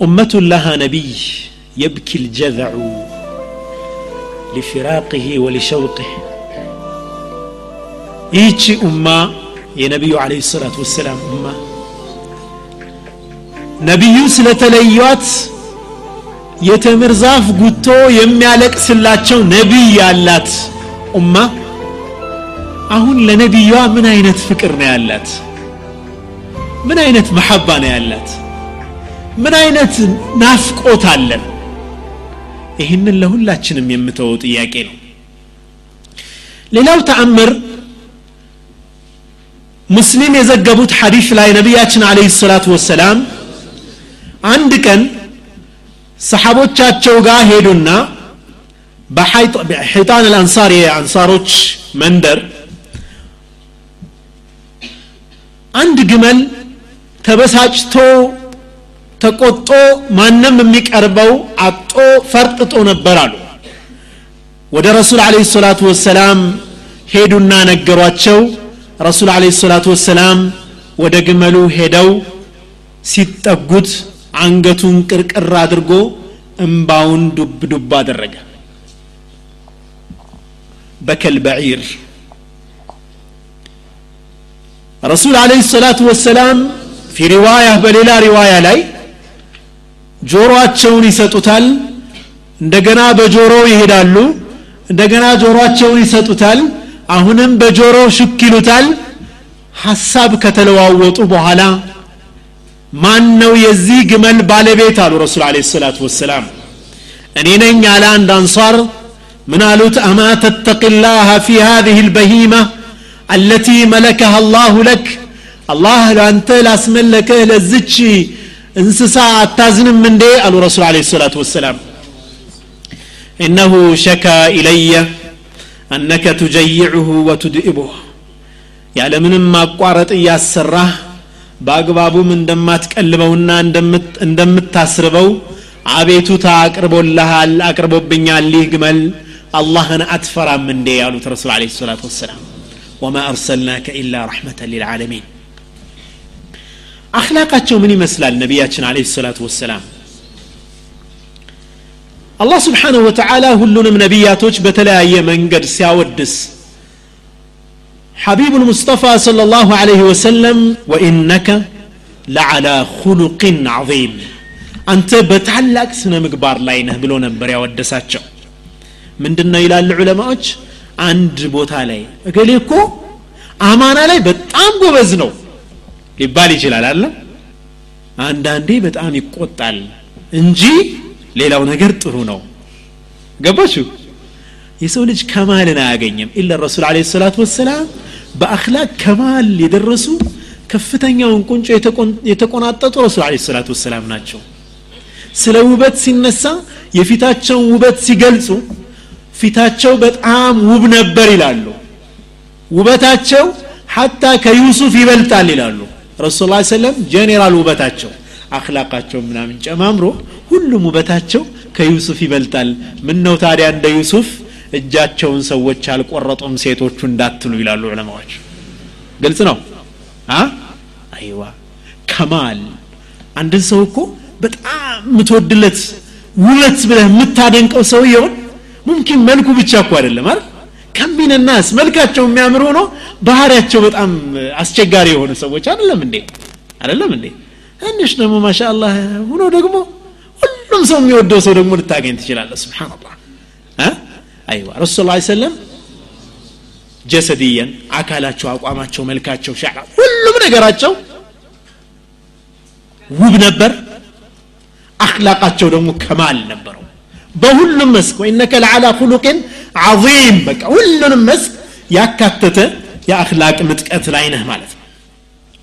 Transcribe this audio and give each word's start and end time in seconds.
أمة 0.00 0.32
لها 0.52 0.72
نبي 0.76 1.10
يبكي 1.76 2.16
الجذع 2.18 2.70
لفراقه 4.56 5.26
ولشوقه 5.44 6.10
ይህቺ 8.36 8.62
ኡማ 8.86 9.06
የነቢዩ 9.80 10.14
አለ 10.22 10.32
ሰላት 10.50 10.74
ወሰላም 10.82 11.18
ኡማ 11.34 11.44
ነቢዩ 13.88 14.16
ስለተለዩት 14.36 15.26
የተምር 16.68 17.12
ዛፍ 17.22 17.46
ጉቶ 17.60 17.86
የሚያለቅስላቸው 18.18 19.40
ነቢይ 19.54 19.86
ያላት 20.00 20.50
ኡማ 21.20 21.34
አሁን 22.96 23.16
ለነቢዩዋ 23.28 23.78
ምን 23.96 24.06
አይነት 24.14 24.38
ፍቅር 24.48 24.72
ነው 24.80 24.86
ያላት 24.92 25.28
ምን 26.88 26.98
አይነት 27.04 27.28
መሐባ 27.38 27.68
ነው 27.84 27.90
ያላት 27.94 28.28
ምን 29.37 29.53
አይነት 29.59 29.93
ናፍቆት 30.41 31.03
አለን? 31.11 31.43
ይህንን 32.81 33.15
ለሁላችንም 33.21 33.87
የምተወው 33.93 34.35
ጥያቄ 34.43 34.73
ነው። 34.87 34.95
ሌላው 36.71 36.99
ተአምር 37.09 37.49
ሙስሊም 39.89 40.33
የዘገቡት 40.39 40.91
ሐዲስ 40.99 41.27
ላይ 41.39 41.49
ነቢያችን 41.57 42.03
አለህ 42.09 42.27
ሰላቱ 42.37 42.65
ወሰላም 42.75 43.17
አንድ 44.51 44.73
ቀን 44.85 45.01
ሰሓቦቻቸው 46.19 47.15
ጋር 47.27 47.41
ሄዱና 47.49 47.89
በሒጣን 49.09 49.67
አልአንሳር 50.19 50.71
የአንሳሮች 50.77 51.49
መንደር 52.01 52.39
አንድ 55.73 55.99
ግመል 56.11 56.39
ተበሳጭቶ 57.23 57.95
ተቆጦ 59.21 59.69
ማንም 60.17 60.55
የሚቀርበው 60.61 61.31
አጦ 61.65 61.93
ፈርጥጦ 62.31 62.73
ነበር 62.89 63.17
አሉ። 63.23 63.33
ወደ 64.71 64.87
ረሱል 64.97 65.19
አለ 65.25 65.35
ሰላቱ 65.53 65.79
ወሰላም 65.89 66.39
ሄዱና 67.13 67.53
ነገሯቸው። 67.69 68.39
ረሱል 69.07 69.29
አለ 69.35 69.45
ሰላቱ 69.59 69.85
ወሰላም 69.93 70.39
ወደ 71.03 71.15
ግመሉ 71.27 71.55
ሄደው 71.77 72.09
ሲጠጉት 73.05 73.89
አንገቱን 74.41 74.97
ቅርቅር 75.09 75.49
አድርጎ 75.63 75.91
እምባውን 76.65 77.23
ዱብ 77.37 77.61
ዱብ 77.71 77.91
አደረገ። 77.99 78.35
በከል 81.01 81.37
በዒር 81.45 81.83
ረሱል 85.03 85.35
አለ 85.41 85.51
ሰላቱ 85.71 85.99
ወሰላም 86.09 86.57
ፊ 87.13 87.27
ሪዋያ 87.33 87.69
በሌላ 87.83 88.09
ሪዋያ 88.25 88.53
ላይ 88.67 88.77
ጆሮአቸውን 90.22 91.04
ይሰጡታል 91.10 91.64
እንደገና 92.60 93.00
በጆሮው 93.18 93.64
ይሄዳሉ 93.72 94.16
እንደገና 94.92 95.24
ጆሮአቸውን 95.42 95.98
ይሰጡታል 96.04 96.60
አሁንም 97.16 97.52
በጆሮ 97.60 97.96
ሹክ 98.16 98.40
ይሉታል 98.46 98.86
ሐሳብ 99.84 100.30
ከተለዋወጡ 100.42 101.18
በኋላ 101.32 101.62
ማን 103.02 103.24
ነው 103.40 103.52
የዚህ 103.64 104.00
ግመል 104.10 104.38
ባለቤት 104.50 104.98
አሉ 105.04 105.14
ረሱል 105.24 105.42
አለ 105.48 105.56
ሰላቱ 105.72 105.98
ወሰላም 106.06 106.44
እኔ 107.40 107.48
ነኝ 107.62 107.80
አለ 107.94 108.04
አንድ 108.16 108.28
አንሷር 108.38 108.76
ምን 109.52 109.62
አሉት 109.70 109.96
አማ 110.08 110.20
ተተቂላህ 110.44 111.28
ፊ 111.46 111.48
هذه 111.68 111.96
البهيمة 112.06 112.60
التي 113.30 113.78
ملكها 113.94 114.38
الله 114.42 114.74
لك 114.90 115.06
الله 115.72 116.02
ለአንተ 116.16 116.48
ላስመለከህ 116.66 117.40
ለዝች 117.50 117.94
እንስሳ 118.80 119.16
አታዝንም 119.42 120.00
እንዴ 120.10 120.24
አሉ 120.46 120.54
ረሱል 120.66 120.84
አለ 120.88 120.96
ሰላቱ 121.12 121.36
ወሰላም 121.44 121.76
إنه 123.40 123.72
شكى 124.06 124.38
إلي 124.58 124.92
أنك 125.96 126.24
تجيعه 126.40 127.08
وتدئبه 127.28 127.90
ያለምንም 128.94 129.44
ማቋረጥ 129.54 130.10
እያሰራህ 130.18 130.92
በአግባቡም 131.60 132.28
እንደማትቀልበውና 132.36 133.50
እንደምታስርበው 134.26 135.28
አቤቱታ 135.96 136.46
አቅርቦልሃል 136.64 137.52
አቅርቦብኛል 137.68 138.48
ይህ 138.54 138.66
ግመል 138.72 138.98
አላህን 139.58 140.02
አትፈራም 140.14 140.64
እንዴ 140.74 140.88
ያሉት 141.02 141.26
ረሱል 141.32 141.50
አለ 141.56 141.68
ሰላት 141.78 142.00
ወሰላም 142.08 142.40
ወማ 143.02 143.16
አርሰልናከ 143.30 143.86
ኢላ 144.00 144.14
ረሕመተን 144.30 144.70
ሊልዓለሚን 144.72 145.24
አክላቃቸው 147.20 147.76
ምን 147.82 147.92
ይመስላል 147.96 148.34
ነቢያችን 148.42 148.84
አለ 148.88 148.96
ሰላት 149.16 149.38
ወሰላም 149.46 149.82
አላህ 152.44 152.58
ስብሓንሁ 152.68 153.00
ወተዓላ 153.08 153.46
ሁሉንም 153.62 153.96
ነቢያቶች 154.04 154.56
በተለያየ 154.66 155.14
መንገድ 155.32 155.66
ሲያወድስ 155.76 156.34
حبيب 158.24 158.52
المصطفى 158.60 159.12
صلى 159.26 159.42
الله 159.46 159.68
عليه 159.80 160.00
وسلم 160.10 160.58
وإنك 160.90 161.48
لعلى 162.36 162.76
خلق 163.00 163.42
عظيم 163.76 164.12
أنت 164.92 165.10
بتعلق 165.30 165.90
سنة 166.00 166.18
مقبار 166.24 166.56
لاينه 166.68 166.94
بلو 167.02 167.16
نبر 167.24 167.48
يا 167.54 167.58
ودساتشو 167.62 168.22
من 169.22 169.32
دنا 169.38 169.58
إلى 169.64 169.76
العلماء 169.84 170.42
عند 171.06 171.38
بوتا 171.54 171.82
لاي 171.88 172.02
قال 172.36 172.48
يكو 172.56 172.80
أمانة 173.70 174.02
لاي 174.10 174.18
بتعام 174.26 174.74
ጎበዝ 174.82 175.10
ነው 175.22 175.30
ሊባል 176.21 176.49
ይችላል 176.55 176.85
አለ 176.89 177.03
አንዳንዴ 178.25 178.69
በጣም 178.85 179.11
ይቆጣል 179.19 179.77
እንጂ 180.39 180.61
ሌላው 181.39 181.61
ነገር 181.71 181.91
ጥሩ 182.01 182.15
ነው። 182.31 182.39
ገባችሁ? 183.39 183.85
የሰው 184.81 185.03
ልጅ 185.09 185.19
ከማልን 185.31 185.79
አያገኝም 185.83 186.29
ኢላ 186.39 186.51
ረሱል 186.63 186.83
አለ 186.87 186.97
ሰላት 187.11 187.35
ወሰላም 187.41 187.83
በአክላቅ 188.39 188.89
ከማል 189.03 189.49
የደረሱ 189.63 190.05
ከፍተኛውን 190.71 191.41
ቁንጮ 191.49 191.67
የተቆናጠጡ 192.31 192.95
ረሱል 193.07 193.23
አለ 193.27 193.35
ሰላት 193.47 193.67
ወሰላም 193.73 194.05
ናቸው። 194.13 194.39
ስለ 195.41 195.57
ውበት 195.69 195.95
ሲነሳ 196.03 196.43
የፊታቸውን 196.97 197.65
ውበት 197.73 197.97
ሲገልጹ 198.07 198.47
ፊታቸው 199.39 199.93
በጣም 200.03 200.55
ውብ 200.69 200.83
ነበር 200.95 201.27
ይላሉ። 201.35 201.65
ውበታቸው 202.71 203.45
ሐታ 203.95 204.23
ከዩሱፍ 204.43 204.93
ይበልጣል 204.99 205.47
ይላሉ 205.53 205.79
ረሱል 206.19 206.49
ላ 206.51 206.59
ሰለም 206.69 206.95
ጄኔራል 207.13 207.53
ውበታቸው 207.59 208.11
አክላቃቸው 208.51 209.19
ምናምን 209.27 209.57
ጨማምሮ 209.65 210.05
ሁሉም 210.51 210.83
ውበታቸው 210.89 211.43
ከዩሱፍ 211.77 212.19
ይበልጣል። 212.25 212.69
ምን 213.07 213.17
ነው 213.25 213.35
ታዲያ 213.43 213.67
እንደ 213.75 213.85
ዩሱፍ 213.95 214.27
እጃቸውን 214.79 215.41
ሰዎች 215.51 215.83
አልቆረጡም 215.93 216.53
ሴቶቹ 216.63 216.99
እንዳትሉ 217.09 217.51
ይላሉ 217.61 217.83
ዑለማዎች። 217.91 218.31
ግልጽ 219.23 219.39
ነው? 219.49 219.57
አይዋ 221.17 221.41
ከማል። 222.11 222.61
አንድን 223.41 223.63
ሰው 223.69 223.81
እኮ 223.87 223.97
በጣም 224.41 224.77
የምትወድለት 225.09 225.79
ውበት 226.35 226.79
ብለህ 226.89 227.05
የምታደንቀው 227.07 227.83
ሰውየውን 227.91 228.33
ሙምኪን 228.87 229.21
መልኩ 229.29 229.47
ብቻ 229.59 229.71
እኮ 229.83 229.91
አይደለም 229.99 230.27
አይደል 230.31 230.47
ከሚን 230.95 231.31
ናስ 231.47 231.67
መልካቸው 231.77 232.23
የሚያምር 232.27 232.61
ሆኖ 232.67 232.79
ባህሪያቸው 233.23 233.79
በጣም 233.85 234.11
አስቸጋሪ 234.61 235.07
የሆኑ 235.13 235.31
ሰዎች 235.43 235.65
አይደለም 235.71 235.99
እንዴ? 236.05 236.15
አይደለም 236.81 237.11
እንዴ? 237.17 237.25
ትንሽ 237.81 238.11
ደግሞ 238.19 238.35
ማሻአላህ 238.45 238.93
ሆኖ 239.29 239.43
ደግሞ 239.55 239.75
ሁሉም 240.41 240.83
ሰው 240.89 240.97
የሚወደው 241.01 241.39
ሰው 241.45 241.53
ደግሞ 241.59 241.71
ልታገኝ 241.79 242.15
ትችላለህ። 242.19 242.59
ስብሓንላህ 242.63 243.13
አይዋ 244.47 244.69
ረሱል 244.83 245.05
ላ 245.09 245.17
ሰለም 245.27 245.53
ጀሰድየን 247.05 247.69
አካላቸው 247.93 248.47
አቋማቸው 248.51 249.03
መልካቸው 249.09 249.53
ሻ 249.61 249.65
ሁሉም 249.97 250.35
ነገራቸው 250.45 250.91
ውብ 253.09 253.35
ነበር። 253.45 253.71
አክላቃቸው 254.99 255.67
ደግሞ 255.75 255.89
ከማል 256.03 256.37
ነበረው። 256.51 256.83
በሁሉም 257.35 257.89
መስክ 257.95 258.17
ወኢነከ 258.21 258.53
ለዓላ 258.63 258.85
ኩሉቅን 258.99 259.37
عظيم. 259.75 260.35
بك 260.47 260.61
ولن 260.75 261.25
مس 261.25 261.43
يا 261.91 262.05
كاتتة 262.19 262.65
يا 263.09 263.15
أخلاق 263.21 263.57
متكاتل 263.69 264.15
عينه 264.15 264.43
مالت 264.49 264.71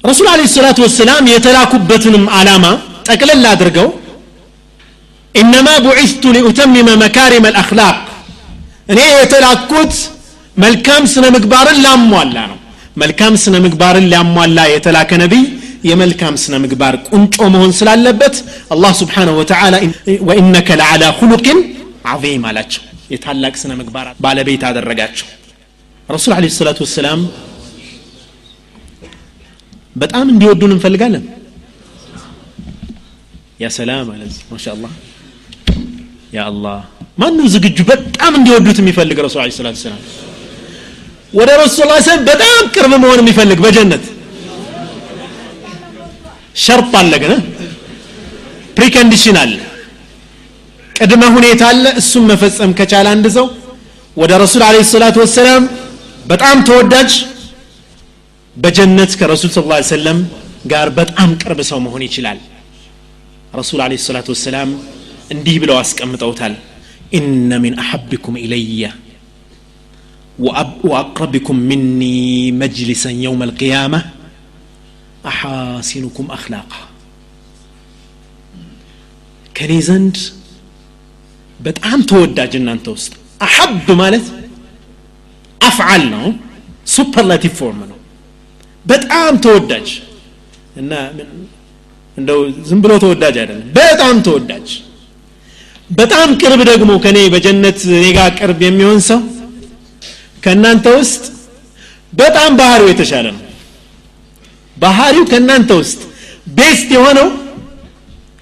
رسول 0.07 0.27
عليه 0.35 0.47
الصلاة 0.51 0.79
والسلام 0.85 1.27
يتلاكب 1.27 1.89
بطن 1.89 2.29
علامة 2.29 2.73
تأكل 3.05 3.31
لا 3.43 3.55
درجو 3.61 3.89
إنما 5.41 5.75
بعثت 5.87 6.25
لأتمم 6.35 6.89
مكارم 7.05 7.45
الأخلاق 7.53 7.97
أنا 8.91 9.05
يتلاكوت 9.23 9.95
ملكام 10.63 11.03
سنة 11.15 11.31
مكبار 11.37 11.67
اللام 11.75 12.13
ولا 12.13 12.47
ملكام 13.01 13.37
سنة 13.45 13.59
مكبار 13.67 13.95
اللام 14.03 14.37
لا 14.59 14.67
يتلاك 14.75 15.13
نبي 15.25 15.43
يا 15.85 15.95
የመልካም 15.95 16.35
مكبار 16.65 16.65
ምግባር 16.65 16.95
ቁንጮ 17.13 17.71
سلال 17.81 17.99
لبت 18.05 18.37
الله 18.75 18.93
سبحانه 19.03 19.35
وتعالى 19.41 19.79
وإنك 20.29 20.69
لعلى 20.81 21.09
خلق 21.21 21.47
عظيم 22.11 22.45
لك 22.57 22.73
የታላቅ 23.14 23.54
ስነ 23.62 23.72
ምግባር 23.80 24.08
ባለቤት 24.26 24.64
አደረጋቸው 24.70 25.28
ረሱል 26.10 26.34
አለ 26.38 26.48
ሰላቱ 26.58 26.80
ወሰላም 26.86 27.22
በጣም 29.96 30.26
እንዲወዱን 30.34 30.74
እንፈልጋለን 30.76 31.26
ያ 33.64 33.68
ሰላም 33.78 34.08
አለ 34.14 34.22
ማሻ 34.52 34.66
አላህ 34.76 34.94
ያ 36.34 36.46
አላህ 36.52 36.80
ማንም 37.22 37.48
ዝግጁ 37.56 37.80
በጣም 37.92 38.34
እንዲወዱት 38.40 38.78
የሚፈልግ 38.82 39.18
ረሱል 39.26 39.42
ለ 39.44 39.56
ሰላት 39.58 39.78
ሰላም 39.84 40.02
ወደ 41.34 41.50
ረሱል 41.64 41.88
ላ 41.92 41.98
ሰለም 42.08 42.24
በጣም 42.32 42.64
ቅርብ 42.76 42.94
መሆን 43.04 43.20
የሚፈልግ 43.24 43.60
በጀነት 43.66 44.04
ሸርጥ 46.64 46.92
አለ 47.02 47.14
ግን 47.24 47.34
ፕሪኮንዲሽን 48.78 49.38
አለ 49.44 49.54
ቅድመ 50.98 51.24
ሁኔታ 51.36 51.64
አለ 51.72 51.86
እሱም 52.02 52.26
መፈጸም 52.32 52.72
ከቻለ 52.80 53.08
አንድ 53.16 53.26
ሰው 53.38 53.46
ወደ 54.18 54.32
ረሱል 54.44 54.64
አለ 54.68 54.78
ሰላት 54.94 55.16
ወሰላም 55.22 55.64
በጣም 56.32 56.58
ተወዳጅ 56.70 57.12
በጀነት 58.56 59.12
ከረሱል 59.20 59.52
ስ 59.56 59.62
ላ 59.72 59.80
ሰለም 59.94 60.20
ጋር 60.72 60.88
በጣም 61.00 61.30
ቅርብ 61.42 61.60
ሰው 61.70 61.80
መሆን 61.86 62.04
ይችላል 62.08 62.40
ረሱል 63.60 63.80
አለ 63.86 63.96
ሰላት 64.08 64.28
ወሰላም 64.34 64.70
እንዲህ 65.36 65.56
ብለው 65.64 65.78
አስቀምጠውታል 65.84 66.54
ኢነ 67.20 67.52
ሚን 67.66 67.76
አሐብኩም 67.86 68.38
ኢለየ 68.46 68.84
وأقربكم 70.84 71.56
مني 71.72 72.22
مجلسا 72.54 73.12
يوم 73.26 73.44
القيامة 73.44 74.00
أحاسنكم 75.26 76.26
أخلاقا 76.32 76.82
ከኔ 79.56 79.72
ዘንድ 79.88 80.16
በጣም 81.61 81.99
ተወዳጅ 82.11 82.53
እናንተ 82.59 82.87
ውስጥ 82.97 83.13
أحب 83.41 83.73
ማለት 84.01 84.27
أفعل 85.61 86.03
ነው 86.15 86.27
superlative 86.87 87.55
form 87.59 87.81
ነው። 87.91 87.99
በጣም 88.85 89.33
ተወዳጅ 89.45 89.89
እና 90.77 90.93
እንደው 92.17 92.39
ዝም 92.69 92.79
ብሎ 92.85 92.93
ተወዳጅ 93.05 93.35
አይደለም 93.43 93.67
በጣም 93.79 94.17
ተወዳጅ። 94.27 94.69
በጣም 95.91 96.29
ቅርብ 96.41 96.61
ደግሞ 96.71 96.93
ከኔ 97.05 97.19
በጀነት 97.35 97.79
እኔ 97.91 98.07
ጋር 98.17 98.31
ቅርብ 98.39 98.61
የሚሆን 98.67 99.01
ሰው 99.09 99.21
ከእናንተ 100.45 100.87
ውስጥ 100.99 101.23
በጣም 102.13 102.51
ባህሪው 102.59 102.89
የተሻለ 102.91 103.27
ነው። 103.37 103.45
ባህሪው 104.77 105.25
ከእናንተ 105.31 105.71
ውስጥ 105.81 106.01
ቤስት 106.59 106.89
የሆነው 106.97 107.29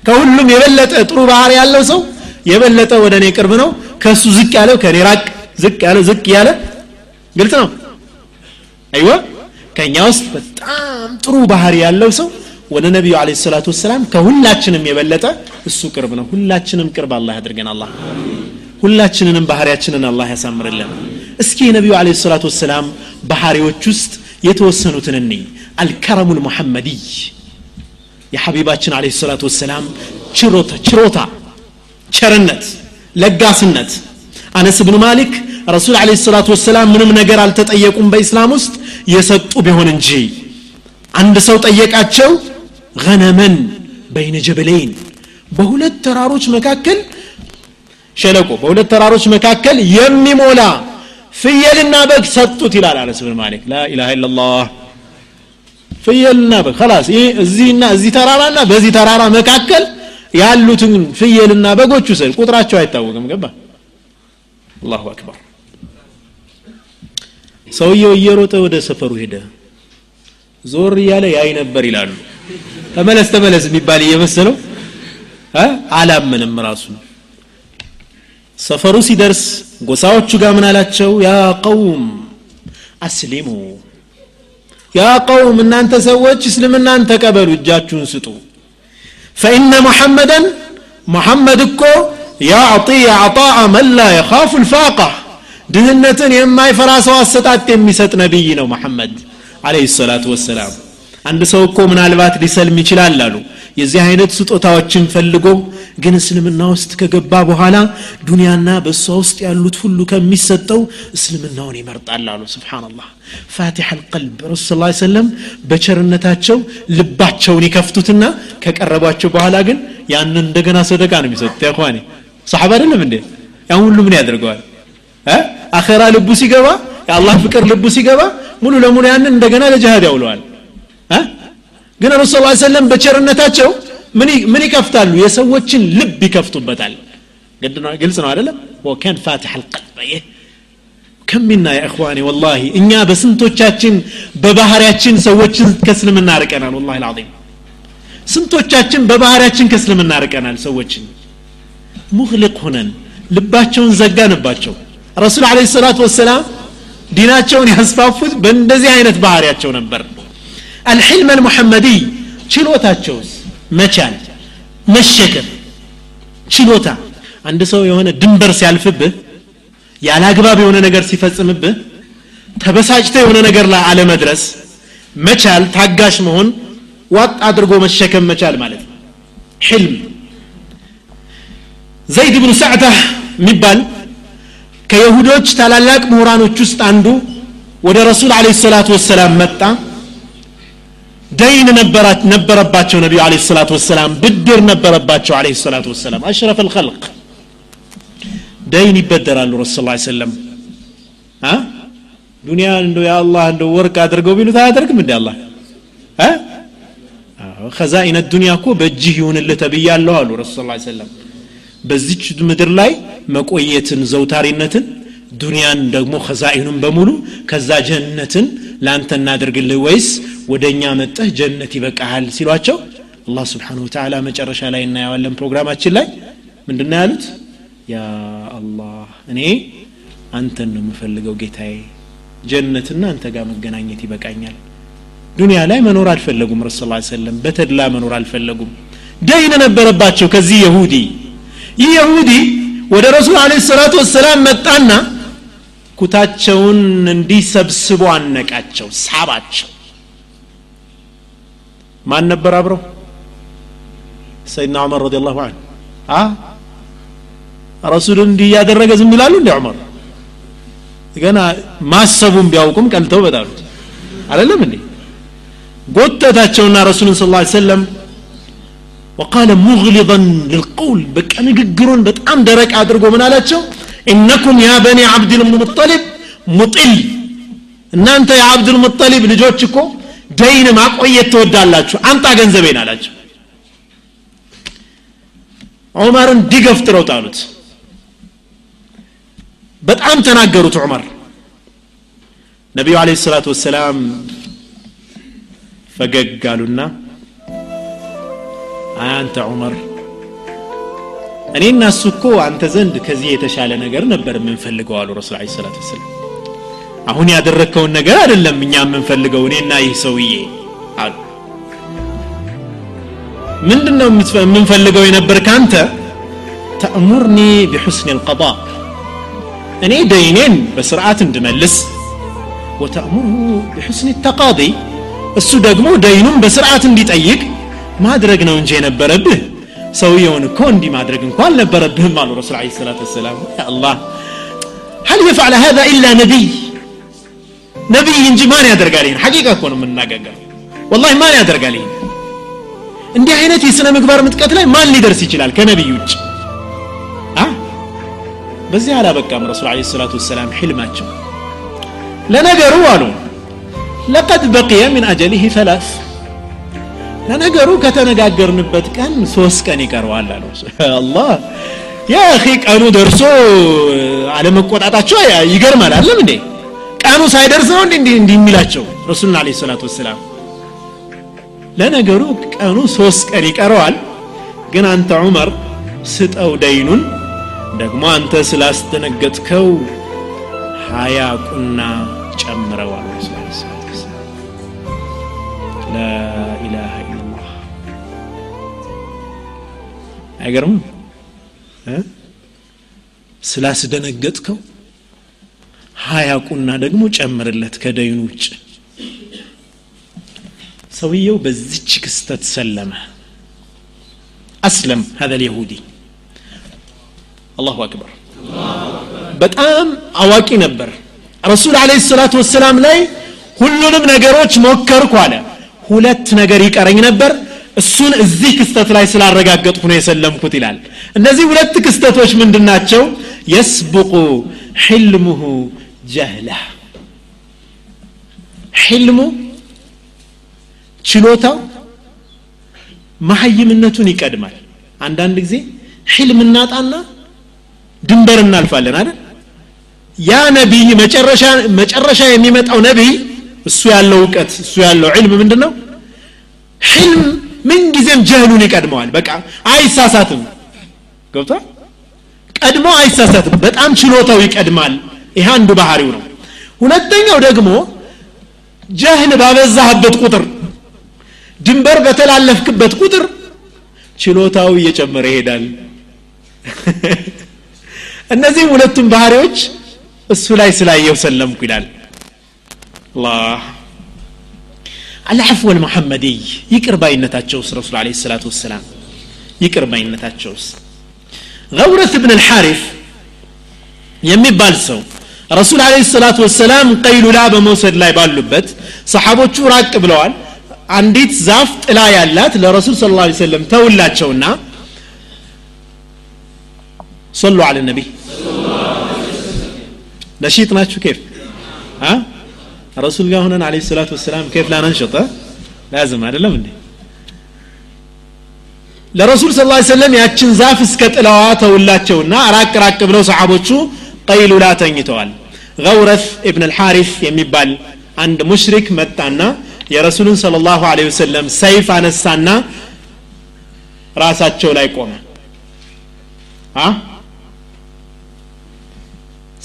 ከሁሉም 0.03 0.49
የበለጠ 0.53 0.93
ጥሩ 1.09 1.19
ባህሪ 1.31 1.53
ያለው 1.61 1.83
ሰው 1.91 2.01
የበለጠ 2.47 2.93
ወደ 3.05 3.15
እኔ 3.21 3.27
ቅርብ 3.37 3.53
ነው። 3.63 3.69
ከእሱ 4.03 4.25
ዝቅ 4.37 4.53
ያለው 4.59 4.77
ከእኔ 4.83 4.99
ራቅ 5.09 5.23
ዝቅ 5.63 5.79
ያለ 5.87 5.99
ዝቅ 6.09 6.25
ያለ 6.35 6.49
ግልጽ 7.37 7.55
ነው። 7.63 7.69
አይወ 8.93 9.09
ከእኛ 9.77 9.97
ውስጥ 10.09 10.25
በጣም 10.35 11.09
ጥሩ 11.25 11.35
ባህሪ 11.53 11.77
ያለው 11.85 12.11
ሰው 12.19 12.29
ወደ 12.71 12.87
ነቢዩ 12.95 13.15
አለ 13.21 13.31
ሰላቱ 13.43 13.67
ወሰላም 13.73 14.03
ከሁላችንም 14.13 14.85
የበለጠ 14.89 15.25
እሱ 15.69 15.81
ቅርብ 15.95 16.13
ነው። 16.19 16.25
ሁላችንም 16.33 16.89
ቅርብ 16.97 17.13
አላህ 17.19 17.35
ያድርገን 17.39 17.69
አላህ። 17.73 17.91
ሁላችንንም 18.83 19.45
ባህሪያችንን 19.51 20.05
አላህ 20.11 20.27
ያሳምርልን። 20.33 20.91
እስኪ 21.43 21.59
የነቢዩ 21.69 21.93
አለ 21.99 22.09
ሰላቱ 22.23 22.45
ወሰላም 22.51 22.87
ባህሪዎች 23.31 23.83
ውስጥ 23.93 24.13
የተወሰኑትን 24.49 25.17
እኔ 25.21 25.33
አልከረሙ 25.83 26.31
ልሙሐመድይ 26.39 27.01
የሐቢባችን 28.33 28.95
አለ 28.97 29.07
ሰላቱ 29.21 29.43
ወሰላም 29.49 29.85
ችሮታ 30.89 31.19
ቸርነት 32.11 32.65
ለጋስነት። 33.17 33.91
አነስ 34.59 34.79
ብን 34.87 34.97
ማሊክ 35.03 35.33
ረሱል 35.75 35.95
አለ 36.01 36.11
ሰላቱ 36.21 36.49
ወሰላም 36.55 36.89
ምንም 36.95 37.11
ነገር 37.19 37.39
አልተጠየቁም 37.45 38.07
በኢስላም 38.13 38.51
ውስጥ 38.57 38.75
የሰጡ 39.15 39.53
ቢሆን 39.67 39.89
እንጂ። 39.95 40.09
አንድ 41.15 41.37
ሰው 41.49 41.57
ጠየቃቸው 41.67 42.31
ገነመን 42.97 43.55
በይነ 44.11 44.37
ጀበለይን። 44.47 44.91
በሁለት 45.53 45.95
ተራሮች 46.05 46.45
መካከል 46.57 46.99
ሸለቆ 48.17 48.51
በሁለት 48.63 48.89
ተራሮች 48.93 49.25
መካከል 49.35 49.77
የሚሞላ 49.97 50.61
ፍየልና 51.35 51.95
በግ 52.11 52.25
ሰጡት 52.37 52.73
ይላል 52.79 52.99
አነስ 53.03 53.19
ብን 53.25 53.35
ማሊክ። 53.41 53.63
ላኢላሃ 53.73 54.09
ኢላላህ 54.17 54.63
ፍየልና 55.91 56.55
በግ 56.67 56.81
ላስ 56.91 57.07
እዚህና 57.45 57.85
እዚህ 57.97 58.11
ተራራና 58.17 58.59
በዚህ 58.71 58.91
ተራራ 58.97 59.23
መካከል 59.37 59.85
ያሉትን 60.35 60.93
ፍየልና 61.19 61.67
በጎች 61.79 62.07
ውሰድ። 62.13 62.33
ቁጥራቸው 62.39 62.77
አይታወቅም። 62.81 63.25
ገባ? 63.31 63.45
አላሁ 64.77 65.05
አክበር። 65.13 65.37
ሰውየው 67.69 68.13
እየሮጠ 68.19 68.55
ወደ 68.65 68.75
ሰፈሩ 68.89 69.13
ሄደ። 69.23 69.35
ዞር 70.65 70.95
እያለ 71.03 71.25
ያይ 71.37 71.51
ነበር 71.59 71.83
ይላሉ። 71.89 72.11
ተመለስ 72.95 73.29
ተመለስ 73.35 73.65
የሚባል 73.69 74.01
እየመሰለው 74.07 74.55
አላምንም 75.99 76.55
ራሱ 76.67 76.85
ሰፈሩ 78.59 78.97
ሲደርስ 79.07 79.41
ጎሳዎቹ 79.89 80.31
ጋር 80.43 80.53
ምን 80.57 80.65
አላቸው? 80.69 81.11
ያ 81.27 81.31
ቀውም 81.65 82.05
አስሊሙ 83.07 83.49
ያ 84.95 85.01
ቀውም 85.29 85.57
እናንተ 85.65 85.95
ሰዎች 86.07 86.43
እስልምናን 86.51 87.03
ተቀበሉ 87.11 87.49
እጃችሁን 87.57 88.05
ስጡ 88.13 88.27
ፈኢነ 89.37 89.73
ሙሐመደን 89.87 90.45
ሙሐመድ 91.09 91.61
እኮ 91.67 91.83
ያዕጢ 92.49 92.89
አዕጣአ 93.17 93.59
መን 93.75 93.89
ላ 93.99 94.07
የኻፉ 94.15 94.51
ልፋቃ 94.63 94.99
ድህነትን 95.75 96.33
የማይፈራ 96.37 96.91
ሰው 97.07 97.15
አሰጣጥ 97.23 97.65
የሚሰጥ 97.73 98.13
ነቢይ 98.23 98.49
ነው 98.59 98.67
መሐመድ 98.73 99.15
አለህ 99.67 99.85
ሰላቱ 99.97 100.25
ወሰላም። 100.35 100.73
አንድ 101.25 101.43
ሰው 101.53 101.63
እኮ 101.69 101.79
ምናልባት 101.93 102.35
ሊሰልም 102.43 102.77
ይችላል 102.83 103.17
አሉ 103.27 103.35
የዚህ 103.77 104.01
አይነት 104.05 104.31
ስጦታዎችን 104.37 105.05
ፈልጎ 105.13 105.47
ግን 106.05 106.15
እስልምና 106.19 106.63
ውስጥ 106.73 106.93
ከገባ 107.01 107.33
በኋላ 107.51 107.77
ዱንያና 108.29 108.69
በእሷ 108.85 109.07
ውስጥ 109.21 109.37
ያሉት 109.47 109.77
ሁሉ 109.83 109.99
ከሚሰጠው 110.11 110.81
እስልምናውን 111.17 111.77
ይመርጣል 111.81 112.27
አሉ። 112.33 112.43
ስብሓንላህ 112.55 113.07
ፋቲሐ 113.57 113.89
አልቀልብ። 113.95 114.39
ረሱ 114.53 114.67
ስ 114.93 115.03
ሰለም 115.03 115.27
በቸርነታቸው 115.71 116.59
ልባቸውን 116.99 117.65
ይከፍቱትና 117.69 118.25
ከቀረቧቸው 118.65 119.31
በኋላ 119.37 119.57
ግን 119.69 119.79
ያንን 120.15 120.45
እንደገና 120.45 120.79
ሰደቃ 120.91 121.13
ነው 121.23 121.29
የሚሰጡት። 121.31 121.63
ያኳኔ 121.69 121.97
ሰሓባ 122.47 122.71
አይደለም 122.77 123.01
እንዴ? 123.07 123.15
ያን 123.71 123.81
ሁሉ 123.87 123.99
ምን 124.07 124.15
ያደርገዋል? 124.19 124.61
አኼራ 125.79 126.03
ልቡ 126.15 126.29
ሲገባ 126.41 126.67
የአላህ 127.09 127.35
ፍቅር 127.45 127.63
ልቡ 127.71 127.85
ሲገባ 127.95 128.21
ሙሉ 128.63 128.75
ለሙሉ 128.85 129.05
ያንን 129.13 129.33
እንደገና 129.35 129.65
ለጅሃድ 129.73 130.05
ያውለዋል 130.09 130.41
ግን 132.01 132.13
ረሱ 132.23 132.33
ስ 132.53 132.61
ሰለም 132.65 132.85
በቸርነታቸው 132.91 133.69
ምን 134.53 134.63
ይከፍታሉ? 134.67 135.11
የሰዎችን 135.25 135.83
ልብ 135.99 136.21
ይከፍቱበታል። 136.27 136.95
ግልጽ 138.03 138.17
ነው 138.23 138.29
አይደለም? 138.31 138.57
ወከን 138.87 139.17
ፋትሕ 139.25 139.53
ይህ 140.07 140.23
ከሚና 141.29 141.67
ያ 141.77 141.81
እኽዋኔ 141.89 142.19
ወላሂ 142.29 142.61
እኛ 142.81 142.91
በስንቶቻችን 143.09 143.95
በባህሪያችን 144.43 145.15
ሰዎችን 145.29 145.69
ከእስልምና 145.87 146.31
ርቀናል? 146.43 146.73
ወላሂ 146.79 146.97
ልዓዚም 147.05 147.31
ስንቶቻችን 148.27 149.03
በባህሪያችን 149.11 149.67
ከእስልምና 149.73 150.13
ርቀናል? 150.25 150.57
ሰዎችን 150.67 151.05
ሙክልቅ 152.19 152.55
ሆነን 152.65 152.89
ልባቸውን 153.37 153.93
ዘጋንባቸው። 154.01 154.75
ረሱል 155.17 155.45
አለ 155.51 155.59
ሰላቱ 155.75 155.99
ወሰላም 156.07 156.43
ዲናቸውን 157.17 157.69
ያስፋፉት 157.75 158.33
በእንደዚህ 158.43 158.91
አይነት 158.97 159.17
ባህሪያቸው 159.25 159.71
ነበር 159.79 160.01
አልሕልም 160.87 161.29
አልሙሐመዲይ 161.35 161.99
ችሎታቸውስ 162.53 163.31
መቻል 163.79 164.15
መሸከም 164.95 165.47
ችሎታ። 166.47 166.89
አንድ 167.45 167.61
ሰው 167.71 167.83
የሆነ 167.89 168.09
ድንበር 168.21 168.53
ሲያልፍብህ 168.59 169.13
ያለ 170.03 170.23
አግባብ 170.31 170.59
የሆነ 170.63 170.77
ነገር 170.87 171.03
ሲፈጽምብህ 171.11 171.75
ተበሳጭተ 172.57 173.15
የሆነ 173.23 173.39
ነገር 173.49 173.67
ላይ 173.73 173.83
አለመድረስ 173.91 174.43
መቻል 175.21 175.63
ታጋሽ 175.77 176.17
መሆን 176.27 176.49
ዋጥ 177.11 177.33
አድርጎ 177.49 177.73
መሸከም 177.85 178.25
መቻል 178.31 178.55
ማለት 178.63 178.83
ነው። 178.85 178.93
ሕልም። 179.69 179.95
ዘይድ 182.09 182.35
ብኑ 182.43 182.53
ሰዕዳ 182.61 182.85
የሚባል 183.41 183.79
ከይሁዶች 184.91 185.47
ታላላቅ 185.59 186.03
ምሁራኖች 186.11 186.57
ውስጥ 186.65 186.79
አንዱ 186.89 187.07
ወደ 187.87 187.99
ረሱል 188.11 188.31
አለ 188.37 188.47
ሰላቱ 188.61 188.89
ወሰላም 188.97 189.33
መጣ 189.41 189.61
ደይን 191.33 191.69
ነበረባቸው 192.33 192.99
ነቢዩ 193.05 193.21
አለ 193.25 193.35
ሰላቱ 193.47 193.71
ወሰላም 193.77 194.11
ብድር 194.23 194.61
ነበረባቸው 194.71 195.35
አለ 195.39 195.47
ሰላቱ 195.63 195.87
ወሰላም። 195.95 196.23
አሽረፍ 196.31 196.59
ልከልቅ 196.67 197.03
ደይን 198.75 198.97
ይበደራሉ 199.01 199.53
ረሱ 199.63 199.75
ስ 199.97 200.05
ሰለም 200.07 200.31
ዱኒያ 202.45 202.69
እንደ 202.83 202.99
የአላህ 203.07 203.45
እንደ 203.53 203.63
ወርቅ 203.77 203.97
አድርገው 204.05 204.35
ቢሉት 204.39 204.57
አያደርግም 204.63 204.99
እንዲ 205.03 205.11
አላህ? 205.19 205.35
ከዛኢነ 207.77 208.19
ዱኒያ 208.33 208.51
እኮ 208.59 208.67
በእጅህ 208.81 209.15
ይሁንልህ 209.21 209.57
ተብያለሁ 209.63 210.15
አሉ 210.21 210.31
ረሱ 210.43 210.55
ስ 210.61 210.85
ሰለም 210.87 211.09
በዚች 211.85 212.25
ምድር 212.49 212.71
ላይ 212.79 212.91
መቆየትን 213.37 214.01
ዘውታሪነትን 214.13 214.85
ዱንያን 215.43 215.81
ደግሞ 215.95 216.15
ከዛኢኑን 216.27 216.77
በሙሉ 216.85 217.09
ከዛ 217.51 217.71
ጀነትን 217.89 218.47
ለአንተ 218.85 219.11
እናደርግልህ 219.21 219.79
ወይስ 219.87 220.09
ወደ 220.47 220.65
እኛ 220.73 220.83
መጠህ 221.01 221.29
ጀነት 221.39 221.73
ይበቃሃል 221.77 222.27
ሲሏቸው 222.37 222.77
አላህ 223.29 223.45
ስብሓን 223.53 223.79
ወተላ 223.85 224.15
መጨረሻ 224.27 224.61
ላይ 224.75 224.83
እናየዋለን 224.89 225.35
ፕሮግራማችን 225.39 225.93
ላይ። 225.97 226.07
ምንድን 226.69 226.89
ነው 226.93 226.99
ያሉት? 227.01 227.25
ያ 227.93 227.97
አላህ 228.59 228.95
እኔ 229.33 229.41
አንተን 230.39 230.69
ነው 230.75 230.83
የምፈልገው 230.85 231.35
ጌታዬ 231.43 231.75
ጀነትና 232.51 233.03
አንተ 233.13 233.27
ጋር 233.35 233.45
መገናኘት 233.51 234.01
ይበቃኛል። 234.07 234.57
ዱንያ 235.37 235.61
ላይ 235.71 235.79
መኖር 235.87 236.09
አልፈለጉም 236.13 236.61
ረሱ 236.67 236.79
ስ 236.99 237.11
ሰለም 237.11 237.37
በተድላ 237.45 237.81
መኖር 237.95 238.13
አልፈለጉም። 238.19 238.71
ደይን 239.23 239.53
ነበረባቸው 239.65 240.29
ከዚህ 240.35 240.59
የሁዲ። 240.65 240.95
ይህ 241.83 241.91
የሁዲ 241.99 242.31
ወደ 242.95 243.07
ረሱል 243.17 243.37
አለ 243.43 243.53
ሰላቱ 243.69 243.95
ወሰላም 244.03 244.41
መጣና 244.49 244.91
ኩታቸውን 245.99 246.81
እንዲሰብስቡ 247.15 248.03
አነቃቸው 248.15 248.89
ሳባቸው 249.01 249.69
ማን 252.12 252.26
ነበር 252.32 252.54
አብረው 252.60 252.80
ሰይድና 254.54 254.78
ዑመር 254.86 255.02
ረዲ 255.06 255.18
ላሁ 255.28 255.38
አንሁ 255.44 255.58
ረሱልን 257.94 258.30
እንዲህ 258.32 258.48
እያደረገ 258.50 258.92
ዝም 259.00 259.12
ይላሉ 259.16 259.34
እንዲ 259.42 259.50
ዑመር 259.58 259.78
ገና 261.24 261.40
ማሰቡን 261.94 262.48
ቢያውቁም 262.52 262.86
ቀልተው 262.94 263.22
በጣሉት 263.26 263.58
አይደለም 264.32 264.60
እንዴ 264.66 264.76
ጎተታቸውና 265.98 266.78
ረሱልን 266.92 267.18
ስ 267.22 267.32
ላ 267.36 267.42
ሰለም 267.58 267.84
وقال 269.20 269.50
مغلظا 269.68 270.18
للقول 270.52 271.00
በቃ 271.18 271.34
ንግግሩን 271.48 272.00
በጣም 272.08 272.38
ደረቅ 272.48 272.72
አድርጎ 272.82 273.04
ምን 273.14 273.22
አላቸው 273.26 273.60
ኢነኩም 274.14 274.58
ያ 274.66 274.70
በኒ 274.86 275.00
ዓብድ 275.14 275.32
ልሙጠሊብ 275.42 276.04
ሙጢል 276.60 276.94
እናንተ 277.94 278.30
የዓብድ 278.40 278.68
ልሙጠሊብ 278.76 279.24
ልጆች 279.32 279.60
እኮ 279.68 279.78
ደይን 280.37 280.69
ማቆየት 280.79 281.29
ትወዳላችሁ። 281.33 281.99
አንጣ 282.11 282.27
ገንዘቤን 282.39 282.79
አላቸው። 282.81 283.13
ዑመርን 285.95 286.41
ዲገፍጥረው 286.53 287.05
ጣሉት። 287.11 287.37
በጣም 289.83 290.17
ተናገሩት 290.27 290.77
ዑመር። 290.83 291.03
ነቢዩ 292.75 292.95
አለ 293.01 293.11
ሰላቱ 293.21 293.47
ወሰላም 293.53 293.99
ፈገግ 295.97 296.43
አሉና 296.53 296.81
አንተ 299.09 299.37
ዑመር 299.49 299.75
እኔና 301.57 301.83
እሱ 301.93 302.03
እኮ 302.13 302.25
አንተ 302.47 302.63
ዘንድ 302.75 302.95
ከዚህ 303.07 303.29
የተሻለ 303.33 303.73
ነገር 303.85 304.05
ነበር 304.13 304.35
የምንፈልገው 304.39 304.97
አሉ 305.01 305.11
ረሱል 305.19 305.37
ለ 305.41 305.49
ሰላት 305.57 305.77
ወሰላም 305.83 306.07
አሁን 307.07 307.27
ያደረግከውን 307.35 307.93
ነገር 307.99 308.17
አይደለም 308.23 308.57
እኛ 308.67 308.75
የምንፈልገው 308.85 309.43
እኔና 309.49 309.73
ይህ 309.85 309.95
ሰውዬ 310.05 310.33
አሉ 311.03 311.15
ምንድን 313.69 313.97
ነው 314.01 314.09
የምንፈልገው 314.45 315.05
የነበር 315.09 315.39
ካንተ 315.49 315.75
ተእሙርኒ 316.83 317.39
ቢሑስን 317.73 318.11
ልቀባ 318.17 318.43
እኔ 319.87 319.95
ደይኔን 320.13 320.55
በስርዓት 320.77 321.21
እንድመልስ 321.27 321.75
ወተእሙሩ 322.83 323.29
ቢሑስን 323.75 324.09
ተቃዲ 324.27 324.61
እሱ 325.41 325.51
ደግሞ 325.69 325.87
ደይኑን 326.05 326.37
በስርዓት 326.45 326.85
እንዲጠይቅ 326.91 327.41
ማድረግ 328.07 328.41
ነው 328.49 328.57
እንጂ 328.61 328.71
የነበረብህ 328.77 329.41
ሰውየውን 330.01 330.45
እኮ 330.49 330.61
እንዲህ 330.75 330.91
ማድረግ 330.97 331.21
እንኳን 331.29 331.47
አልነበረብህም 331.49 332.15
አሉ 332.23 332.31
ረሱል 332.41 332.57
ለ 332.61 332.73
ሰላት 332.81 333.01
ወሰላም 333.07 333.39
አላህ 333.71 333.95
هل 335.11 335.21
يفعل 335.31 335.55
هذا 335.57 335.83
إلا 335.93 336.11
نبي 336.23 336.45
ነቢይ 337.96 338.20
እንጂ 338.30 338.42
ማን 338.52 338.66
ያደርጋል 338.72 339.06
ይህን 339.08 339.20
ሐቂቃ 339.24 339.48
እኮ 339.56 339.64
ነው 339.72 339.78
የምናገገረው 339.80 340.38
ወላሂ 340.92 341.14
ማን 341.22 341.34
ያደርጋል 341.40 341.76
ይህን 341.78 341.90
እንዲህ 343.18 343.34
አይነት 343.40 343.62
የሥነ 343.68 343.88
ምግባር 343.96 344.20
ምጥቀት 344.28 344.52
ላይ 344.58 344.66
ማን 344.74 344.92
ሊደርስ 344.96 345.22
ይችላል 345.26 345.52
ከነቢይ 345.58 345.90
ውጭ 345.96 346.12
በዚህ 348.72 348.94
አላበቃም 348.98 349.44
ረሱል 349.50 349.68
ለ 349.78 349.82
ሰላቱ 349.90 350.14
ወሰላም 350.20 350.50
ሕልማቸው 350.58 351.08
ለነገሩ 352.34 352.76
አሉ 352.92 353.04
ለቀድ 354.14 354.44
በቅየ 354.54 354.84
ምን 354.94 355.04
አጀሊህ 355.10 355.44
ሰላስ 355.56 355.88
ለነገሩ 357.30 357.70
ከተነጋገርንበት 357.84 358.86
ቀን 358.96 359.14
ሶስት 359.34 359.60
ቀን 359.68 359.82
ይቀረዋል 359.86 360.30
አለ 360.36 360.44
አላህ 361.00 361.32
ያ 362.14 362.22
አኺ 362.30 362.46
ቀኑ 362.66 362.84
ደርሶ 362.96 363.22
አለመቆጣጣቸው 364.38 365.20
ይገርማል 365.54 365.94
አለም 366.00 366.18
እንዴ 366.24 366.32
ቀኑ 367.07 367.23
ሳይደርስ 367.35 367.69
ነው 367.73 367.83
እንዲ 367.89 368.09
እንዲህ 368.21 368.35
የሚላቸው? 368.37 368.85
ረሱልና 369.11 369.37
አለ 369.41 369.49
ሰላቱ 369.61 369.83
ወሰላም 369.89 370.19
ለነገሩ 371.79 372.23
ቀኑ 372.57 372.77
ሶስት 372.97 373.23
ቀን 373.31 373.45
ይቀረዋል። 373.49 373.97
ግን 374.73 374.85
አንተ 374.93 375.11
ዑመር 375.21 375.51
ስጠው 376.13 376.53
ደይኑን። 376.63 377.03
ደግሞ 377.81 378.03
አንተ 378.15 378.43
ስላስደነገጥከው 378.51 379.67
ሀያ 380.87 381.19
ቁና 381.47 381.81
ጨምረዋል። 382.43 383.03
ላኢላሃ 385.95 386.95
ኢላላህ 387.05 387.45
አይገርምም? 390.45 390.81
ስላስደነገጥከው 393.43 394.59
ሀያቁና 395.97 396.71
ደግሞ 396.83 397.03
ጨምርለት 397.17 397.75
ከደይኑ 397.83 398.19
ውጭ። 398.27 398.45
ሰውየው 400.99 401.37
በዚች 401.45 401.91
ክስተት 402.05 402.43
ሰለመ። 402.53 402.93
አስለም 404.63 405.01
ሀ 405.19 405.29
ልይሁዲ 405.33 405.73
አላሁ 407.59 407.77
አክበር። 407.87 408.11
በጣም 409.43 409.87
አዋቂ 410.23 410.49
ነበር። 410.65 410.91
ረሱል 411.45 411.75
አለ 411.81 411.91
ሰላቱ 412.07 412.35
ወሰላም 412.41 412.77
ላይ 412.87 412.99
ሁሉንም 413.61 414.05
ነገሮች 414.13 414.53
ሞከርኩ 414.65 415.13
አለ። 415.25 415.35
ሁለት 415.89 416.29
ነገር 416.41 416.61
ይቀረኝ 416.67 416.99
ነበር። 417.07 417.33
እሱን 417.81 418.13
እዚህ 418.25 418.53
ክስተት 418.59 418.89
ላይ 418.97 419.05
ስላረጋገጥኩ 419.13 419.83
ነው 419.91 419.97
የሰለምኩት 419.97 420.55
ይላል። 420.59 420.77
እነዚህ 421.19 421.45
ሁለት 421.51 421.75
ክስተቶች 421.87 422.31
ምንድናቸው 422.41 423.03
የስብቁ 423.49 424.13
ሕልሙሁ 424.85 425.43
ጀህላ። 426.07 426.51
ሕልሙ 428.83 429.19
ችሎታው 431.05 431.57
መሀይምነቱን 433.21 434.09
ይቀድማል። 434.13 434.55
አንዳንድ 435.01 435.37
ጊዜ 435.45 435.55
ሕልም 436.07 436.41
እናጣና 436.45 436.93
ድንበር 438.03 438.39
እናልፋለን 438.45 438.97
አይደል? 439.01 439.17
ያ 440.19 440.33
ነቢይ 440.57 440.89
መጨረሻ 441.81 442.21
የሚመጣው 442.33 442.79
ነቢይ 442.89 443.11
እሱ 443.67 443.81
ያለው 443.95 444.19
እውቀት 444.23 444.51
እሱ 444.63 444.75
ያለው 444.87 445.09
ዕልም 445.17 445.33
ምንድን 445.41 445.61
ነው 445.65 445.71
ሕልም 446.81 447.23
ምንጊዜም 447.69 448.21
ጀህሉን 448.29 448.63
ይቀድመዋል። 448.67 449.09
በቃ 449.17 449.29
አይሳሳትም። 449.73 450.43
ገብቷል? 451.35 451.63
ቀድሞ 452.57 452.87
አይሳሳትም። 453.01 453.55
በጣም 453.65 453.91
ችሎታው 454.01 454.39
ይቀድማል 454.45 454.93
ይህ 455.37 455.47
አንዱ 455.55 455.71
ባህሪው 455.81 456.11
ነው። 456.17 456.23
ሁለተኛው 456.81 457.39
ደግሞ 457.47 457.69
ጀህል 458.97 459.33
ባበዛህበት 459.41 460.15
ቁጥር 460.23 460.45
ድንበር 461.61 461.99
በተላለፍክበት 462.07 462.93
ቁጥር 463.01 463.25
ችሎታው 464.19 464.71
እየጨመረ 464.79 465.27
ይሄዳል። 465.33 465.65
እነዚህም 468.35 468.71
ሁለቱም 468.75 469.07
ባህሪዎች 469.13 469.57
እሱ 470.31 470.47
ላይ 470.61 470.71
ስላየው 470.79 471.17
ሰለምኩ 471.23 471.61
ይላል። 471.67 471.85
አላህ 473.15 473.61
አልዓፍወ 475.27 475.71
ልሙሐመድይ 475.77 476.39
ይቅር 476.73 476.97
ባይነታቸውስ 477.03 477.69
ረሱል 477.79 477.97
አለ 478.01 478.09
ሰላቱ 478.21 478.45
ወሰላም 478.51 478.83
ይቅር 479.65 479.85
ባይነታቸውስ 479.93 480.65
ገውረት 481.73 482.15
ብን 482.23 482.33
ልሓሪፍ 482.33 482.81
የሚባል 484.23 484.75
ሰው 484.87 485.01
ረሱል 485.60 485.80
አለ 485.86 485.96
ሰላቱ 486.16 486.38
ወሰላም 486.46 486.88
ቀይሉላ 487.06 487.40
በመውሰድ 487.54 487.96
ላይ 488.02 488.12
ባሉበት 488.18 488.68
ሰሓቦቹ 489.14 489.56
ራቅ 489.74 489.94
ብለዋል 490.04 490.34
አንዲት 490.98 491.32
ዛፍ 491.48 491.72
ጥላ 491.86 492.00
ያላት 492.18 492.54
ለረሱል 492.64 492.96
ስለ 493.02 493.12
ላ 493.22 493.30
ሰለም 493.46 493.66
ተውላቸውና 493.74 494.46
صلوا 497.42 497.66
على 497.70 497.80
النبي 497.84 498.06
نشيط 500.44 500.70
ناتشو 500.78 501.00
كيف 501.06 501.18
ها 502.04 502.14
رسول 503.08 503.24
الله 503.26 503.42
هنا 503.46 503.66
عليه 503.70 503.82
الصلاة 503.86 504.10
والسلام 504.16 504.46
كيف 504.54 504.66
لا 504.74 504.80
ننشط 504.86 505.14
ها؟ 505.20 505.24
لازم 505.94 506.20
هذا 506.28 506.40
لم 506.46 506.56
ለረሱል 509.20 509.52
ስ 509.58 509.62
ላ 509.72 509.78
ሰለም 509.94 510.14
ያችን 510.22 510.50
ዛፍ 510.60 510.80
እስከ 510.88 511.02
ጥላዋ 511.16 511.42
ተውላቸውና 511.62 512.34
ራቅ 512.56 512.74
ራቅ 512.84 513.00
ብለው 513.10 513.24
ሰሓቦቹ 513.30 513.70
ቀይሉላ 514.30 514.66
ተኝተዋል 514.82 515.30
ገውረፍ 515.86 516.24
ኢብን 516.50 516.64
አልሓሪፍ 516.68 517.12
የሚባል 517.28 517.70
አንድ 518.24 518.40
ሙሽሪክ 518.52 518.88
መጣና 519.00 519.42
የረሱሉን 519.94 520.38
ስለ 520.42 520.56
ላሁ 520.68 520.84
ለ 520.98 521.06
ወሰለም 521.08 521.48
ሰይፍ 521.62 521.88
አነሳና 521.96 522.50
ራሳቸው 524.16 524.72
ላይ 524.78 524.88
ቆመ 524.96 525.12
አ 526.78 526.88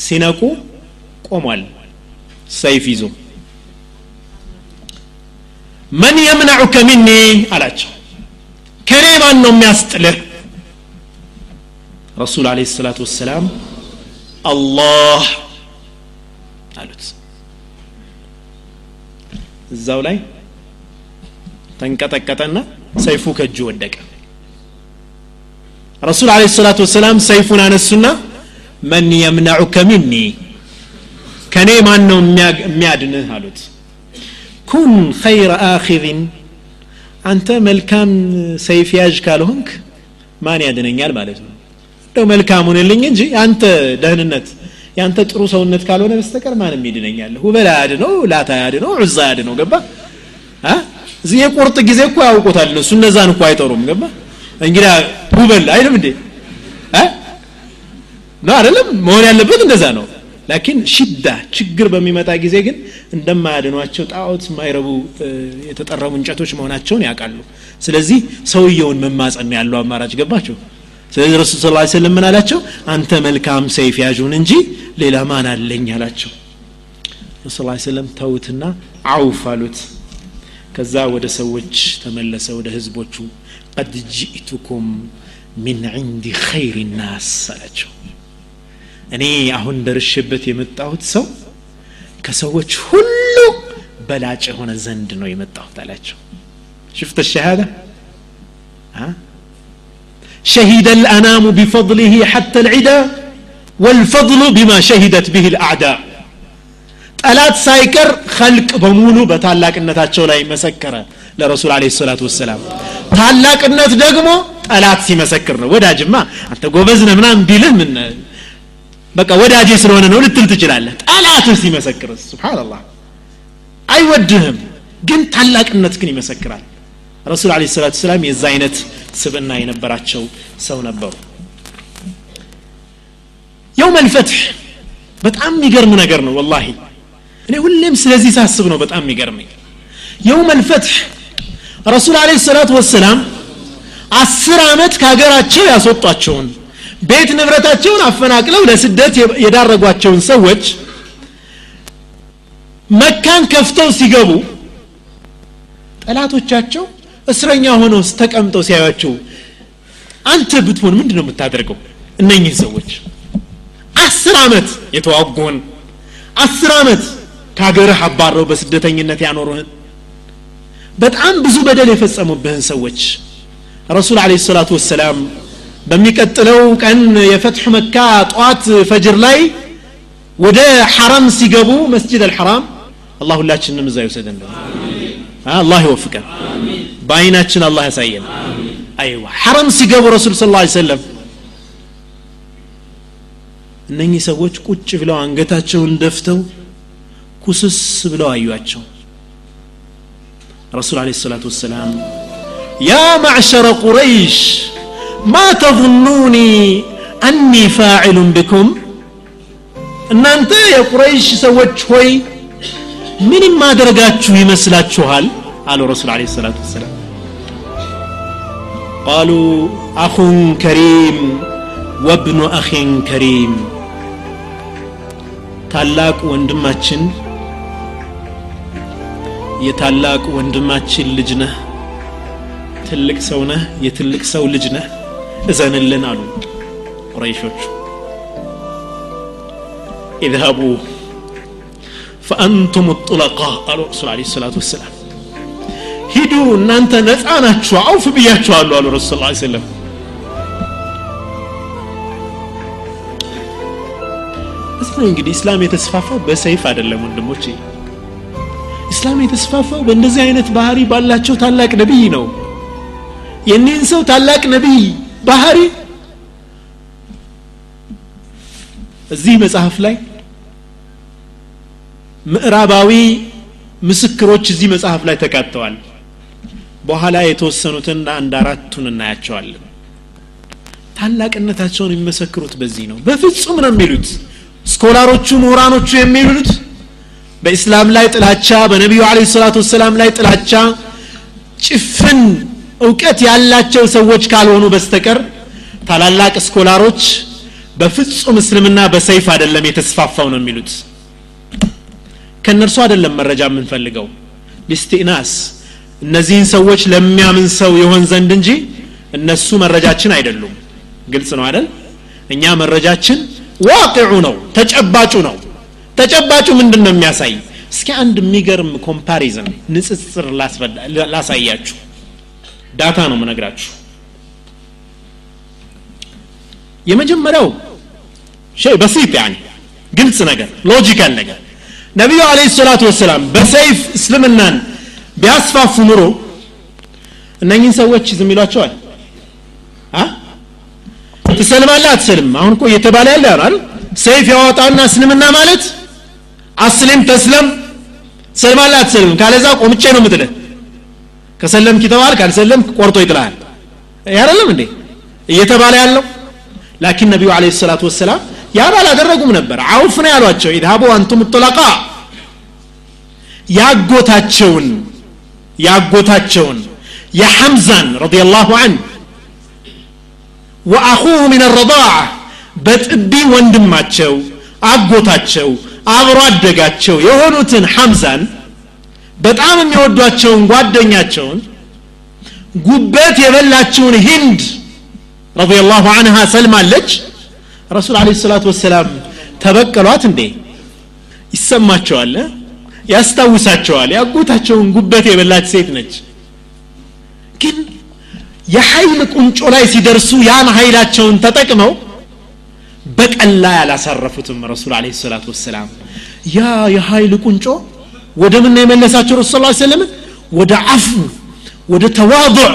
ሲነቁ 0.05 0.41
ቆሟል 1.29 1.62
ሰይፍ 2.61 2.85
ይዞ 2.93 3.03
መን 5.93 6.17
የምነዑከ 6.26 6.76
ሚኒ 6.88 7.09
አላቸው 7.57 7.91
ከኔ 8.87 9.07
ማን 9.23 9.38
ነው 9.45 9.50
የሚያስጥልህ 9.55 10.17
ረሱል 12.23 12.47
አለ 12.50 12.61
ሰላቱ 12.75 12.99
ወሰላም 13.07 13.45
አላህ 14.50 15.23
አሉት 16.83 17.05
እዛው 19.76 20.00
ላይ 20.07 20.17
ተንቀጠቀጠና 21.81 22.59
ሰይፉ 23.07 23.25
ከእጁ 23.38 23.59
ወደቀ 23.71 23.95
ረሱል 26.03 26.29
አለ 26.35 26.43
ሰላቱ 26.57 26.79
ወሰላም 26.87 27.19
ሰይፉን 27.29 27.61
አነሱና 27.65 28.07
መን 28.91 29.09
የምነዑከ 29.23 29.76
ሚኒ 29.91 30.12
ከኔ 31.55 31.71
ማን 31.87 32.03
ነው 32.11 32.19
የሚያድንህ 32.69 33.29
አሉት 33.37 33.59
ኩን 34.71 34.93
ኸይረ 35.23 35.53
አኺዝን 35.69 36.21
አንተ 37.31 37.49
መልካም 37.69 38.11
ሰይፍ 38.67 38.88
ያዥ 38.99 39.17
ካልሆንክ 39.26 39.69
ማን 40.47 40.62
ያድነኛል 40.67 41.12
ማለት 41.19 41.38
ነው 41.45 41.53
እንደው 42.12 42.25
መልካም 42.32 42.63
ሁንልኝ 42.70 43.01
እንጂ 43.10 43.22
አንተ 43.41 43.62
ደህንነት 44.01 44.48
ያንተ 44.98 45.20
ጥሩ 45.30 45.41
ሰውነት 45.51 45.84
ካልሆነ 45.88 46.13
በስተቀር 46.20 46.53
ማንም 46.62 46.82
ይድነኛል 46.88 47.34
ሁበላ 47.44 47.68
ያድነው 47.82 48.13
ላታ 48.32 48.50
ያድነው 48.62 48.91
ዑዛ 48.98 49.18
ያድነው። 49.30 49.53
ገባ? 49.60 49.74
እዚህ 51.24 51.38
የቁርጥ 51.41 51.77
ጊዜ 51.89 52.00
እኮ 52.10 52.18
ያውቁታል 52.27 52.68
እነሱ። 52.74 52.89
እነዛን 52.98 53.30
እኮ 53.34 53.41
አይጠሩም። 53.50 53.84
ገባ? 53.89 54.03
እንግዲህ 54.68 54.89
ሁበል 55.38 55.68
አይልም 55.75 55.96
እንዴ? 56.00 56.08
ነው 58.44 58.53
አይደለም? 58.60 58.88
መሆን 59.08 59.24
ያለበት 59.30 59.62
እንደዛ 59.65 59.84
ነው። 59.98 60.06
ላኪን 60.50 60.80
ሽዳ 60.94 61.25
ችግር 61.56 61.88
በሚመጣ 61.94 62.30
ጊዜ 62.44 62.56
ግን 62.68 62.75
እንደማያድኗቸው 63.15 64.06
ጣዖት 64.13 64.44
የማይረቡ 64.50 64.88
የተጠረቡ 65.70 66.13
እንጨቶች 66.20 66.51
መሆናቸውን 66.60 67.03
ያውቃሉ። 67.08 67.38
ስለዚህ 67.82 68.20
ሰውየውን 68.53 69.00
መማፀን 69.06 69.51
ያለው 69.58 69.80
አማራጭ። 69.82 70.12
ገባቸው 70.22 70.56
ስለዚህ 71.12 71.37
ረሱል 71.43 71.59
ስ 71.62 71.93
ሰለም 71.97 72.15
ምን 72.17 72.25
አላቸው 72.29 72.59
አንተ 72.95 73.21
መልካም 73.26 73.65
ሰይፍ 73.76 73.97
ያዡን 74.05 74.33
እንጂ 74.38 74.53
ሌላ 75.03 75.17
ማን 75.31 75.47
አለኝ 75.53 75.87
አላቸው 75.97 76.33
ረሱ 77.47 77.57
ሰለም 77.87 78.07
ተውትና 78.19 78.62
አውፍ 79.12 79.41
አሉት 79.53 79.79
ከዛ 80.76 80.95
ወደ 81.15 81.26
ሰዎች 81.38 81.75
ተመለሰ 82.03 82.47
ወደ 82.59 82.69
ህዝቦቹ 82.76 83.15
ቀድ 83.76 83.95
ጅእቱኩም 84.17 84.87
ሚን 85.65 85.83
ዕንዲ 85.95 86.26
ኸይር 86.43 86.76
ናስ 86.99 87.31
አላቸው 87.55 87.91
እኔ 89.17 89.25
አሁን 89.59 89.76
ደርሽበት 89.87 90.45
የመጣሁት 90.50 91.03
ሰው 91.15 91.25
ከሰዎች 92.26 92.73
ሁሉ 92.87 93.37
በላጭ 94.09 94.43
የሆነ 94.50 94.73
ዘንድ 94.85 95.11
ነው 95.21 95.29
የመጣሁት 95.33 95.76
አላቸው 95.85 96.19
ሽፍተ 96.99 97.21
ሸሃዳ 97.33 97.62
شهد 100.55 100.88
الأنام 100.99 101.45
بفضله 101.59 102.15
حتى 102.33 102.59
العدا 102.65 102.99
والفضل 103.85 104.41
بما 104.57 104.76
شهدت 104.88 105.26
به 105.35 105.45
الأعداء 105.53 105.99
ጠላት 107.23 107.57
ሳይቀር 107.67 108.09
ኸልቅ 108.37 108.71
በሙሉ 108.83 109.17
በታላቅነታቸው 109.31 110.25
ላይ 110.31 110.41
መሰከረ 110.53 110.95
ለረሱል 111.41 111.71
አለ 111.76 111.85
ሰላቱ 111.99 112.21
ወሰላም 112.29 112.61
ታላቅነት 113.12 113.93
ደግሞ 114.05 114.29
ጠላት 114.69 115.00
ሲመሰክር 115.09 115.57
ነው 115.62 115.69
ወዳጅማ 115.75 116.15
አንተ 116.53 116.65
ጎበዝ 116.75 117.00
ነህ 117.09 117.15
ምናምን 117.21 117.43
ቢልህ 117.49 117.73
ምን 117.81 117.91
በቃ 119.15 119.30
ወዳጄ 119.43 119.71
ስለሆነ 119.82 120.04
ነው 120.13 120.19
ልትል 120.25 120.47
ትችላለህ 120.52 120.95
ጠላትህ 121.04 121.56
ሲመሰክር 121.65 122.11
ስብሓንላህ 122.30 122.80
አይወድህም 123.89 124.56
ግን 125.09 125.21
ታላቅነት 125.35 125.95
ግን 126.00 126.09
ይመሰክራል 126.13 126.63
ረሱል 127.32 127.50
አለ 127.56 127.63
ሰላቱ 127.76 127.97
ሰላም 128.04 128.25
የዛ 128.28 128.43
አይነት 128.52 128.76
ስብና 129.20 129.52
የነበራቸው 129.60 130.24
ሰው 130.66 130.80
ነበሩ። 130.88 131.14
የውም 133.78 133.96
አልፈትሕ 134.00 134.40
በጣም 135.20 135.52
የሚገርም 135.56 135.94
ነገር 136.02 136.20
ነው 136.28 136.34
ወላሂ። 136.40 136.68
እኔ 137.46 137.56
ሁሌም 137.66 137.96
ስለዚህ 138.02 138.32
ሳስብ 138.38 138.66
ነው 138.72 138.78
በጣም 138.84 139.02
የሚገርመኝ። 139.04 139.50
የውም 140.28 140.50
አልፈትሕ 140.56 140.96
ረሱል 141.88 142.16
አለ 142.20 142.32
ሰላቱ 142.46 142.72
ወሰላም 142.80 143.20
አስር 144.14 144.60
ዓመት 144.72 144.94
ከሀገራቸው 145.02 145.64
ያስወጧቸውን 145.72 146.48
ቤት 147.10 147.30
ንብረታቸውን 147.38 148.02
አፈናቅለው 148.08 148.62
ለስደት 148.70 149.14
የዳረጓቸውን 149.44 150.22
ሰዎች 150.30 150.64
መካን 152.94 153.44
ከፍተው 153.52 153.90
ሲገቡ 153.98 154.30
ጠላቶቻቸው 156.04 156.84
እስረኛ 157.27 157.66
ሆነው 157.81 158.01
ተቀምጠው 158.22 158.62
ሲያዩቸው 158.68 159.12
አንተ 160.31 160.51
ብትሆን 160.66 160.94
ምንድን 161.00 161.16
ነው 161.18 161.24
የምታደርገው? 161.25 161.77
እነኝህ 162.22 162.55
ሰዎች 162.64 162.90
አስር 164.03 164.36
ዓመት 164.44 164.68
የተዋጉን 164.96 165.55
አስር 166.44 166.72
ዓመት 166.81 167.03
ከሀገርህ 167.57 168.00
አባረው 168.07 168.46
በስደተኝነት 168.50 169.20
ያኖሩህን 169.25 169.68
በጣም 170.98 171.36
ብዙ 171.46 171.57
በደል 171.68 171.90
የፈጸሙብህን 171.92 172.62
ሰዎች 172.70 173.00
ረሱል 173.92 174.18
አለ 174.24 174.31
ሰላቱ 174.46 174.70
ወሰላም 174.77 175.18
በሚቀጥለው 175.90 176.60
ቀን 176.84 177.00
የፈትሑ 177.31 177.66
መካ 177.75 177.96
ጠዋት 178.31 178.64
ፈጅር 178.90 179.16
ላይ 179.25 179.40
ወደ 180.38 180.60
ሐረም 180.96 181.25
ሲገቡ 181.38 181.70
መስጅድ 181.94 182.22
አልሐራም 182.27 182.64
አላህ 183.22 183.36
ሁላችንም 183.42 183.88
እዛ 183.90 183.98
ይውሰደን። 184.05 184.38
አላህ 185.55 185.79
ይወፍቀን 185.86 186.25
بعيناتنا 187.12 187.66
الله 187.70 187.84
يسعينا 187.90 188.30
أيوة 189.04 189.30
حرم 189.44 189.68
سيقاب 189.78 190.06
رسول 190.16 190.34
صلى 190.40 190.48
الله 190.50 190.62
عليه 190.64 190.78
وسلم 190.80 191.00
نني 193.98 194.20
سويت 194.28 194.56
كوتش 194.66 194.92
فيلو 195.00 195.16
عن 195.22 195.30
قتاتشو 195.40 195.80
اندفتو 195.90 196.38
كوسس 197.44 198.08
بلو 198.12 198.28
أيواتشو 198.36 198.82
رسول 200.80 200.98
عليه 201.04 201.16
الصلاة 201.18 201.44
والسلام 201.48 201.90
يا 202.92 203.06
معشر 203.26 203.66
قريش 203.84 204.38
ما 205.34 205.48
تظنوني 205.64 206.56
أني 207.30 207.64
فاعل 207.78 208.18
بكم 208.38 208.66
أن 210.12 210.26
أنت 210.36 210.52
يا 210.76 210.82
قريش 210.92 211.26
سويت 211.44 211.74
شوي 211.84 212.12
من 213.32 213.44
ما 213.62 213.70
درجات 213.82 214.16
شوي 214.26 214.42
مسلات 214.54 214.88
شوال 214.96 215.26
قالوا 215.68 215.88
رسول 215.94 216.10
عليه 216.16 216.28
الصلاة 216.32 216.54
والسلام 216.62 217.00
ቃሉ 219.06 219.30
አኹን 220.04 220.39
ከሪም 220.63 221.19
ወብኑ 222.06 222.41
አኺን 222.59 222.91
ከሪም 223.09 223.52
ታላቅ 225.73 226.19
ወንድማችን 226.32 227.02
የታላቅ 229.67 230.25
ወንድማችን 230.37 231.09
ልጅ 231.19 231.30
ነህ 231.43 231.54
ትልቅ 232.89 233.19
ሰው 233.30 233.41
ነህ 233.50 233.63
የትልቅ 233.87 234.23
ሰው 234.35 234.45
ልጅ 234.54 234.67
ነህ 234.76 234.87
እዘንልን 235.52 236.04
አሉ 236.11 236.21
ቁረይሾቹ 237.15 237.59
اذهبوا 240.23 240.76
فأنتم 242.23 242.91
الطلقاء 242.91 243.54
قالوا 243.67 243.87
رسول 243.89 244.09
عليه 244.09 244.23
الصلاة 244.23 244.54
والسلام 244.54 244.93
ሂዱ 246.14 246.34
እናንተ 246.56 246.94
ነፃ 247.08 247.26
ናችሁ 247.46 247.76
አውፍ 247.84 248.06
ብያችኋለሁ 248.16 248.76
አሉ 248.80 248.88
ረሱ 248.96 249.10
ስ 249.12 249.40
ሰለም 249.42 249.64
እዚህ 254.82 255.04
እንግዲህ 255.10 255.34
እስላም 255.38 255.62
የተስፋፋው 255.66 256.20
በሰይፍ 256.28 256.64
አይደለም 256.70 257.02
ወንድሞቼ። 257.06 257.44
እስላም 258.92 259.20
የተስፋፋው 259.24 259.82
በእንደዚህ 259.88 260.22
አይነት 260.26 260.48
ባህሪ 260.58 260.80
ባላቸው 260.92 261.36
ታላቅ 261.44 261.72
ነቢይ 261.82 262.06
ነው። 262.16 262.26
የኒህን 263.52 263.86
ሰው 263.92 264.02
ታላቅ 264.10 264.42
ነቢይ 264.56 264.82
ባህሪ 265.30 265.60
እዚህ 269.12 269.36
መጽሐፍ 269.44 269.76
ላይ 269.86 269.96
ምዕራባዊ 272.26 272.92
ምስክሮች 273.82 274.46
እዚህ 274.54 274.68
መጽሐፍ 274.74 275.02
ላይ 275.08 275.16
ተካተዋል 275.24 275.76
በኋላ 276.83 277.17
የተወሰኑትን 277.25 278.00
አንድ 278.15 278.33
አራቱን 278.39 278.85
እናያቸዋለን። 278.91 279.63
ታላቅነታቸውን 280.98 281.91
የሚመሰክሩት 281.94 282.53
በዚህ 282.61 282.85
ነው። 282.91 282.98
በፍጹም 283.07 283.57
ነው 283.63 283.72
የሚሉት። 283.74 284.07
ስኮላሮቹ 284.65 285.27
ምሁራኖቹ 285.44 285.89
የሚሉት 286.00 286.50
በኢስላም 287.44 287.87
ላይ 287.96 288.05
ጥላቻ 288.15 288.50
በነቢዩ 288.72 289.01
አለ 289.07 289.20
ሰላቱ 289.31 289.55
ወሰላም 289.63 289.94
ላይ 290.01 290.09
ጥላቻ 290.17 290.51
ጭፍን 291.65 292.20
እውቀት 292.81 293.20
ያላቸው 293.27 293.83
ሰዎች 293.96 294.24
ካልሆኑ 294.31 294.65
በስተቀር 294.74 295.20
ታላላቅ 295.89 296.33
ስኮላሮች 296.46 297.01
በፍጹም 297.79 298.37
እስልምና 298.41 298.79
በሰይፍ 298.94 299.25
አይደለም 299.33 299.65
የተስፋፋው 299.70 300.27
ነው 300.33 300.39
የሚሉት። 300.41 300.72
ከእነርሱ 302.46 302.77
አይደለም 302.83 303.13
መረጃ 303.20 303.41
የምንፈልገው። 303.50 304.05
ቢስቲናስ 304.70 305.31
እነዚህን 306.01 306.46
ሰዎች 306.53 306.81
ለሚያምን 306.92 307.48
ሰው 307.59 307.72
ይሆን 307.81 308.03
ዘንድ 308.11 308.31
እንጂ 308.37 308.50
እነሱ 309.18 309.48
መረጃችን 309.64 310.11
አይደሉም። 310.18 310.53
ግልጽ 311.14 311.29
ነው 311.37 311.44
አይደል? 311.48 311.66
እኛ 312.33 312.44
መረጃችን 312.61 313.20
ዋቅዑ 313.68 314.11
ነው 314.25 314.35
ተጨባጩ 314.57 315.14
ነው። 315.27 315.35
ተጨባጩ 315.98 316.48
ምንድን 316.59 316.81
ነው 316.85 316.92
የሚያሳይ? 316.94 317.33
እስኪ 317.74 317.90
አንድ 318.01 318.16
የሚገርም 318.22 318.72
comparison 318.86 319.48
ንጽጽር 319.75 320.25
ላሳያችሁ። 321.14 321.77
data 322.79 322.98
ነው 323.11 323.18
ምነግራችሁ 323.22 323.70
የመጀመሪያው 326.85 327.48
شيء 328.57 328.75
بسيط 328.81 329.12
يعني 329.18 329.34
ግልጽ 329.92 330.20
ነገር 330.29 330.50
logical 330.70 331.12
ነገር። 331.20 331.40
ነቢዩ 331.98 332.20
عليه 332.27 332.40
الصلاة 332.57 332.81
والسلام 332.90 333.22
በሰይፍ 333.33 333.79
እስልምናን 333.98 334.55
ቢያስፋፉ 335.22 335.75
ኑሮ 335.90 336.01
እነኝህን 337.44 337.74
ሰዎች 337.79 338.05
ዝም 338.20 338.29
ይሏቸዋል? 338.34 338.72
ትሰልማለህ 341.40 341.90
አትሰልም? 341.94 342.27
አሁን 342.40 342.53
እኮ 342.55 342.64
እየተባለ 342.70 343.07
ያለ 343.14 343.25
አይደል? 343.36 343.53
ሰይፍ 344.03 344.25
ያወጣና 344.34 344.79
እስልምና 344.90 345.24
ማለት 345.38 345.64
አስሊም 346.57 347.01
ተስለም 347.10 347.46
ሰልማለህ 348.36 348.77
አትሰልም 348.81 349.12
ካለዛ 349.22 349.46
ቆምጬ 349.62 349.84
ነው 349.96 350.01
ምትልህ 350.05 350.29
ከሰለምክ 351.40 351.84
ይተዋል 351.88 352.14
ካልሰለምክ 352.20 352.68
ቆርጦ 352.79 352.98
ይጥላል 353.03 353.34
ያደለም 354.16 354.50
እንዴ? 354.53 354.62
እየተባለ 355.29 355.74
ያለው 355.81 356.03
ላኪን 356.84 357.10
ነቢዩ 357.14 357.29
አለ 357.36 357.44
ሰላቱ 357.60 357.81
ወሰላም 357.90 358.20
ያን 358.57 358.74
አላደረጉም 358.79 359.31
ነበር። 359.38 359.60
አውፍ 359.72 359.96
ነው 360.03 360.10
ያሏቸው። 360.14 360.51
ኢድሃቡ 360.57 360.84
አንቱም 360.96 361.22
ጡለቃ 361.34 361.57
ያጎታቸውን 363.57 364.66
ያጎታቸውን 365.59 366.59
የሐምዛን 367.20 367.87
ረዲየላሁ 368.03 368.50
ዐን 368.59 368.74
ወአኹሁ 370.66 371.03
ምን 371.31 371.44
ረዳዓ 371.57 371.87
በጥቢ 372.66 373.14
ወንድማቸው 373.33 374.14
አጎታቸው 374.72 375.50
አብሮ 375.94 376.18
አደጋቸው 376.29 376.98
የሆኑትን 377.07 377.66
ሐምዛን 377.75 378.22
በጣም 379.18 379.55
የሚወዷቸውን 379.61 380.44
ጓደኛቸውን 380.51 381.40
ጉበት 382.66 383.16
የበላችውን 383.24 383.96
ሂንድ 384.07 384.42
ረዲየላሁ 385.35 385.85
ዐንሃ 385.94 386.16
ሰልማለች። 386.33 386.90
ረሱል 387.72 387.96
አለ 388.00 388.14
ሰላቱ 388.22 388.46
ወሰላም 388.51 388.87
ተበቀሏት 389.44 390.03
እንዴ? 390.09 390.20
ይሰማቸዋል 391.35 392.14
ያስታውሳቸዋል። 392.85 393.89
ያጎታቸውን 393.98 394.67
ጉበት 394.75 395.05
የበላች 395.09 395.46
ሴት 395.53 395.70
ነች። 395.75 395.94
ግን 397.41 397.57
የኃይል 398.55 399.01
ቁንጮ 399.13 399.39
ላይ 399.53 399.63
ሲደርሱ 399.74 400.09
ያን 400.29 400.48
ኃይላቸውን 400.57 401.17
ተጠቅመው 401.25 401.72
በቀላ 402.98 403.46
ያላሳረፉትም 403.57 404.39
ረሱል 404.51 404.72
አለ 404.77 404.85
ሰላቱ 405.01 405.25
ወሰላም። 405.33 405.67
ያ 406.35 406.39
የኃይል 406.75 407.13
ቁንጮ 407.25 407.46
ወደ 408.17 408.35
ምን 408.44 408.55
የመለሳቸው 408.61 409.15
ረሱ 409.22 409.33
ስ 409.44 409.59
ሰለም 409.61 409.81
ወደ 410.39 410.53
አፉ 410.74 410.87
ወደ 411.74 411.85
ተዋضዕ 411.98 412.50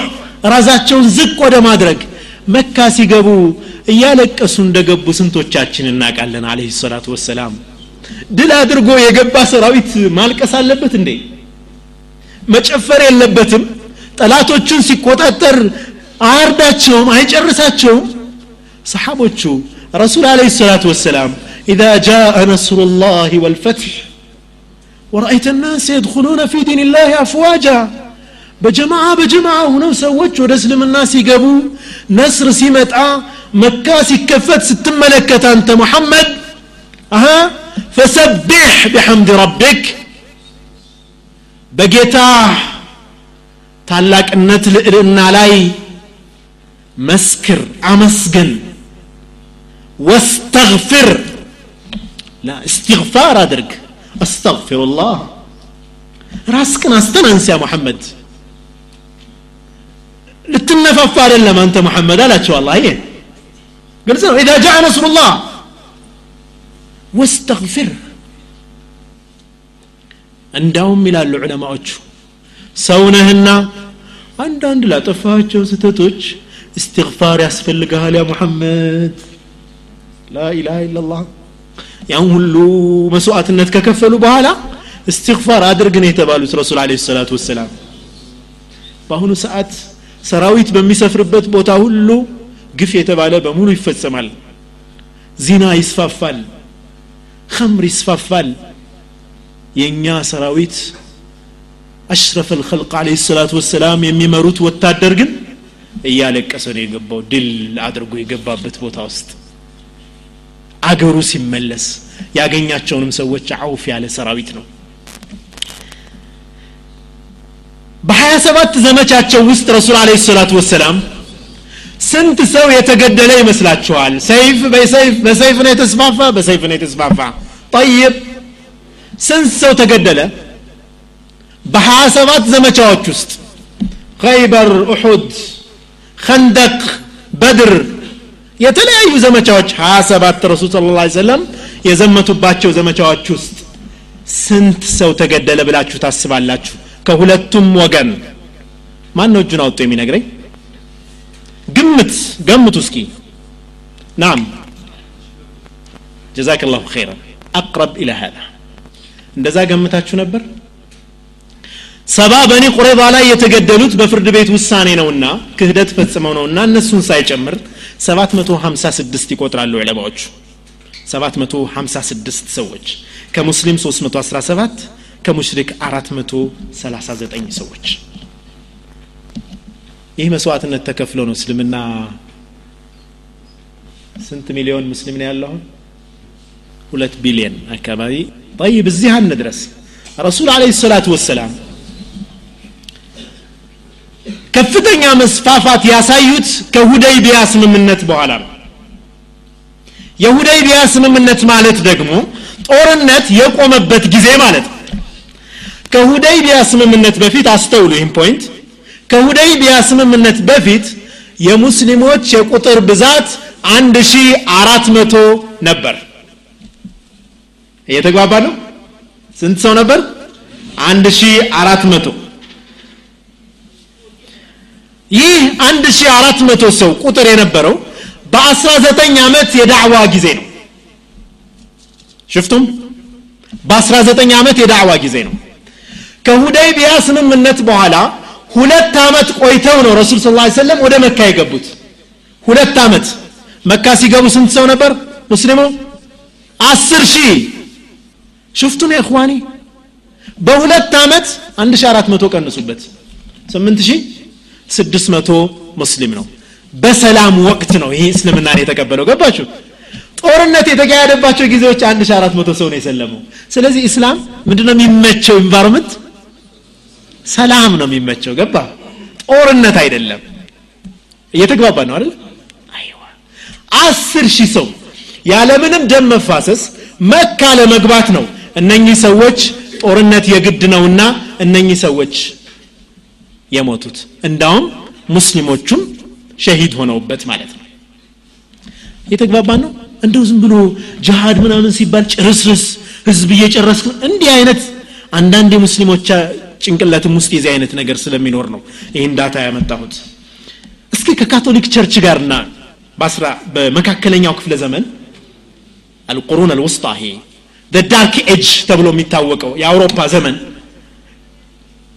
ራሳቸውን 0.53 1.05
ዝቅ 1.15 1.35
ወደ 1.45 1.55
ማድረግ። 1.67 1.99
መካ 2.55 2.77
ሲገቡ 2.95 3.27
እያለቀሱ 3.91 4.55
እንደገቡ 4.65 5.05
ስንቶቻችን 5.17 5.85
እናውቃለን 5.91 6.45
አለህ 6.51 6.69
ሰላቱ 6.79 7.05
ወሰላም 7.15 7.53
ድል 8.37 8.51
አድርጎ 8.59 8.89
የገባ 9.01 9.35
ሰራዊት 9.51 9.89
ማልቀስ 10.17 10.53
አለበት 10.59 10.93
እንዴ 10.99 11.09
መጨፈር 12.53 13.01
የለበትም 13.07 13.63
ጠላቶቹን 14.19 14.81
ሲቆጣጠር 14.87 15.57
አያርዳቸውም 16.27 17.09
አይጨርሳቸውም 17.15 18.05
ሰሓቦቹ 18.85 19.41
ረሱል 20.01 20.25
አለህ 20.31 20.49
ሰላት 20.57 20.83
ወሰላም 20.91 21.31
ኢዛ 21.71 21.83
ጃአ 22.07 22.35
ነስሩ 22.51 22.79
ላህ 23.01 23.31
ወልፈትሕ 23.43 23.93
ወረአይተ 25.13 25.47
ናስ 25.59 25.85
የድኩሉነ 25.93 26.41
ፊ 26.51 26.63
ዲን 26.67 26.81
ላህ 26.93 27.11
አፍዋጃ 27.23 27.67
በጀማዓ 28.61 29.05
በጀማዓ 29.19 29.59
ሁነው 29.73 29.91
ሰዎች 30.03 30.35
ወደ 30.43 30.53
እስልምና 30.59 30.97
ሲገቡ 31.11 31.43
ነስር 32.17 32.47
ሲመጣ 32.59 32.93
መካ 33.61 33.87
ሲከፈት 34.09 34.61
ስትመለከት 34.69 35.43
አንተ 35.51 35.75
ሙሐመድ 35.81 36.27
أها 37.12 37.38
فسبح 37.96 38.86
بحمد 38.94 39.28
ربك 39.42 39.82
بقيتا 41.72 42.28
ታላቅነት 43.88 44.64
ልዕልና 44.74 45.18
ላይ 45.36 45.52
መስክር 46.96 47.60
አመስግን 47.90 48.50
ወስተግፍር 49.98 51.08
ላ 52.48 52.54
እስትግፋር 52.68 53.36
አድርግ 53.42 53.70
አስተግፊሩላህ 54.24 55.16
ራስቅን 56.56 56.92
አስተናንስ 57.00 57.46
ያ 57.52 57.56
ሙሐመድ 57.64 58.00
ልትነፋፋ 60.44 61.14
አይደለም 61.26 61.58
አንተ 61.64 61.76
ሙሐመድ 61.88 62.20
አላቸው 62.26 62.54
አላ 62.60 62.70
ይሄ 62.80 62.88
ግልጽ 64.06 64.22
ነው 64.30 64.38
ኢዛ 64.42 64.50
ጃ 64.64 64.68
ነስሩላህ 64.86 65.28
ወስተግፊር። 67.17 67.89
እንዳውም 70.53 71.01
ይላሉ 71.09 71.31
ዑለማዎቹ 71.39 71.87
ሰውነህና 72.85 73.47
አንዳንድ 74.45 74.83
ላጠፋቸው 74.91 75.61
ስተቶች 75.71 76.19
እስትግፋር 76.79 77.37
ያስፈልግሃል 77.45 78.15
ያ 78.17 78.23
ሙሐመድ። 78.29 79.15
ላኢላሃ 80.35 80.77
ኢላላህ 80.87 81.21
ያን 82.11 82.27
ሁሉ 82.35 82.55
መስዋዕትነት 83.13 83.69
ከከፈሉ 83.75 84.13
በኋላ 84.23 84.47
እስትግፋር 85.11 85.61
አድርግ 85.69 85.95
ነው 86.01 86.09
የተባሉት 86.09 86.51
ረሱል 86.59 86.77
አለ 86.81 86.97
ሰላቱ 87.05 87.29
ወሰላም። 87.37 87.69
በአሁኑ 89.09 89.31
ሰዓት 89.43 89.71
ሰራዊት 90.23 90.69
በሚሰፍርበት 90.75 91.45
ቦታ 91.53 91.71
ሁሉ 91.83 92.09
ግፍ 92.79 92.91
የተባለ 92.97 93.33
በሙሉ 93.45 93.67
ይፈጸማል። 93.75 94.27
ዚና 95.37 95.63
ይስፋፋል 95.79 96.37
ከምር 97.47 97.85
ይስፋፋል 97.89 98.49
የእኛ 99.75 100.05
ሰራዊት 100.29 100.75
አሽረፍ 102.09 102.49
ልከልቅ 102.59 102.91
አለ 102.99 103.09
ሰላቱ 103.23 103.51
ወሰላም 103.59 104.01
የሚመሩት 104.07 104.57
ወታደር 104.65 105.13
ግን 105.19 105.31
እያለቀሰ 106.09 106.65
ነው 106.75 106.81
የገባው 106.83 107.19
ድል 107.31 107.47
አድርጎ 107.87 108.11
የገባበት 108.19 108.75
ቦታ 108.83 108.97
ውስጥ። 109.09 109.29
አገሩ 110.83 111.17
ሲመለስ 111.29 111.85
ያገኛቸውንም 112.39 113.11
ሰዎች 113.19 113.47
አውፍ 113.57 113.83
ያለ 113.91 114.05
ሰራዊት 114.15 114.49
ነው። 114.57 114.65
በሀያ 118.03 118.33
ሰባት 118.45 118.73
ዘመቻቸው 118.85 119.41
ውስጥ 119.49 119.67
ረሱል 119.77 119.95
አለ 120.01 120.11
ሰላቱ 120.25 120.51
ወሰላም 120.59 120.97
ስንት 122.16 122.38
ሰው 122.54 122.66
የተገደለ 122.76 123.30
ይመስላችኋል 123.40 124.14
ሰይፍ 124.28 124.58
በሰይፍ 124.74 125.14
በሰይፍ 125.26 125.56
ነው 125.64 125.70
የተስፋፋ 125.72 126.18
በሰይፍ 126.36 126.62
ነው 126.70 126.76
የተስፋፋ 126.76 127.18
ጠይብ 127.76 128.14
ስንት 129.26 129.50
ሰው 129.62 129.72
ተገደለ 129.80 130.20
በሀያ 131.64 132.04
ሰባት 132.16 132.44
ዘመቻዎች 132.54 133.04
ውስጥ 133.12 133.30
ኸይበር 134.22 134.70
ኡሑድ 134.94 135.28
ከንደቅ 136.18 136.78
በድር 137.40 137.72
የተለያዩ 138.60 139.12
ዘመቻዎች 139.24 139.70
ሀያ 139.80 139.94
ሰባት 140.10 140.40
ረሱል 140.52 140.68
ስለ 140.74 140.90
ላ 140.98 141.04
ሰለም 141.16 141.40
የዘመቱባቸው 141.88 142.70
ዘመቻዎች 142.78 143.24
ውስጥ 143.34 143.54
ስንት 144.42 144.82
ሰው 144.98 145.10
ተገደለ 145.20 145.60
ብላችሁ 145.68 145.98
ታስባላችሁ 146.04 146.74
ከሁለቱም 147.08 147.66
ወገን 147.80 148.10
ማን 149.16 149.32
ነው 149.34 149.40
እጁን 149.44 149.62
አውጥቶ 149.64 149.80
የሚነግረኝ 149.84 150.22
ግምት 151.87 152.13
ገምቱ 152.47 152.75
እስኪ። 152.83 152.95
ናም። 154.21 154.39
ጀዛክ 156.35 156.61
ላሁ 156.71 156.83
ኸይረን። 156.93 157.19
አቅረብ 157.59 157.91
ኢላ 158.01 158.11
ሀዛ። 158.19 158.35
እንደዛ 159.37 159.57
ገምታችሁ 159.71 160.15
ነበር? 160.21 160.41
ሰባ 162.15 162.33
በኒ 162.49 162.65
ቁረይባ 162.75 163.01
ላይ 163.15 163.23
የተገደሉት 163.29 163.93
በፍርድ 163.99 164.27
ቤት 164.35 164.49
ውሳኔ 164.55 164.89
ነውና 164.99 165.25
ክህደት 165.59 165.89
ፈጽመው 165.97 166.33
ነውና 166.37 166.57
እነሱን 166.69 167.01
ሳይጨምር 167.09 167.55
756 168.05 169.33
ይቆጥራሉ 169.35 169.73
ዑለማዎቹ። 169.81 170.19
756 171.07 172.53
ሰዎች 172.57 172.85
ከሙስሊም 173.35 173.77
317 173.83 174.77
ከሙሽሪክ 175.25 175.69
439 175.83 177.49
ሰዎች 177.59 177.85
ይህ 180.17 180.27
መስዋዕትነት 180.33 180.81
ተከፍሎ 180.87 181.19
ነው 181.27 181.35
እስልምና 181.37 181.75
ስንት 184.27 184.47
ሚሊዮን 184.57 184.85
ሙስሊም 184.91 185.15
ነው 185.19 185.25
ያለው 185.27 185.51
ሁለት 186.91 187.15
ቢሊየን 187.23 187.55
አካባቢ። 187.75 188.13
ጠይብ 188.59 188.85
እዚህ 188.91 189.09
አንድረስ። 189.17 189.59
ረሱል 190.25 190.49
አለ 190.53 190.63
ሰላቱ 190.79 191.07
ወሰላም 191.15 191.51
ከፍተኛ 194.55 195.03
መስፋፋት 195.21 195.81
ያሳዩት 195.91 196.47
ከሁደይቢያ 196.73 197.37
ስምምነት 197.53 198.01
በኋላ 198.09 198.31
ነው። 198.43 198.49
የሁደይቢያ 200.23 200.77
ስምምነት 200.93 201.41
ማለት 201.51 201.79
ደግሞ 201.87 202.11
ጦርነት 202.69 203.25
የቆመበት 203.39 204.05
ጊዜ 204.15 204.27
ማለት 204.43 204.65
ነው። 204.69 204.75
ከሁደይቢያ 205.93 206.55
ስምምነት 206.71 207.15
በፊት 207.23 207.47
አስተውሉ 207.53 207.91
ይህም 207.97 208.11
ፖይንት 208.17 208.43
ከሁደይቢያ 209.09 209.73
ስምምነት 209.89 210.37
በፊት 210.49 210.85
የሙስሊሞች 211.39 212.23
የቁጥር 212.35 212.77
ብዛት 212.89 213.27
አንድ 213.75 213.95
ሺ 214.09 214.13
አራት 214.57 214.85
መቶ 214.95 215.13
ነበር። 215.67 215.95
እየተግባባ 217.87 218.33
ነው? 218.45 218.53
ስንት 219.35 219.57
ሰው 219.63 219.73
ነበር? 219.79 219.99
አንድ 220.87 221.05
ሺ 221.11 221.21
አራት 221.59 221.83
መቶ። 221.91 222.05
ይህ 225.11 225.35
አንድ 225.67 225.85
ሺ 225.97 226.09
አራት 226.15 226.39
መቶ 226.47 226.63
ሰው 226.79 226.91
ቁጥር 227.03 227.25
የነበረው 227.31 227.75
በአስራ 228.33 228.69
ዘጠኝ 228.85 229.13
ዓመት 229.27 229.49
የዳዕዋ 229.59 229.95
ጊዜ 230.15 230.27
ነው። 230.39 230.45
ሽፍቱም 232.29 232.63
በአስራ 233.63 233.95
ዘጠኝ 234.07 234.31
ዓመት 234.39 234.57
የዳዕዋ 234.61 234.91
ጊዜ 235.05 235.15
ነው። 235.27 235.35
ከሁደይቢያ 236.25 236.89
ስምምነት 237.07 237.59
በኋላ 237.67 237.95
ሁለት 238.57 238.95
ዓመት 239.05 239.27
ቆይተው 239.39 239.77
ነው 239.85 239.91
ረሱል 239.99 240.19
ስ 240.19 240.27
ሰለም 240.57 240.79
ወደ 240.85 240.95
መካ 241.03 241.19
የገቡት። 241.29 241.65
ሁለት 242.43 242.75
ዓመት 242.85 243.05
መካ 243.65 243.85
ሲገቡ 244.01 244.25
ስንት 244.35 244.49
ሰው 244.55 244.65
ነበር? 244.71 244.91
ሙስሊሙ 245.31 245.59
አስር 246.59 247.03
ሺህ። 247.13 247.37
ሽፍቱም 248.55 248.91
የእኽዋኒ 248.95 249.31
በሁለት 250.47 250.93
ዓመት 251.01 251.27
አንድ 251.61 251.73
ሺ 251.79 251.85
አራት 251.91 252.07
መቶ 252.13 252.23
ቀንሱበት 252.33 252.81
ስምንት 253.53 253.79
ሺህ 253.87 253.99
ስድስት 254.69 255.07
መቶ 255.15 255.29
ሙስሊም 255.81 256.11
ነው። 256.17 256.25
በሰላም 256.73 257.35
ወቅት 257.49 257.71
ነው 257.81 257.89
ይሄ 257.95 258.03
እስልምናን 258.15 258.57
የተቀበለው። 258.61 259.05
ገባችሁ? 259.09 259.45
ጦርነት 260.21 260.67
የተካሄደባቸው 260.71 261.45
ጊዜዎች 261.53 261.81
አንድ 261.89 262.01
ሺ 262.07 262.13
አራት 262.17 262.33
መቶ 262.39 262.49
ሰው 262.59 262.67
ነው 262.71 262.77
የሰለመው። 262.79 263.19
ስለዚህ 263.55 263.81
ኢስላም 263.89 264.17
ምንድነው 264.49 264.73
የሚመቸው? 264.77 265.35
environment 265.43 265.89
ሰላም 267.27 267.71
ነው 267.79 267.87
የሚመቸው። 267.89 268.33
ገባ? 268.39 268.55
ጦርነት 269.29 269.77
አይደለም። 269.83 270.21
እየተግባባ 271.33 271.77
ነው 271.87 271.95
አይደል? 271.97 272.11
أيوا! 272.77 272.99
አስር 273.81 274.25
ሺህ 274.35 274.49
ሰው 274.55 274.67
ያለምንም 275.25 275.83
ደም 275.91 276.05
መፋሰስ 276.11 276.61
መካ 277.11 277.41
ለመግባት 277.59 278.07
ነው። 278.15 278.25
እነኚህ 278.55 278.95
ሰዎች 279.05 279.39
ጦርነት 279.81 280.25
የግድ 280.33 280.61
ነውና 280.73 281.01
እነኚህ 281.43 281.77
ሰዎች 281.85 282.13
የሞቱት። 283.51 283.97
እንዳውም 284.27 284.65
ሙስሊሞቹም 285.09 285.81
ሸሂድ 286.39 286.73
ሆነውበት 286.79 287.21
ማለት 287.29 287.51
ነው። 287.57 287.63
የተግባባን 289.11 289.59
ነው? 289.65 289.71
እንደው 290.03 290.23
ዝም 290.29 290.39
ብሎ 290.43 290.53
ጅሃድ 291.05 291.37
ምናምን 291.43 291.71
ሲባል 291.77 292.03
ጭርስርስ 292.13 292.63
ህዝብ 293.07 293.29
እየጨረስ 293.35 293.79
እንዲህ 294.07 294.29
አይነት 294.33 294.59
አንዳንድ 295.13 295.51
የሙስሊሞች 295.55 296.07
ጭንቅላትም 296.61 297.15
ውስጥ 297.19 297.31
የዚህ 297.35 297.49
አይነት 297.53 297.71
ነገር 297.79 297.97
ስለሚኖር 298.03 298.47
ነው 298.53 298.61
ይህን 298.95 299.13
data 299.19 299.45
ያመጣሁት። 299.45 299.93
እስኪ 300.93 301.15
ከ 301.19 301.28
Catholic 301.28 301.65
church 301.73 301.95
ጋርና 302.05 302.33
በመካከለኛው 303.55 304.33
ክፍለ 304.37 304.53
ዘመን 304.61 304.83
القرون 306.09 306.51
الوسطى 306.55 306.85
ይሄ 306.97 307.05
Dark 307.89 308.15
Age 308.33 308.47
ተብሎ 308.67 308.87
የሚታወቀው 308.93 309.51
የአውሮፓ 309.61 309.99
ዘመን 310.13 310.35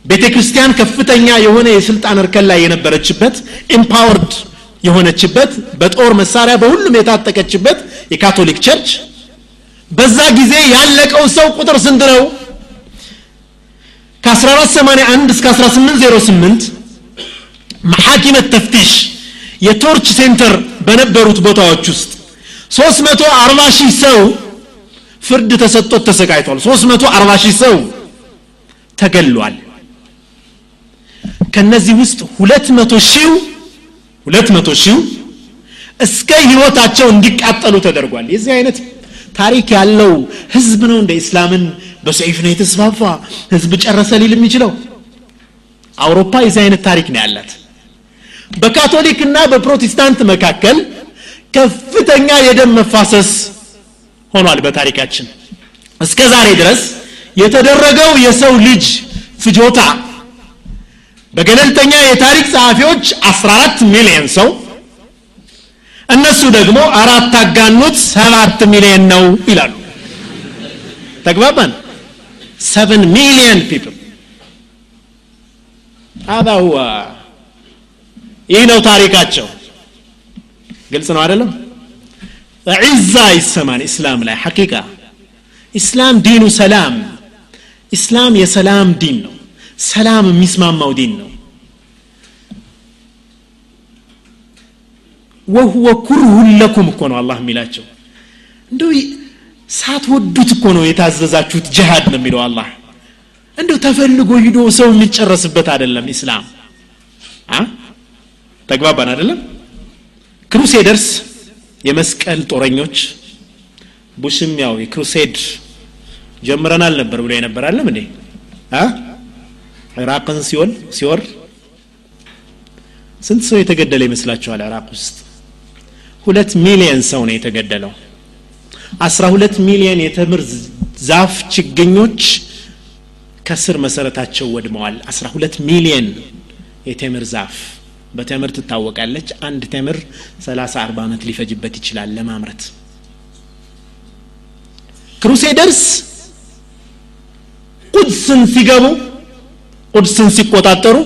ቤተ 0.05 0.25
ክርስቲያን 0.35 0.73
ከፍተኛ 0.79 1.29
የሆነ 1.45 1.69
የስልጣን 1.75 2.19
እርከን 2.23 2.47
ላይ 2.51 2.59
የነበረችበት 2.65 3.35
empowered 3.77 4.33
የሆነችበት 4.85 5.51
በጦር 5.81 6.13
መሳሪያ 6.21 6.55
በሁሉም 6.63 6.95
የታጠቀችበት 6.99 7.79
የ 8.13 8.22
Catholic 8.22 8.59
church 8.67 8.89
በዛ 9.91 10.19
ጊዜ 10.39 10.55
ያለቀው 10.75 11.25
ሰው 11.37 11.47
ቁጥር 11.59 11.77
ስንት 11.85 12.03
ነው 12.11 12.21
ከ1481 14.23 15.33
እስከ 15.35 15.47
1808 15.55 16.69
محاكم 17.93 18.47
التفتيش 18.55 18.91
የ 19.67 19.76
torture 19.76 20.07
center 20.19 20.55
በነበሩት 20.87 21.39
ቦታዎች 21.47 21.85
ውስጥ 21.93 22.11
340 22.77 23.65
ሺህ 23.79 23.91
ሰው 24.03 24.19
ፍርድ 25.23 25.51
ተሰጥቶት 25.63 26.03
ተሰቃይቷል። 26.09 26.59
340 26.67 27.39
ሺህ 27.43 27.55
ሰው 27.63 27.75
ተገሏል። 28.99 29.57
ከነዚህ 31.55 31.95
ውስጥ 32.03 32.21
200 32.41 33.01
ሺው 33.09 33.33
200 34.27 34.77
ሺው 34.83 34.99
እስከነ 36.01 36.31
ህይወታቸው 36.45 37.09
እንዲቃጠሉ 37.15 37.75
ተደርጓል። 37.87 38.27
የዚህ 38.35 38.53
አይነት 38.57 38.77
ታሪክ 39.39 39.69
ያለው 39.77 40.13
ህዝብ 40.55 40.81
ነው 40.91 40.99
እንደ 41.03 41.13
እስላምን 41.23 41.65
በሰይፍ 42.03 42.37
ነው 42.45 42.51
የተስፋፋ። 42.53 43.01
ህዝብ 43.53 43.73
ጨረሰ 43.85 44.11
ሊል 44.23 44.33
የሚችለው? 44.37 44.71
አውሮፓ 45.99 46.33
የዚህ 46.45 46.61
አይነት 46.65 46.83
ታሪክ 46.89 47.07
ነው 47.15 47.21
ያላት። 47.23 47.51
በካቶሊክና 48.61 49.37
በፕሮቴስታንት 49.51 50.21
መካከል 50.31 50.77
ከፍተኛ 51.57 52.29
የደም 52.47 52.71
መፋሰስ 52.79 53.31
ሆኗል 54.35 54.59
በታሪካችን። 54.65 55.27
እስከ 56.01 56.21
ዛሬ 56.35 56.49
ድረስ 56.61 56.81
የተደረገው 57.41 58.11
የሰው 58.25 58.55
ልጅ 58.67 58.85
ፍጆታ 59.43 59.81
በገለልተኛ 61.33 61.93
የታሪክ 62.03 62.47
ጸሐፊዎች 62.55 63.05
14 63.29 63.85
ሚሊዮን 63.93 64.27
ሰው 64.37 64.49
እነሱ 66.09 66.41
ደግሞ 66.57 66.79
አራት 67.01 67.35
አጋኑት 67.43 67.97
ሰባት 68.09 68.61
ሚሊዮን 68.73 69.05
ነው 69.13 69.23
ይላሉ። 69.51 69.73
ተግባባን 71.27 71.73
ሰቨን 72.72 73.04
ሚሊዮን 73.18 73.60
ፒፕል 73.70 73.96
هذا 76.16 76.54
هو 76.62 76.76
ይህ 78.54 78.64
ነው 78.70 78.80
ታሪካቸው 78.90 79.48
ግልጽ 80.94 81.08
ነው 81.16 81.22
አይደለም 81.24 81.50
ዒዛ 82.84 83.16
ይሰማን 83.38 83.82
ኢስላም 83.88 84.20
ላይ 84.28 84.36
ሐቂቃ 84.44 84.74
ኢስላም 85.74 86.16
ዲኑ 86.28 86.44
ሰላም 86.60 86.94
ኢስላም 87.92 88.34
የሰላም 88.42 88.88
ዲን 89.02 89.18
ነው 89.26 89.34
ሰላም 89.92 90.26
የሚስማማው 90.32 90.92
ዲን 91.00 91.12
ነው 91.22 91.30
ወሁወ 95.48 95.88
ኩርሁን 96.08 96.48
ለኩም 96.62 96.88
እኮ 96.94 97.02
ነው 97.12 97.18
አላህ 97.22 97.38
የሚላቸው 97.42 97.86
እንደው 98.72 98.92
ሳትወዱት 99.71 100.51
እኮ 100.55 100.65
ነው 100.77 100.85
የታዘዛችሁት 100.87 101.67
ጅሃድ 101.77 102.05
ነው 102.13 102.19
የሚለው 102.21 102.41
አላህ። 102.47 102.69
እንደው 103.59 103.79
ተፈልጎ 103.85 104.31
ሂዶ 104.45 104.59
ሰው 104.79 104.89
የሚጨረስበት 104.93 105.69
አይደለም 105.75 106.07
ኢስላም። 106.13 106.45
ተግባባን 108.69 109.09
አይደለም? 109.13 109.39
ክሩሴደርስ 110.51 111.07
የመስቀል 111.81 112.41
ጦረኞች 112.51 112.97
ቡሽም 114.17 114.53
ያው 114.63 114.75
የክሩሴድ 114.83 115.35
ጀምረናል 116.47 116.95
ነበር 117.01 117.19
ብሎ 117.25 117.33
የነበር 117.37 117.65
አለም 117.71 117.87
እንዴ? 117.91 118.01
ኢራቅን 120.01 120.39
ሲወል 120.49 120.71
ሲወር 120.97 121.21
ስንት 123.21 123.43
ሰው 123.49 123.59
የተገደለ 123.61 124.03
ይመስላችኋል 124.09 124.61
ኢራቅ 124.67 124.87
ውስጥ? 124.95 125.17
ሁለት 126.27 126.51
ሚሊየን 126.65 127.03
ሰው 127.11 127.23
ነው 127.29 127.35
የተገደለው 127.37 127.93
አስራ 128.99 129.25
ሁለት 129.35 129.55
ሚሊየን 129.67 130.01
የተምር 130.05 130.41
ዛፍ 131.03 131.35
ችግኞች 131.55 132.23
ከስር 133.47 133.77
መሰረታቸው 133.85 134.47
ወድመዋል። 134.55 134.97
አስራ 135.11 135.27
ሁለት 135.35 135.55
ሚሊየን 135.69 136.09
የቴምር 136.89 137.25
ዛፍ 137.33 137.55
በተምር 138.15 138.51
ትታወቃለች። 138.57 139.29
አንድ 139.49 139.63
ተምር 139.73 139.97
30 140.45 140.79
40 140.83 141.03
ዓመት 141.05 141.23
ሊፈጅበት 141.29 141.75
ይችላል 141.81 142.11
ለማምረት። 142.17 142.63
ክሩሴደርስ 145.23 145.81
ቁድስን 147.95 148.43
ሲገቡ 148.53 148.85
ቁድስን 149.95 150.29
ሲቆጣጠሩ 150.37 150.97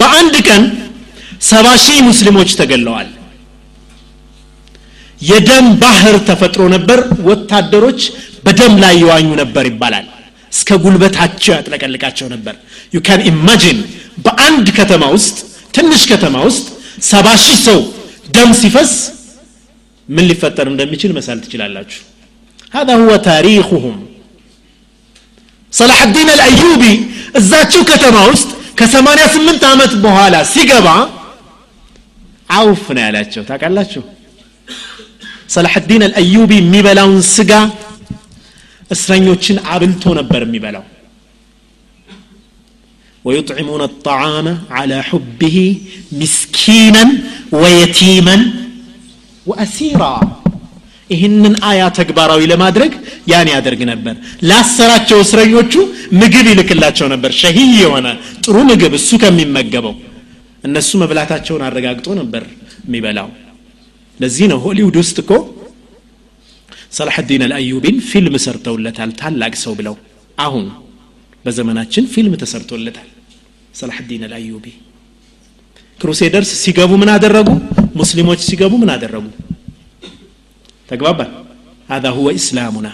በአንድ 0.00 0.34
ቀን 0.48 0.62
ሰባ 1.48 1.66
ሺህ 1.84 1.98
ሙስሊሞች 2.08 2.50
ተገለዋል 2.60 3.08
የደም 5.23 5.67
ባህር 5.81 6.15
ተፈጥሮ 6.29 6.63
ነበር 6.75 6.99
ወታደሮች 7.29 8.01
በደም 8.45 8.73
ላይ 8.83 8.93
ይዋኙ 9.01 9.29
ነበር 9.41 9.65
ይባላል 9.71 10.05
እስከ 10.53 10.77
ጉልበታቸው 10.83 11.53
ያጥለቀልቃቸው 11.57 12.27
ነበር 12.35 12.55
ዩ 12.95 12.99
ካን 13.07 13.21
ኢማጂን 13.31 13.79
በአንድ 14.25 14.67
ከተማ 14.79 15.03
ውስጥ 15.15 15.37
ትንሽ 15.75 16.03
ከተማ 16.11 16.35
ውስጥ 16.49 16.65
ሰባ 17.09 17.27
ሺህ 17.43 17.59
ሰው 17.67 17.79
ደም 18.35 18.51
ሲፈስ 18.61 18.93
ምን 20.09 20.25
ሊፈጠር 20.31 20.67
እንደሚችል 20.73 21.13
መሳል 21.19 21.39
ትችላላችሁ 21.45 22.01
هذا 22.71 22.93
هو 23.01 23.11
تاريخهم 23.31 23.95
صلاح 25.73 25.99
الدين 26.07 26.29
الأيوبي 26.37 26.93
እዛችው 27.39 27.81
ከተማ 27.91 28.17
ውስጥ 28.31 28.49
ከ88 28.79 29.63
ዓመት 29.71 29.91
በኋላ 30.03 30.35
ሲገባ 30.53 30.87
አውፍ 32.49 32.83
ነው 32.95 33.01
ያላቸው 33.05 33.41
ታውቃላችሁ 33.49 34.03
ሰላሐዲን 35.55 36.03
አልአዩቢ 36.07 36.51
የሚበላውን 36.59 37.19
ስጋ 37.35 37.51
እስረኞችን 38.95 39.57
አብልቶ 39.73 40.03
ነበር 40.21 40.41
የሚበላው 40.47 40.85
ويطعمون 43.25 43.81
الطعام 43.91 44.47
على 44.77 44.97
حبه 45.09 45.57
مسكينا 46.21 47.03
ويتيما 47.61 48.35
وأسيرا 49.49 50.15
ይህንን 51.13 51.53
አያ 51.69 51.81
ተግባራዊ 51.99 52.41
ለማድረግ 52.51 52.91
ያን 53.31 53.47
ያደርግ 53.53 53.81
ነበር 53.91 54.15
ላሰራቸው 54.49 55.19
እስረኞቹ 55.25 55.73
ምግብ 56.21 56.45
ይልክላቸው 56.51 57.07
ነበር 57.13 57.31
ሸሂ 57.41 57.57
የሆነ 57.83 58.07
ጥሩ 58.43 58.55
ምግብ 58.69 58.93
እሱ 58.99 59.09
ከሚመገበው 59.23 59.95
እነሱ 60.67 60.89
መብላታቸውን 61.03 61.63
አረጋግጦ 61.67 62.07
ነበር 62.21 62.43
የሚበላው 62.87 63.29
ለዚህ 64.17 64.45
ነው 64.51 64.59
ሆሊውድ 64.65 64.95
ውስጥ 65.01 65.17
እኮ 65.23 65.31
ሰላሐዲን 66.97 67.41
አልአዩቢን 67.47 67.97
ፊልም 68.09 68.35
ሰርተውለታል 68.45 69.11
ታላቅ 69.21 69.53
ሰው 69.63 69.73
ብለው 69.79 69.95
አሁን 70.37 70.65
በዘመናችን 71.45 72.05
ፊልም 72.13 72.33
ተሰርቶለታል 72.41 73.09
ሰላሐዲን 73.73 74.23
አልአዩቢ 74.27 74.65
ክሩሴደርስ 75.99 76.51
ሲገቡ 76.63 76.91
ምን 77.01 77.09
አደረጉ 77.15 77.49
ሙስሊሞች 78.01 78.41
ሲገቡ 78.49 78.73
ምን 78.83 78.91
አደረጉ 78.95 79.25
ተግባባል 80.89 81.31
هذا 81.89 82.09
هو 82.17 82.27
اسلامنا 82.39 82.93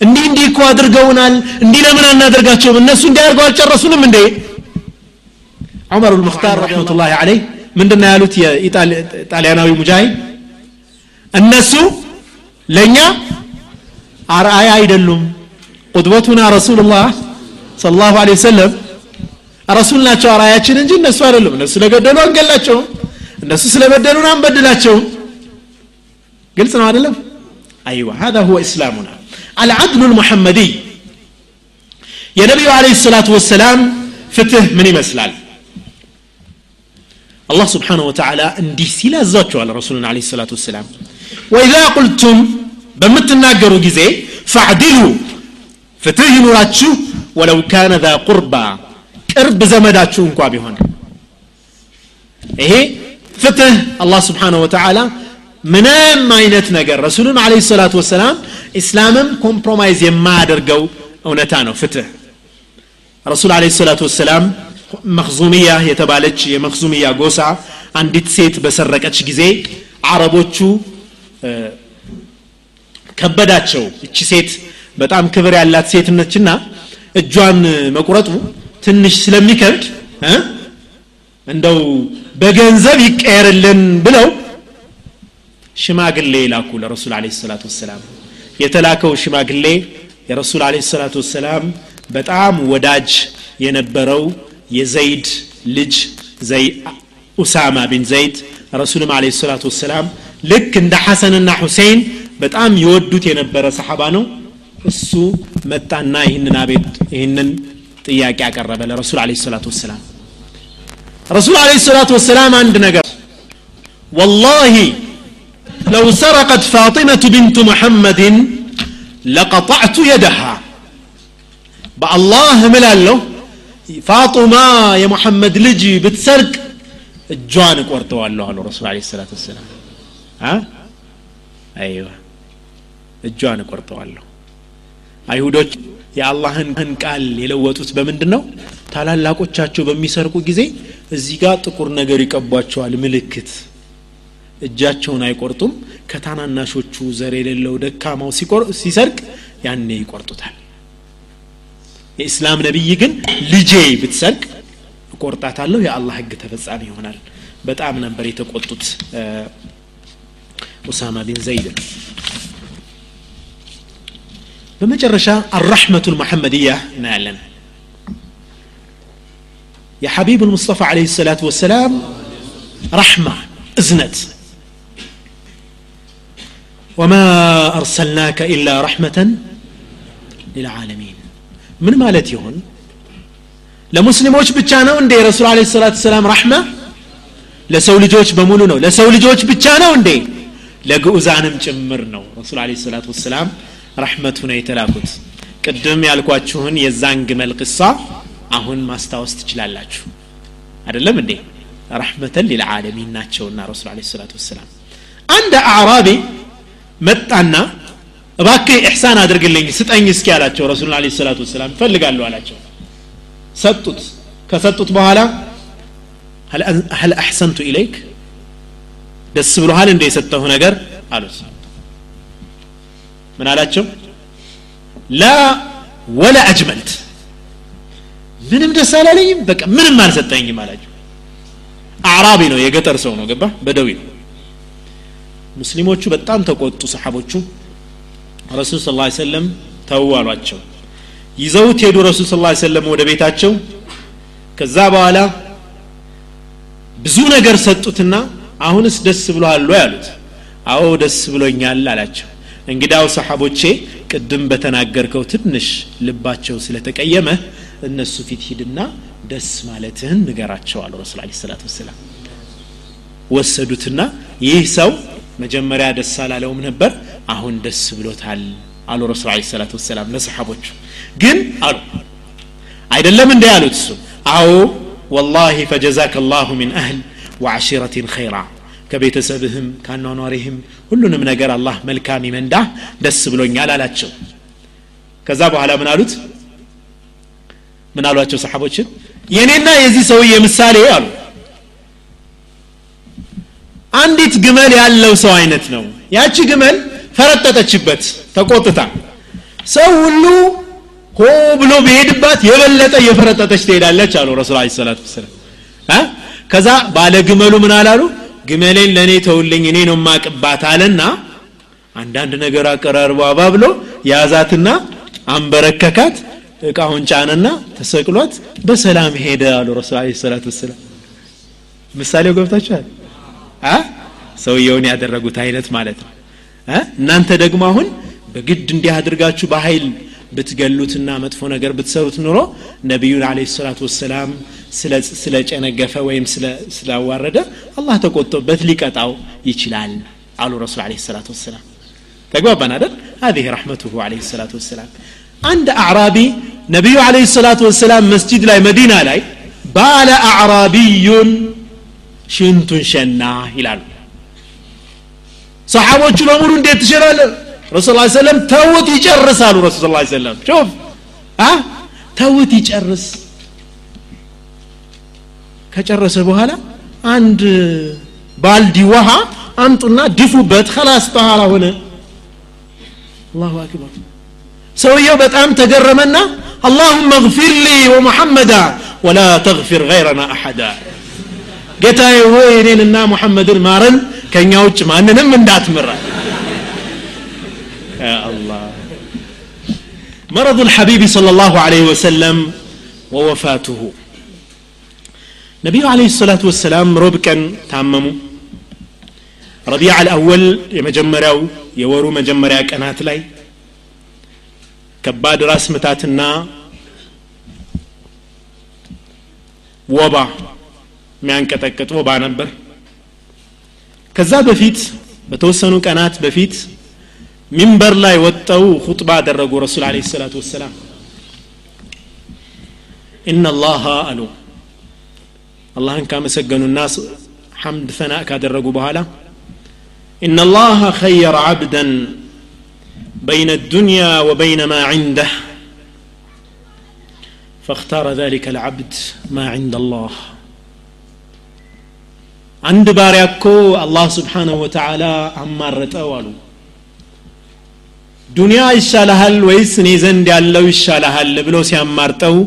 እንዲህ 0.00 0.24
እንዲህ 0.28 0.44
እኮ 0.50 0.60
አድርገውናል 0.70 1.34
እንዲህ 1.64 1.80
ለምን 1.86 2.04
አናደርጋቸውም 2.10 2.76
እነሱ 2.82 3.02
እንዲህ 3.08 3.22
አድርገው 3.24 3.44
አልጨረሱንም 3.48 4.02
እንዴ 4.06 4.16
ዑመር 5.94 6.12
ልሙክታር 6.18 6.56
ረሕመቱላህ 6.64 7.10
አለይህ 7.20 7.40
ምንድነው 7.80 8.08
ያሉት 8.12 8.34
የጣሊያናዊ 8.66 9.70
ሙጃሂድ 9.80 10.12
እነሱ 11.40 11.72
ለእኛ 12.68 12.96
አርአያ 14.38 14.70
አይደሉም 14.78 15.22
ቁድበቱና 15.94 16.40
ረሱሉላህ 16.56 17.06
ስለ 17.82 17.92
ላሁ 18.00 18.16
ለ 18.28 18.32
ወሰለም 18.36 18.72
ረሱል 19.78 20.00
ናቸው 20.08 20.28
አርአያችን 20.34 20.76
እንጂ 20.82 20.92
እነሱ 21.00 21.18
አይደሉም 21.28 21.54
እነሱ 21.58 21.72
ስለገደሉ 21.76 22.16
አንገላቸውም 22.26 22.86
እነሱ 23.44 23.62
ስለበደሉን 23.74 24.28
አንበድላቸውም 24.34 25.04
قلت 26.56 26.74
ነው 26.80 26.86
አይደለም 26.90 27.14
ايوه 27.90 28.12
هذا 28.24 28.40
هو 28.48 28.54
اسلامنا 28.66 29.14
العدل 29.64 30.00
المحمدي 30.10 30.70
يا 32.38 32.44
نبي 32.52 32.66
عليه 32.78 32.92
الصلاه 32.98 33.28
والسلام 33.34 33.78
ፍትህ 34.36 34.64
ምን 34.78 34.86
ይመስላል 34.92 35.30
አላህ 37.49 37.67
ስብሓን 37.73 37.99
ወተላ 38.07 38.41
እንዲህ 38.61 38.89
ሲል 38.97 39.13
አዟቸዋል 39.19 39.69
ረሱሉን 39.77 40.05
ለ 40.09 40.23
ሰላት 40.29 40.51
ወሰላም። 40.55 40.85
وإذا 41.53 41.75
قلتم 41.95 42.37
በምትናገሩ 43.01 43.73
ጊዜ 43.85 43.99
فاعدلوا 44.53 44.97
ፍትህ 46.01 46.29
ይኑራችሁ 46.35 46.91
ولو 47.39 47.59
كان 47.71 47.93
ذا 48.03 48.09
قربى 48.27 48.53
ቅርብ 49.31 49.61
ዘመዳችሁ 49.71 50.23
እንኳ 50.29 50.41
ቢሆን። 50.53 50.75
ይሄ 52.59 52.73
ፍትህ 53.41 53.73
አላህ 54.03 54.19
سبحانه 54.29 54.55
وتعالى 54.63 54.97
ምንም 55.65 56.21
አይነት 56.37 56.67
ነገር 56.77 56.97
ረሱሉ 57.07 57.37
عليه 57.51 57.61
الصلاة 57.69 57.93
والسلام 57.99 58.35
ኢስላምም 58.81 59.29
compromise 59.45 59.99
የማያደርገው 60.07 60.81
እውነታ 61.27 61.53
ነው 61.67 61.73
ፍትህ። 61.81 62.07
ረሱል 63.25 63.51
عليه 63.63 63.69
الصلاة 63.79 64.01
والسلام 64.07 64.43
መክዙሚያ 65.17 65.69
የተባለች 65.89 66.39
የመክዙሚያ 66.53 67.05
ጎሳ 67.19 67.39
አንዲት 68.01 68.27
ሴት 68.35 68.55
በሰረቀች 68.63 69.17
ጊዜ 69.29 69.41
አረቦቹ 70.11 70.57
ከበዳቸው። 73.19 73.83
እቺ 74.05 74.17
ሴት 74.31 74.49
በጣም 75.01 75.25
ክብር 75.35 75.53
ያላት 75.59 75.87
ሴት 75.93 76.07
ነችና 76.19 76.49
እጇን 77.21 77.59
መቁረጡ 77.97 78.29
ትንሽ 78.85 79.15
ስለሚከብድ 79.23 79.83
እንደው 81.47 81.79
በገንዘብ 82.41 82.99
ይቀየርልን 83.07 83.81
ብለው 84.05 84.27
ሽማግሌ 85.75 86.33
ላኩ 86.53 86.69
ለረሱል 86.81 87.13
አለ 87.17 87.25
ሰላት 87.39 87.63
ወሰላም። 87.69 88.01
የተላከው 88.63 89.13
ሽማግሌ 89.23 89.65
የረሱል 90.29 90.61
አለ 90.67 90.75
ሰላት 90.91 91.15
ወሰላም 91.21 91.63
በጣም 92.11 92.55
ወዳጅ 92.71 93.09
የነበረው 93.65 94.23
የዘይድ 94.69 95.25
ልጅ 95.77 95.93
ኡሳማ 97.37 97.77
ቢን 97.91 98.03
ዘይድ 98.11 98.35
ረሱልም 98.81 99.11
አለ 99.15 99.25
ሰላቱ 99.39 99.63
ወሰላም 99.71 100.05
ልክ 100.51 100.73
እንደ 100.81 100.95
ሐሰንና 101.05 101.49
ሁሴን 101.61 101.99
በጣም 102.41 102.71
የወዱት 102.81 103.23
የነበረ 103.29 103.65
ሰሓባ 103.77 104.01
ነው 104.15 104.23
እሱ 104.89 105.11
መጣና 105.71 106.15
ይህንን 106.27 106.55
አቤት 106.61 106.85
ይህንን 107.15 107.47
ጥያቄ 108.07 108.39
አቀረበ 108.47 108.81
ለረሱል 108.89 109.19
አለ 109.23 109.31
ሰላቱ 109.43 109.65
ወሰላም 109.71 110.01
ረሱል 111.29 111.55
አለ 111.61 111.71
ሰላቱ 111.87 112.09
ወሰላም 112.17 112.53
አንድ 112.61 112.75
ነገር 112.85 113.05
ወላሂ 114.19 114.75
ለው 115.93 116.05
ሰረቀት 116.19 116.63
ፋጢመቱ 116.73 117.23
ብንቱ 117.35 117.57
ሙሐመድን 117.69 118.35
ለቀጣዕቱ 119.35 119.97
የደሃ 120.09 120.39
በአላህ 122.01 122.57
እምላለሁ 122.67 123.15
ፋጡማ 124.05 124.53
የሙሐመድ 125.01 125.55
ልጅ 125.65 125.81
ብትሰርቅ 126.03 126.53
እጇን 127.29 127.77
እቆርጠዋለሁ 127.83 128.45
አሉ 128.49 128.57
ረሱል 128.67 128.85
አለ 128.89 128.97
ሰላት 129.09 129.31
ወሰላም። 129.35 129.67
አይዋ 131.79 132.07
እጇን 133.23 133.61
እቆርጠዋለሁ። 133.63 134.23
አይሁዶች 135.25 135.71
የአላህን 136.17 136.69
ቃል 137.03 137.23
የለወጡት 137.43 137.89
በምንድን 137.97 138.29
ነው 138.33 138.41
ታላላቆቻቸው 138.93 139.83
በሚሰርቁ 139.87 140.35
ጊዜ 140.49 140.61
እዚህ 141.11 141.37
ጋር 141.41 141.55
ጥቁር 141.65 141.89
ነገር 141.99 142.19
ይቀቧቸዋል 142.25 142.93
ምልክት። 143.03 143.49
እጃቸውን 144.61 145.23
አይቆርጡም። 145.27 145.73
ከታናናሾቹ 146.11 146.95
ዘር 147.17 147.33
የሌለው 147.37 147.75
ደካማው 147.83 148.29
ሲሰርቅ 148.81 149.17
ያኔ 149.65 149.89
ይቆርጡታል። 149.99 150.55
የእስላም 152.18 152.60
ነቢይ 152.66 152.90
ግን 153.02 153.12
ልጄ 153.52 153.72
ብትሰርቅ 154.00 154.42
እቆርጣታለሁ 155.14 155.78
የአላህ 155.84 156.14
ህግ 156.20 156.32
ተፈጻሚ 156.42 156.80
ይሆናል 156.90 157.18
በጣም 157.68 157.94
ነበር 158.04 158.24
የተቆጡት 158.30 158.82
ኡሳማ 160.90 161.16
ቢን 161.28 161.40
ዘይድ 161.46 161.66
በመጨረሻ 164.80 165.28
አራሕመቱ 165.58 166.06
ልመሐመድያ 166.14 166.68
እናያለን 166.96 167.38
የሐቢብ 170.02 170.42
ልሙስጠፋ 170.48 170.80
አለ 170.90 171.00
ሰላት 171.18 171.40
ወሰላም 171.48 171.94
ረሕማ 173.02 173.28
እዝነት 173.82 174.16
وما 176.98 177.24
أرسلناك 177.80 178.38
إلا 178.54 178.74
رحمة 178.80 179.18
للعالمين 180.56 181.13
ምን 181.85 181.95
ማለት 182.01 182.27
ይሆን? 182.33 182.55
ለሙስሊሞች 183.91 184.47
ብቻ 184.57 184.71
ነው 184.87 184.95
እንዴ 185.01 185.13
ረሱል 185.27 185.45
አለ 185.49 185.59
ሰላት 185.73 185.95
ሰላም 186.03 186.25
ራሕማ 186.31 186.53
ለሰው 187.69 187.97
ልጆች 188.03 188.29
በሙሉ 188.37 188.61
ነው። 188.71 188.77
ለሰው 188.83 189.07
ልጆች 189.15 189.41
ብቻ 189.51 189.65
ነው 189.83 189.91
እንዴ? 189.97 190.09
ለግዑዛንም 190.89 191.55
ጭምር 191.65 192.01
ነው 192.15 192.23
ረሱል 192.39 192.57
አለ 192.63 192.71
ሰላት 192.83 193.05
ወሰላም 193.11 193.47
ረሕመቱ 194.03 194.37
ነው 194.49 194.55
የተላኩት። 194.57 195.09
ቅድም 195.65 196.01
ያልኳችሁን 196.09 196.75
የዛን 196.83 197.19
ግመል 197.29 197.51
ቅሳ 197.59 197.79
አሁን 198.57 198.79
ማስታወስ 198.89 199.33
ትችላላችሁ። 199.39 200.03
አይደለም 200.87 201.17
እንዴ? 201.21 201.31
ረሕመተን 201.99 202.45
ሊልዓለሚን 202.51 203.09
ናቸውና 203.15 203.59
ረሱል 203.71 203.87
አለ 203.91 203.99
ሰላት 204.11 204.31
ወሰላም። 204.37 204.67
አንድ 205.29 205.53
አዕራቢ 205.71 206.07
መጣና 207.01 207.55
እባክህ 208.38 208.76
ኢሕሳን 208.82 209.18
አድርግልኝ 209.24 209.66
ስጠኝ 209.78 210.04
እስኪ 210.14 210.26
አላቸው 210.36 210.64
ረሱል 210.72 210.92
አለ 210.98 211.06
ሰላት 211.18 211.38
ወሰላም 211.44 211.70
እፈልጋለሁ 211.74 212.24
አላቸው 212.28 212.58
ሰጡት 213.62 214.00
ከሰጡት 214.50 214.90
በኋላ 214.98 215.20
هل 217.00 217.10
أحسنت 217.22 217.58
إليك 217.68 217.94
ደስ 219.34 219.52
ብሎሃል 219.62 219.88
እንደ 219.92 220.02
የሰጠሁ 220.08 220.42
ነገር 220.52 220.72
አሉት 221.16 221.36
ምን 223.38 223.46
አላቸው 223.52 223.84
ላ 225.20 225.24
ወላ 226.18 226.38
አጅመልት 226.50 226.90
ምንም 228.42 228.70
ደስ 228.78 228.90
አላለኝም 228.98 229.40
በቃ 229.50 229.62
ምንም 229.76 229.96
አልሰጠኝም 230.04 230.58
አላቸው 230.62 230.90
አዕራቢ 232.12 232.42
ነው 232.52 232.58
የገጠር 232.64 232.96
ሰው 233.04 233.12
ነው 233.18 233.24
ገባ 233.30 233.42
በደዊ 233.66 233.88
ነው 233.98 234.06
ሙስሊሞቹ 235.60 236.02
በጣም 236.14 236.40
ተቆጡ 236.50 236.82
ሰሓቦቹ 236.94 237.32
ረሱል 238.51 238.79
ስ 238.79 238.89
ሰለም 239.17 239.45
ተው 239.89 240.05
አሏቸው። 240.19 240.59
ይዘውት 241.39 241.79
ሄዱ 241.85 241.97
ረሱል 242.09 242.27
ስ 242.27 242.35
ሰለም 242.65 242.85
ወደ 242.93 243.01
ቤታቸው። 243.09 243.51
ከዛ 244.59 244.77
በኋላ 244.93 245.17
ብዙ 246.97 247.17
ነገር 247.35 247.55
ሰጡትና 247.65 248.13
አሁንስ 248.67 248.95
ደስ 249.07 249.23
ብሎሃል 249.35 249.65
ያሉት 249.75 250.05
አዎ 250.73 250.85
ደስ 251.01 251.17
ብሎኛል 251.33 251.81
አላቸው። 251.93 252.27
እንግዳው 252.73 253.05
ሰሓቦቼ 253.15 253.59
ቅድም 254.11 254.43
በተናገርከው 254.51 255.23
ትንሽ 255.31 255.67
ልባቸው 256.07 256.57
ስለተቀየመ 256.65 257.27
እነሱ 257.87 258.15
ፊት 258.27 258.41
ሂድና 258.49 258.79
ደስ 259.31 259.49
ማለትህን 259.67 260.19
ንገራቸው 260.27 260.79
አሉ 260.85 260.93
ረሱል 261.03 261.19
ሰላት 261.41 261.61
ወሰዱትና 263.31 263.99
ይህ 264.47 264.63
ሰው 264.77 264.89
መጀመሪያ 265.42 265.86
ደስ 265.98 266.12
አላለውም 266.24 266.60
ነበር 266.66 266.92
አሁን 267.34 267.54
ደስ 267.64 267.82
ብሎታል 267.98 268.42
አሉ 268.92 269.00
ረሱል 269.12 269.28
አለ 269.32 269.42
ሰላት 269.50 269.72
ወሰላም 269.78 270.08
ለሰሓቦቹ 270.14 270.64
ግን 271.22 271.38
አሉ 271.68 271.78
አይደለም 272.90 273.28
እንደ 273.34 273.44
ያሉት 273.52 273.74
እሱ 273.78 273.88
አዎ 274.34 274.48
ወላሂ 275.16 275.56
ፈጀዛከ 275.70 276.22
ላሁ 276.32 276.48
ሚን 276.60 276.72
አህል 276.80 276.98
ወዓሺረትን 277.44 278.08
ኸይራ 278.14 278.36
ከቤተሰብህም 278.92 279.66
ከአኗኗሪህም 279.84 280.56
ሁሉንም 280.90 281.22
ነገር 281.30 281.50
አላህ 281.56 281.76
መልካም 281.90 282.22
ይመንዳ 282.28 282.54
ደስ 283.04 283.20
ብሎኛል 283.32 283.70
አላቸው 283.74 284.10
ከዛ 285.26 285.40
በኋላ 285.54 285.72
ምን 285.80 285.88
አሉት 285.92 286.12
ምን 287.94 288.04
አሏቸው 288.10 288.38
ሰሓቦችን 288.44 288.86
የእኔና 289.34 289.68
የዚህ 289.82 290.04
ሰውዬ 290.10 290.34
ምሳሌ 290.46 290.76
አሉ 290.96 291.06
አንዲት 293.95 294.35
ግመል 294.45 294.71
ያለው 294.79 295.13
ሰው 295.23 295.33
አይነት 295.39 295.65
ነው። 295.73 295.83
ያቺ 296.15 296.35
ግመል 296.51 296.75
ፈረጠጠችበት 297.17 298.01
ተቆጥታ። 298.35 298.79
ሰው 299.75 299.89
ሁሉ 300.03 300.23
ሆ 301.13 301.25
ብሎ 301.61 301.71
ቢሄድባት 301.85 302.39
የበለጠ 302.47 302.93
እየፈረጠጠች 303.01 303.61
ትሄዳለች 303.67 304.13
አሉ 304.21 304.29
ረሱል 304.39 304.57
አለ 304.61 304.69
ሰላት 304.77 304.99
ወሰላም። 305.05 305.31
ከዛ 306.51 306.67
ባለ 306.95 307.15
ግመሉ 307.29 307.53
ምን 307.63 307.73
አላሉ? 307.77 308.01
ግመሌን 308.49 308.89
ለእኔ 308.95 309.11
ተውልኝ 309.27 309.63
እኔ 309.71 309.77
ነው 309.89 309.95
ማቅባት 310.07 310.63
አለና 310.71 311.01
አንዳንድ 311.95 312.33
ነገር 312.43 312.65
አቀራርቦ 312.71 313.19
አባ 313.29 313.39
ብሎ 313.53 313.65
ያዛትና 314.11 314.67
አንበረከካት 315.35 316.15
እቃውን 316.69 317.03
ጫነና 317.09 317.47
ተሰቅሏት 317.77 318.33
በሰላም 318.67 319.13
ሄደ 319.23 319.43
አሉ 319.57 319.67
ረሱል 319.79 319.97
አለ 320.01 320.13
ሰላት 320.21 320.45
ወሰላም። 320.49 320.79
ምሳሌው 321.93 322.33
ገብታችኋል 322.37 322.85
ሰውየውን 324.44 324.84
ያደረጉት 324.90 325.36
አይነት 325.44 325.66
ማለት 325.76 325.98
ነው 326.04 326.10
እናንተ 327.00 327.30
ደግሞ 327.44 327.62
አሁን 327.70 327.86
በግድ 328.34 328.68
እንዲህ 328.76 328.92
አድርጋችሁ 328.98 329.46
በኃይል 329.52 329.84
ብትገሉትና 330.36 331.10
መጥፎ 331.24 331.40
ነገር 331.54 331.72
ብትሰሩት 331.78 332.16
ኑሮ 332.26 332.38
ነቢዩን 332.90 333.24
አለ 333.28 333.38
ሰላት 333.56 333.78
ወሰላም 333.86 334.30
ስለጨነገፈ 335.22 335.94
ወይም 336.08 336.26
ስላዋረደ 336.76 337.38
አላህ 337.80 337.96
ተቆጥቶበት 338.04 338.60
ሊቀጣው 338.70 339.12
ይችላል 339.50 339.94
አሉ 340.44 340.52
ረሱል 340.64 340.82
አለ 340.86 340.94
ሰላት 341.08 341.28
ወሰላም 341.34 341.64
ተግባባን 342.34 342.72
አይደል 342.76 342.92
هذه 343.24 343.44
رحمته 343.56 343.92
عليه 344.04 344.20
الصلاة 344.24 344.52
والسلام 344.56 344.88
عند 345.42 345.68
أعرابي 345.84 346.26
نبي 346.76 346.94
عليه 347.08 347.24
الصلاة 347.30 347.60
والسلام 347.66 348.02
مسجد 348.14 348.40
لا 348.48 348.56
مدينة 348.68 348.98
لا 349.08 349.14
بال 349.76 350.08
أعرابي 350.30 351.06
ሽንቱን 352.29 352.83
ሸና 352.91 353.21
ይላሉ 353.57 353.81
ሰሓቦቹ 355.67 356.17
በሙሉ 356.29 356.51
እንዴት 356.59 356.79
ትሸናለ 356.83 357.19
ረሱ 357.75 357.87
ላ 357.97 358.01
ሰለም 358.17 358.37
ተውት 358.51 358.87
ይጨርሳሉ 358.95 359.55
ረሱ 359.67 359.77
ስ 359.83 359.87
ሰለም 360.15 360.35
ሾፍ 360.49 360.69
ተውት 362.19 362.51
ይጨርስ 362.59 363.05
ከጨረሰ 365.73 366.17
በኋላ 366.29 366.51
አንድ 367.15 367.41
ባልዲ 368.37 368.77
ውሃ 368.91 369.09
አምጡና 369.63 369.99
ድፉበት 370.19 370.67
ከላስ 370.75 371.05
ጠኋላ 371.15 371.41
ሆነ 371.51 371.65
አላሁ 373.33 373.53
አክበር 373.63 373.91
ሰውየው 374.77 375.15
በጣም 375.23 375.49
ተገረመና 375.59 376.15
አላሁመ 376.67 377.11
እግፊር 377.21 377.51
ሊ 377.65 377.69
ወሙሐመዳ 377.93 378.53
ወላ 379.05 379.19
ተግፊር 379.47 379.81
ገይረና 379.91 380.21
አሐዳ 380.35 380.61
ጌታዬ 381.84 382.16
ሆይ 382.32 382.50
እኔንና 382.62 382.96
ሙሐመድን 383.12 383.58
ማረን 383.66 383.96
ከእኛ 384.32 384.52
ውጭ 384.66 384.78
ማንንም 384.92 385.28
እንዳትምራ 385.40 385.88
يا 388.06 388.16
الله 388.30 388.64
مرض 390.36 390.58
الحبيب 390.66 391.02
صلى 391.16 391.30
الله 391.34 391.52
عليه 391.64 391.82
وسلم 391.90 392.36
ووفاته 393.14 393.80
نبي 395.66 395.80
عليه 395.92 396.08
الصلاة 396.12 396.42
والسلام 396.48 396.88
ربكا 397.04 397.34
تامموا 397.70 398.14
ربيع 399.72 399.94
الأول 400.04 400.42
يمجمريو 400.78 401.38
يورو 401.82 402.08
مجمريا 402.18 402.60
كانت 402.70 402.98
لاي 403.08 403.20
ከባድ 405.04 405.40
ራስ 405.50 405.64
ምታትና 405.74 406.20
ወባ 409.88 410.14
የሚያንቀጠቅጥ 411.24 411.90
ወባ 411.98 412.10
ነበር 412.24 412.48
ከዛ 414.16 414.34
በፊት 414.48 414.78
በተወሰኑ 415.30 415.74
ቀናት 415.86 416.14
በፊት 416.24 416.54
ሚንበር 417.58 417.94
ላይ 418.04 418.16
ወጠው 418.24 418.64
ሁጥባ 418.86 419.10
አደረጉ 419.20 419.52
ረሱል 419.64 419.84
አለ 419.88 419.96
ሰላቱ 420.12 420.34
ወሰላም 420.42 420.72
ኢናላሃ 423.32 423.84
አሉ 424.10 424.20
አላህን 425.80 426.06
ካመሰገኑና 426.12 426.78
ሐምድ 427.62 427.90
ፈና 427.98 428.14
ካደረጉ 428.28 428.66
በኋላ 428.78 428.98
ኢናላሃ 430.22 430.80
ኸየረ 431.02 431.36
ዓብደን 431.50 431.92
بين 433.22 433.50
الدنيا 433.50 434.12
وبين 434.20 434.60
ما 434.64 434.80
عنده 434.84 435.28
فاختار 437.66 438.06
ذلك 438.12 438.44
العبد 438.48 438.92
ما 439.30 439.44
عند 439.48 439.74
الله 439.74 440.10
አንድ 442.65 442.87
ባሪያ 442.97 443.23
እኮ 443.29 443.43
አላህ 443.81 444.05
ስብሓንሁ 444.15 444.55
ወተዓላ 444.63 445.03
አማረጠው 445.41 446.09
አሉ። 446.17 446.27
ዱንያ 448.29 448.61
ይሻልሃል 448.77 449.35
ወይስ 449.49 449.73
እኔ 449.81 449.89
ዘንድ 450.03 450.27
ያለው 450.33 450.65
ይሻልሃል 450.71 451.33
ብሎ 451.47 451.57
ሲያማርጠው 451.69 452.37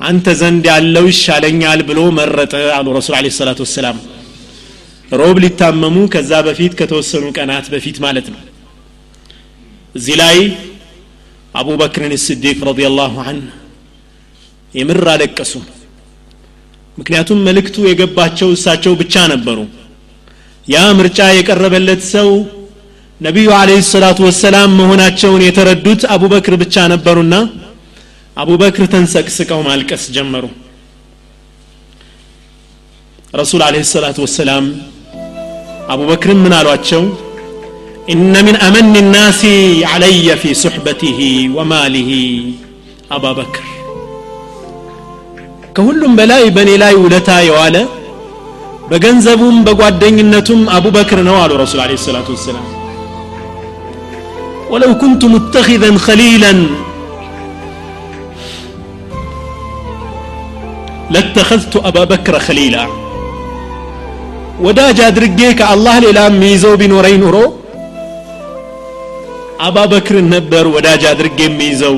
አንተ 0.00 0.26
ዘንድ 0.40 0.64
ያለው 0.72 1.04
ይሻለኛል 1.10 1.80
ብሎ 1.88 2.00
መረጠ 2.18 2.54
አሉ 2.76 2.86
ረሱል 2.98 3.14
አለ 3.18 3.28
ሰላት 3.38 3.60
ወሰላም። 3.64 3.98
ሮብ 5.12 5.36
ሊታመሙ 5.44 5.96
ከዛ 6.14 6.32
በፊት 6.46 6.72
ከተወሰኑ 6.78 7.24
ቀናት 7.36 7.66
በፊት 7.74 7.96
ማለት 8.04 8.26
ነው። 8.34 8.40
እዚህ 9.94 10.16
ላይ 10.22 10.38
አቡበክርን 11.54 12.12
ስዲቅ 12.24 12.58
ረዲየላሁ 12.68 13.14
አንህ 13.24 13.52
የምር 14.74 15.06
አለቀሱም። 15.12 15.64
ምክንያቱም 16.99 17.39
መልእክቱ 17.47 17.75
የገባቸው 17.89 18.49
እሳቸው 18.55 18.93
ብቻ 19.01 19.23
ነበሩ 19.33 19.59
ያ 20.65 20.81
ምርጫ 20.99 21.19
የቀረበለት 21.37 22.01
ሰው 22.15 22.29
ነቢዩ 23.21 23.47
አለህ 23.59 23.79
ሰላቱ 23.93 24.19
ወሰላም 24.27 24.69
መሆናቸውን 24.79 25.41
የተረዱት 25.47 26.01
አቡበክር 26.15 26.55
ብቻ 26.63 26.85
ነበሩና 26.93 27.35
አቡበክር 28.37 28.85
ተንሰቅስቀው 28.93 29.59
ማልቀስ 29.67 30.03
ጀመሩ 30.17 30.45
ረሱል 33.41 33.61
አለህ 33.67 33.83
ሰላቱ 33.95 34.17
ወሰላም 34.27 34.65
አቡበክርን 35.95 36.39
ምን 36.45 36.55
አሏቸው 36.61 37.03
إن 38.09 38.33
من 38.45 38.55
أمن 38.57 38.95
الناس 38.95 39.41
علي 39.83 40.27
في 40.35 40.53
صحبته 40.55 41.19
وماله 41.55 42.11
أبا 43.11 43.31
بكر 43.31 43.63
ከሁሉም 45.76 46.12
በላይ 46.18 46.44
በእኔ 46.56 46.70
ላይ 46.82 46.94
ውለታ 47.02 47.30
የዋለ 47.46 47.76
በገንዘቡም 48.90 49.56
በጓደኝነቱም 49.66 50.60
አቡበክር 50.76 51.20
ነው 51.28 51.36
አሉ 51.42 51.52
ረሱል 51.62 51.80
አለ 51.84 51.96
ሰላቱ 52.04 52.28
ወሰላም 52.36 52.66
ወለው 54.72 54.92
ኩንቱ 55.00 55.22
ሙተኪዘን 55.32 55.96
ከሊላን 56.04 56.60
ለተኸዝቱ 61.14 61.74
አባበክረ 61.88 62.36
ከሊላ 62.46 62.76
ወዳጅ 64.66 64.98
አድርጌ 65.08 65.40
ከአላህ 65.58 65.96
ሌላ 66.04 66.20
የሚይዘው 66.28 66.74
ቢኖረኝ 66.80 67.16
ኑሮ 67.24 67.36
አባበክርን 69.66 70.26
ነበር 70.34 70.64
ወዳጅ 70.74 71.02
አድርጌ 71.12 71.38
የሚይዘው 71.46 71.96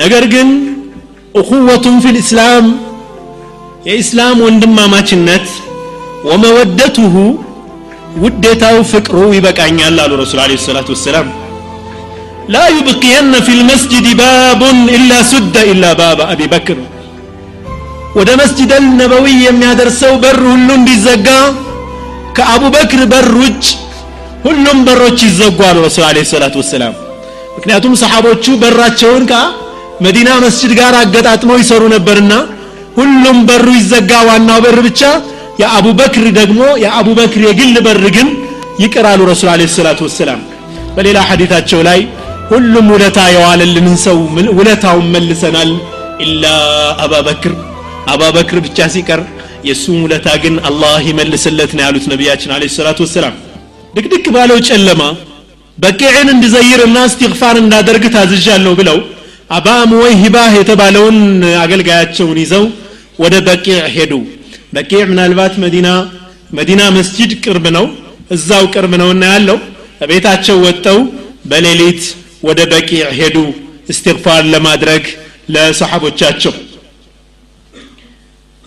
ነገር 0.00 0.24
ግን 0.34 0.48
እኹወቱን 1.35 1.97
ፊ 2.03 2.13
ልእስላም 2.17 2.65
የኢስላም 3.87 4.37
ወንድማማችነት 4.45 5.47
ወመወደቱሁ 6.29 7.15
ውዴታው 8.23 8.77
ፍቅሩ 8.91 9.17
ይበቃኛል 9.37 9.97
አሉ 10.03 10.11
ረሱል 10.21 10.39
አለ 10.43 10.57
ሰላቱ 10.65 10.89
ወሰላም 10.95 11.27
ላ 12.53 12.61
ዩብቅየነ 12.75 13.33
ፊ 13.45 13.57
ልመስጅድ 13.59 14.07
ባቡን 14.19 14.79
ኢላ 14.97 15.13
ሱደ 15.31 15.55
ኢላ 15.71 15.85
ባባ 15.99 16.19
አቢ 16.33 16.41
በክር 16.53 16.79
ወደ 18.19 18.29
መስጅድ 18.41 18.71
ነበዊ 18.99 19.25
የሚያደርሰው 19.45 20.13
በር 20.23 20.39
ሁሉ 20.51 20.67
እንዲዘጋ 20.79 21.27
ከአቡበክር 22.37 23.01
በር 23.13 23.29
ውጭ 23.41 23.65
ሁሉም 24.45 24.79
በሮች 24.87 25.19
ይዘጉ 25.27 25.59
አሉ 25.69 25.77
ረሱል 25.87 26.03
አለ 26.09 26.23
ሰላቱ 26.31 26.55
ወሰላም 26.63 26.93
ምክንያቱም 27.57 27.93
ሰሓቦቹ 28.01 28.45
በራቸውን 28.61 29.23
ከመዲና 30.00 30.30
መስጅድ 30.42 30.70
ጋር 30.78 30.92
አገጣጥመው 30.98 31.56
ይሰሩ 31.60 31.82
ነበርና 31.92 32.34
ሁሉም 32.94 33.38
በሩ 33.48 33.66
ይዘጋ 33.76 34.12
ዋናው 34.28 34.58
በር 34.64 34.78
ብቻ 34.86 35.00
የአቡበክር 35.60 36.24
ደግሞ 36.38 36.60
የአቡበክር 36.82 37.42
የግል 37.46 37.74
በር 37.86 38.00
ግን 38.14 38.28
ይቅራሉ 38.82 39.20
ረሱል 39.30 39.48
አለ 39.54 39.66
ሰላቱ 39.74 40.00
ወሰላም። 40.06 40.40
በሌላ 40.96 41.18
ሐዲታቸው 41.28 41.82
ላይ 41.88 42.00
ሁሉም 42.52 42.88
ውለታ 42.94 43.18
የዋለልንን 43.34 43.96
ሰው 44.06 44.16
ውለታውን 44.58 45.06
መልሰናል? 45.14 45.70
ኢላ 46.24 46.44
አባበክር። 47.04 47.54
አባበክር 48.14 48.58
ብቻ 48.66 48.88
ሲቀር 48.94 49.22
የእሱም 49.68 50.00
ውለታ 50.06 50.28
ግን 50.42 50.56
አላህ 50.68 50.98
ይመልስለት 51.10 51.70
ነው 51.76 51.84
ያሉት 51.86 52.08
ነቢያችን 52.14 52.56
አለ 52.56 52.72
ሰላቱ 52.78 53.00
ወሰላም። 53.06 53.36
ድቅድቅ 53.94 54.26
ባለው 54.34 54.60
ጨለማ 54.70 55.02
በቂዕን 55.78 56.28
እንድዘይርና 56.34 56.98
እስትግፋር 57.08 57.56
እንዳደርግ 57.62 58.04
ታዝዣለሁ 58.16 58.74
ብለው 58.82 58.98
አባ 59.57 59.67
ሙወይሂባህ 59.91 60.51
የተባለውን 60.59 61.17
አገልጋያቸውን 61.63 62.39
ይዘው 62.43 62.65
ወደ 63.23 63.35
በቂዕ 63.47 63.81
ሄዱ 63.95 64.13
በቂዕ 64.75 65.01
ምናልባት 65.11 65.53
መዲና 65.63 65.89
መዲና 66.57 66.81
መስጂድ 66.97 67.31
ቅርብ 67.43 67.65
ነው 67.77 67.85
እዛው 68.35 68.63
ቅርብ 68.73 68.91
ነውና 69.01 69.23
ያለው 69.33 69.57
ቤታቸው 70.11 70.57
ወጠው 70.65 70.99
በሌሊት 71.51 72.01
ወደ 72.47 72.59
በቂዕ 72.71 73.03
ሄዱ 73.19 73.37
እስትግፋር 73.91 74.43
ለማድረግ 74.53 75.03
ለሰሓቦቻቸው 75.55 76.53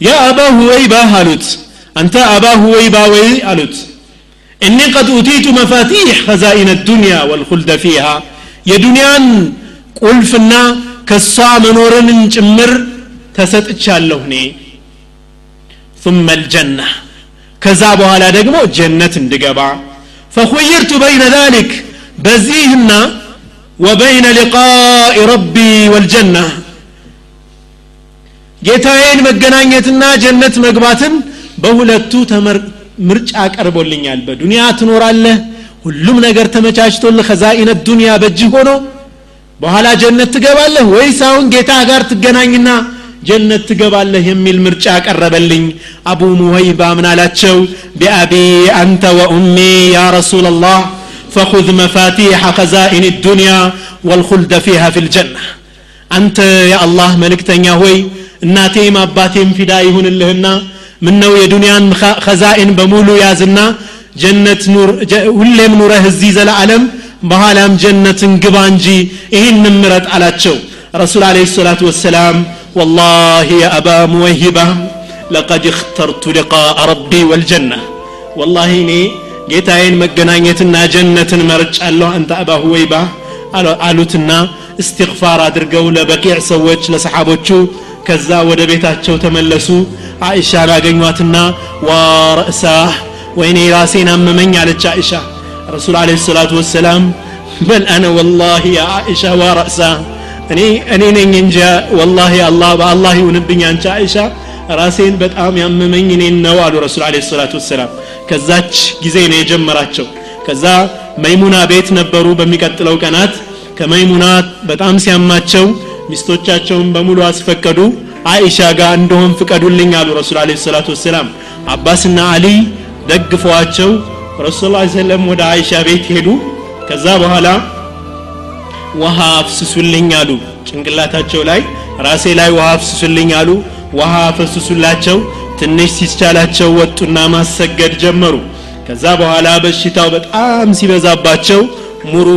ያ 0.00 0.10
አባ 0.28 0.40
ሁወይባ 0.58 0.94
አሉት 1.20 1.46
አንተ 2.00 2.16
አባ 2.34 2.46
ሁወይባ 2.64 2.96
ወይ 3.14 3.30
አሉት 3.52 3.76
እኒ 4.60 4.78
ቀድ 4.94 5.08
ኡቲቱ 5.16 5.46
መፋቲሕ 5.58 6.08
ኸዛኢነ 6.26 6.70
ዱንያ 6.88 7.14
ወልኹልደ 7.30 7.70
ፊሃ 7.84 8.04
የዱንያን 8.70 9.24
ቁልፍና 10.02 10.52
ከሷ 11.10 11.34
መኖርንን 11.64 12.20
ጭምር 12.36 12.72
ተሰጥቻለሁ 13.36 14.20
እኔ 14.28 14.34
ثم 16.04 16.26
الجنة 16.38 16.86
ከዛ 17.62 17.82
በኋላ 18.00 18.24
ደግሞ 18.38 18.54
ጀነት 18.76 19.14
እንድገባ 19.22 19.60
فخيرت 20.34 20.90
بين 21.04 21.22
ذلك 21.38 21.70
በዚህና 22.24 22.90
وبين 23.84 24.26
لقاء 24.38 25.14
ربي 25.32 25.74
والجنة 25.92 26.44
ጌታዬን 28.66 29.18
መገናኘትና 29.26 30.02
ጀነት 30.22 30.54
መግባትን 30.66 31.12
በሁለቱ 31.62 32.12
ምርጫ 33.08 33.32
ቀርቦልኛል 33.54 34.20
በዱንያ 34.26 34.60
ትኖራለህ 34.78 35.36
ሁሉም 35.86 36.16
ነገር 36.26 36.46
ተመቻችቶልህ 36.54 37.26
ከዛኢነ 37.28 37.70
ዱንያ 37.88 38.08
በእጅህ 38.22 38.48
ሆኖ 38.56 38.70
በኋላ 39.62 39.86
ጀነት 40.02 40.30
ትገባለህ 40.36 40.84
ወይስ 40.96 41.20
አሁን 41.28 41.46
ጌታ 41.54 41.72
ጋር 41.90 42.02
ትገናኝና 42.10 42.68
ጀነት 43.28 43.62
ትገባለህ 43.70 44.24
የሚል 44.30 44.58
ምርጫ 44.66 44.86
ቀረበልኝ 45.06 45.64
አቡ 46.10 46.20
ሙወይባ 46.42 46.80
ምን 46.98 47.06
አላቸው 47.12 47.56
ቢአቢ 48.00 48.32
አንተ 48.82 49.04
ወኡሚ 49.20 49.56
ያ 49.96 50.06
ረሱላ 50.18 50.54
ላህ 50.64 50.80
فخذ 51.34 51.66
مفاتيح 51.82 52.40
خزائن 52.58 53.04
الدنيا 53.14 53.58
والخلد 54.08 54.52
فيها 54.66 54.86
في 54.94 55.00
الجنة 55.04 55.42
أنت 56.10 56.38
يا 56.72 56.78
الله 56.86 57.10
ملكتنيا 57.24 57.74
هوي 57.80 57.98
እናቴም 58.46 58.96
አባቴም 59.04 59.48
ፊዳ 59.58 59.72
ይሁንልህና 59.86 60.46
ምነው 61.06 61.32
የዱንያን 61.40 61.84
ኸዛኢን 62.26 62.70
በሙሉ 62.78 63.08
ያዝና 63.22 63.58
ጀነት 64.22 64.62
ኑር 64.74 64.90
ሁሌም 65.38 65.72
ኑረህ 65.80 66.04
እዚህ 66.12 66.30
ዘለዓለም 66.36 66.82
በኋላም 67.29 67.73
ጀነትን 67.83 68.33
ግባ 68.43 68.57
እንጂ 68.71 68.85
ይህን 69.35 69.63
ምረጥ 69.81 70.05
አላቸው 70.15 70.55
ረሱል 71.01 71.23
አለ 71.29 71.37
ሰላቱ 71.55 71.81
ወሰላም 71.89 72.35
ወላሂ 72.79 73.49
የአባ 73.63 73.87
ሙወሂባ 74.13 74.57
ለቀድ 75.35 75.65
እክተርቱ 75.71 76.23
ሊቃ 76.37 76.53
ረቢ 76.89 77.11
ወልጀና 77.31 77.71
ወላሂ 78.39 78.71
እኔ 78.83 78.91
ጌታዬን 79.51 79.95
መገናኘትና 80.01 80.75
ጀነትን 80.93 81.41
መርጫለሁ 81.49 82.09
አንተ 82.17 82.31
አባ 82.41 82.51
ሁወይባ 82.65 82.93
አሉትና 83.87 84.31
እስትግፋር 84.81 85.39
አድርገው 85.47 85.85
ለበቂዕ 85.95 86.37
ሰዎች 86.51 86.83
ለሰሓቦቹ 86.93 87.47
ከዛ 88.07 88.29
ወደ 88.49 88.61
ቤታቸው 88.69 89.15
ተመለሱ 89.25 89.67
አይሻን 90.29 90.71
አገኟትና 90.77 91.35
ዋ 91.87 91.91
ረእሳህ 92.39 92.93
ወይኔ 93.39 93.59
ራሴን 93.75 94.09
አመመኝ 94.15 94.51
አለች 94.63 94.83
አይሻ 94.93 95.11
ረሱል 95.73 95.95
አለ 95.99 96.09
ሰላቱ 96.25 96.51
ወሰላም 96.59 97.03
በል 97.67 97.83
አነ 97.95 98.05
ወላሂ 98.17 98.63
ያ 98.77 98.83
አይሻ 98.99 99.23
ዋረእሳ 99.41 99.79
እኔ 100.53 100.61
እኔ 100.95 101.03
ነኝ 101.17 101.31
እንጂ 101.41 101.57
ወላሂ 101.99 102.33
አላህ 102.47 102.71
በአላህ 102.79 103.13
ይሁንብኝ 103.19 103.61
አንቺ 103.69 103.85
አይሻ 103.95 104.15
ራሴን 104.79 105.15
በጣም 105.21 105.53
ያመመኝ 105.61 106.07
እኔን 106.15 106.35
ነው 106.45 106.57
አሉ 106.65 106.75
ረሱል 106.85 107.03
አለ 107.07 107.15
ሰላቱ 107.29 107.53
ወሰላም። 107.59 107.89
ከዛች 108.29 108.73
ጊዜ 109.03 109.17
ነው 109.31 109.37
የጀመራቸው። 109.39 110.05
ከዛ 110.45 110.65
መይሙና 111.23 111.55
ቤት 111.71 111.87
ነበሩ 111.99 112.27
በሚቀጥለው 112.39 112.95
ቀናት። 113.03 113.33
ከመይሙና 113.77 114.25
በጣም 114.69 114.95
ሲያማቸው 115.03 115.65
ሚስቶቻቸውን 116.09 116.87
በሙሉ 116.95 117.19
አስፈቀዱ። 117.29 117.79
አይሻ 118.33 118.59
ጋር 118.79 118.93
እንደሆን 118.99 119.31
ፍቀዱልኝ 119.39 119.91
አሉ 119.99 120.09
ረሱል 120.19 120.37
አለ 120.41 120.51
ሰላቱ 120.65 120.87
ወሰላም። 120.95 121.27
አባስና 121.73 122.19
አሊ 122.35 122.45
ደግፈዋቸው 123.09 123.89
ረሱል 124.39 124.71
ላ 124.73 124.79
ሰለም 124.93 125.23
ወደ 125.31 125.41
አይሻ 125.49 125.71
ቤት 125.87 126.05
ሄዱ። 126.11 126.27
ከዛ 126.87 127.05
በኋላ 127.21 127.47
ውሃ 129.01 129.17
አፍስሱልኝ 129.41 130.09
አሉ። 130.19 130.29
ጭንቅላታቸው 130.69 131.41
ላይ 131.49 131.61
ራሴ 132.05 132.25
ላይ 132.39 132.49
ውሃ 132.57 132.67
አፍስሱልኝ 132.77 133.31
አሉ። 133.39 133.49
ውሃ 133.99 134.13
አፈስሱላቸው። 134.29 135.17
ትንሽ 135.59 135.91
ሲቻላቸው 135.99 136.69
ወጡና 136.79 137.17
ማሰገድ 137.33 137.93
ጀመሩ። 138.03 138.35
ከዛ 138.87 139.03
በኋላ 139.21 139.47
በሽታው 139.63 140.07
በጣም 140.15 140.69
ሲበዛባቸው 140.79 141.61
مروا 142.11 142.29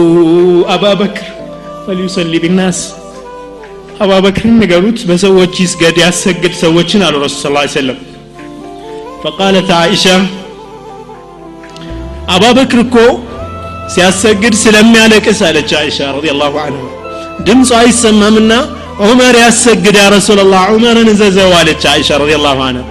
أبا 0.75 0.96
بكر 0.96 1.27
فليصل 1.87 2.35
بالناس 2.45 2.79
አባበክርን 4.01 4.57
ንገሩት 4.63 4.99
በሰዎች 5.09 5.55
ይስገድ 5.65 5.97
ያሰግድ 6.03 6.55
ሰዎችን 6.63 7.03
አሉ 7.07 7.15
ረሱል 7.25 7.41
ስ 7.65 7.75
ሰለም 7.77 7.99
فقالت 9.23 9.71
አይሻ 9.79 10.05
አባበክር 12.35 12.81
እኮ 12.85 12.97
ሲያሰግድ 13.95 14.55
ስለሚያለቅስ 14.63 15.41
አለች 15.49 15.71
አይሻ 15.81 16.09
رضي 16.17 16.29
الله 16.41 16.55
عنها 16.65 16.83
ድምፁ 17.47 17.71
አይሰማምና 17.81 18.53
ዑመር 19.05 19.35
ያሰግድ 19.43 19.97
يا 20.01 20.07
رسول 20.15 20.42
الله 20.42 20.63
ዑመርን 20.73 21.09
እዘዘው 21.13 21.53
አለች 21.59 21.83
አይሻ 21.93 22.19
رضي 22.23 22.35
الله 22.47 22.61
عنها 22.69 22.85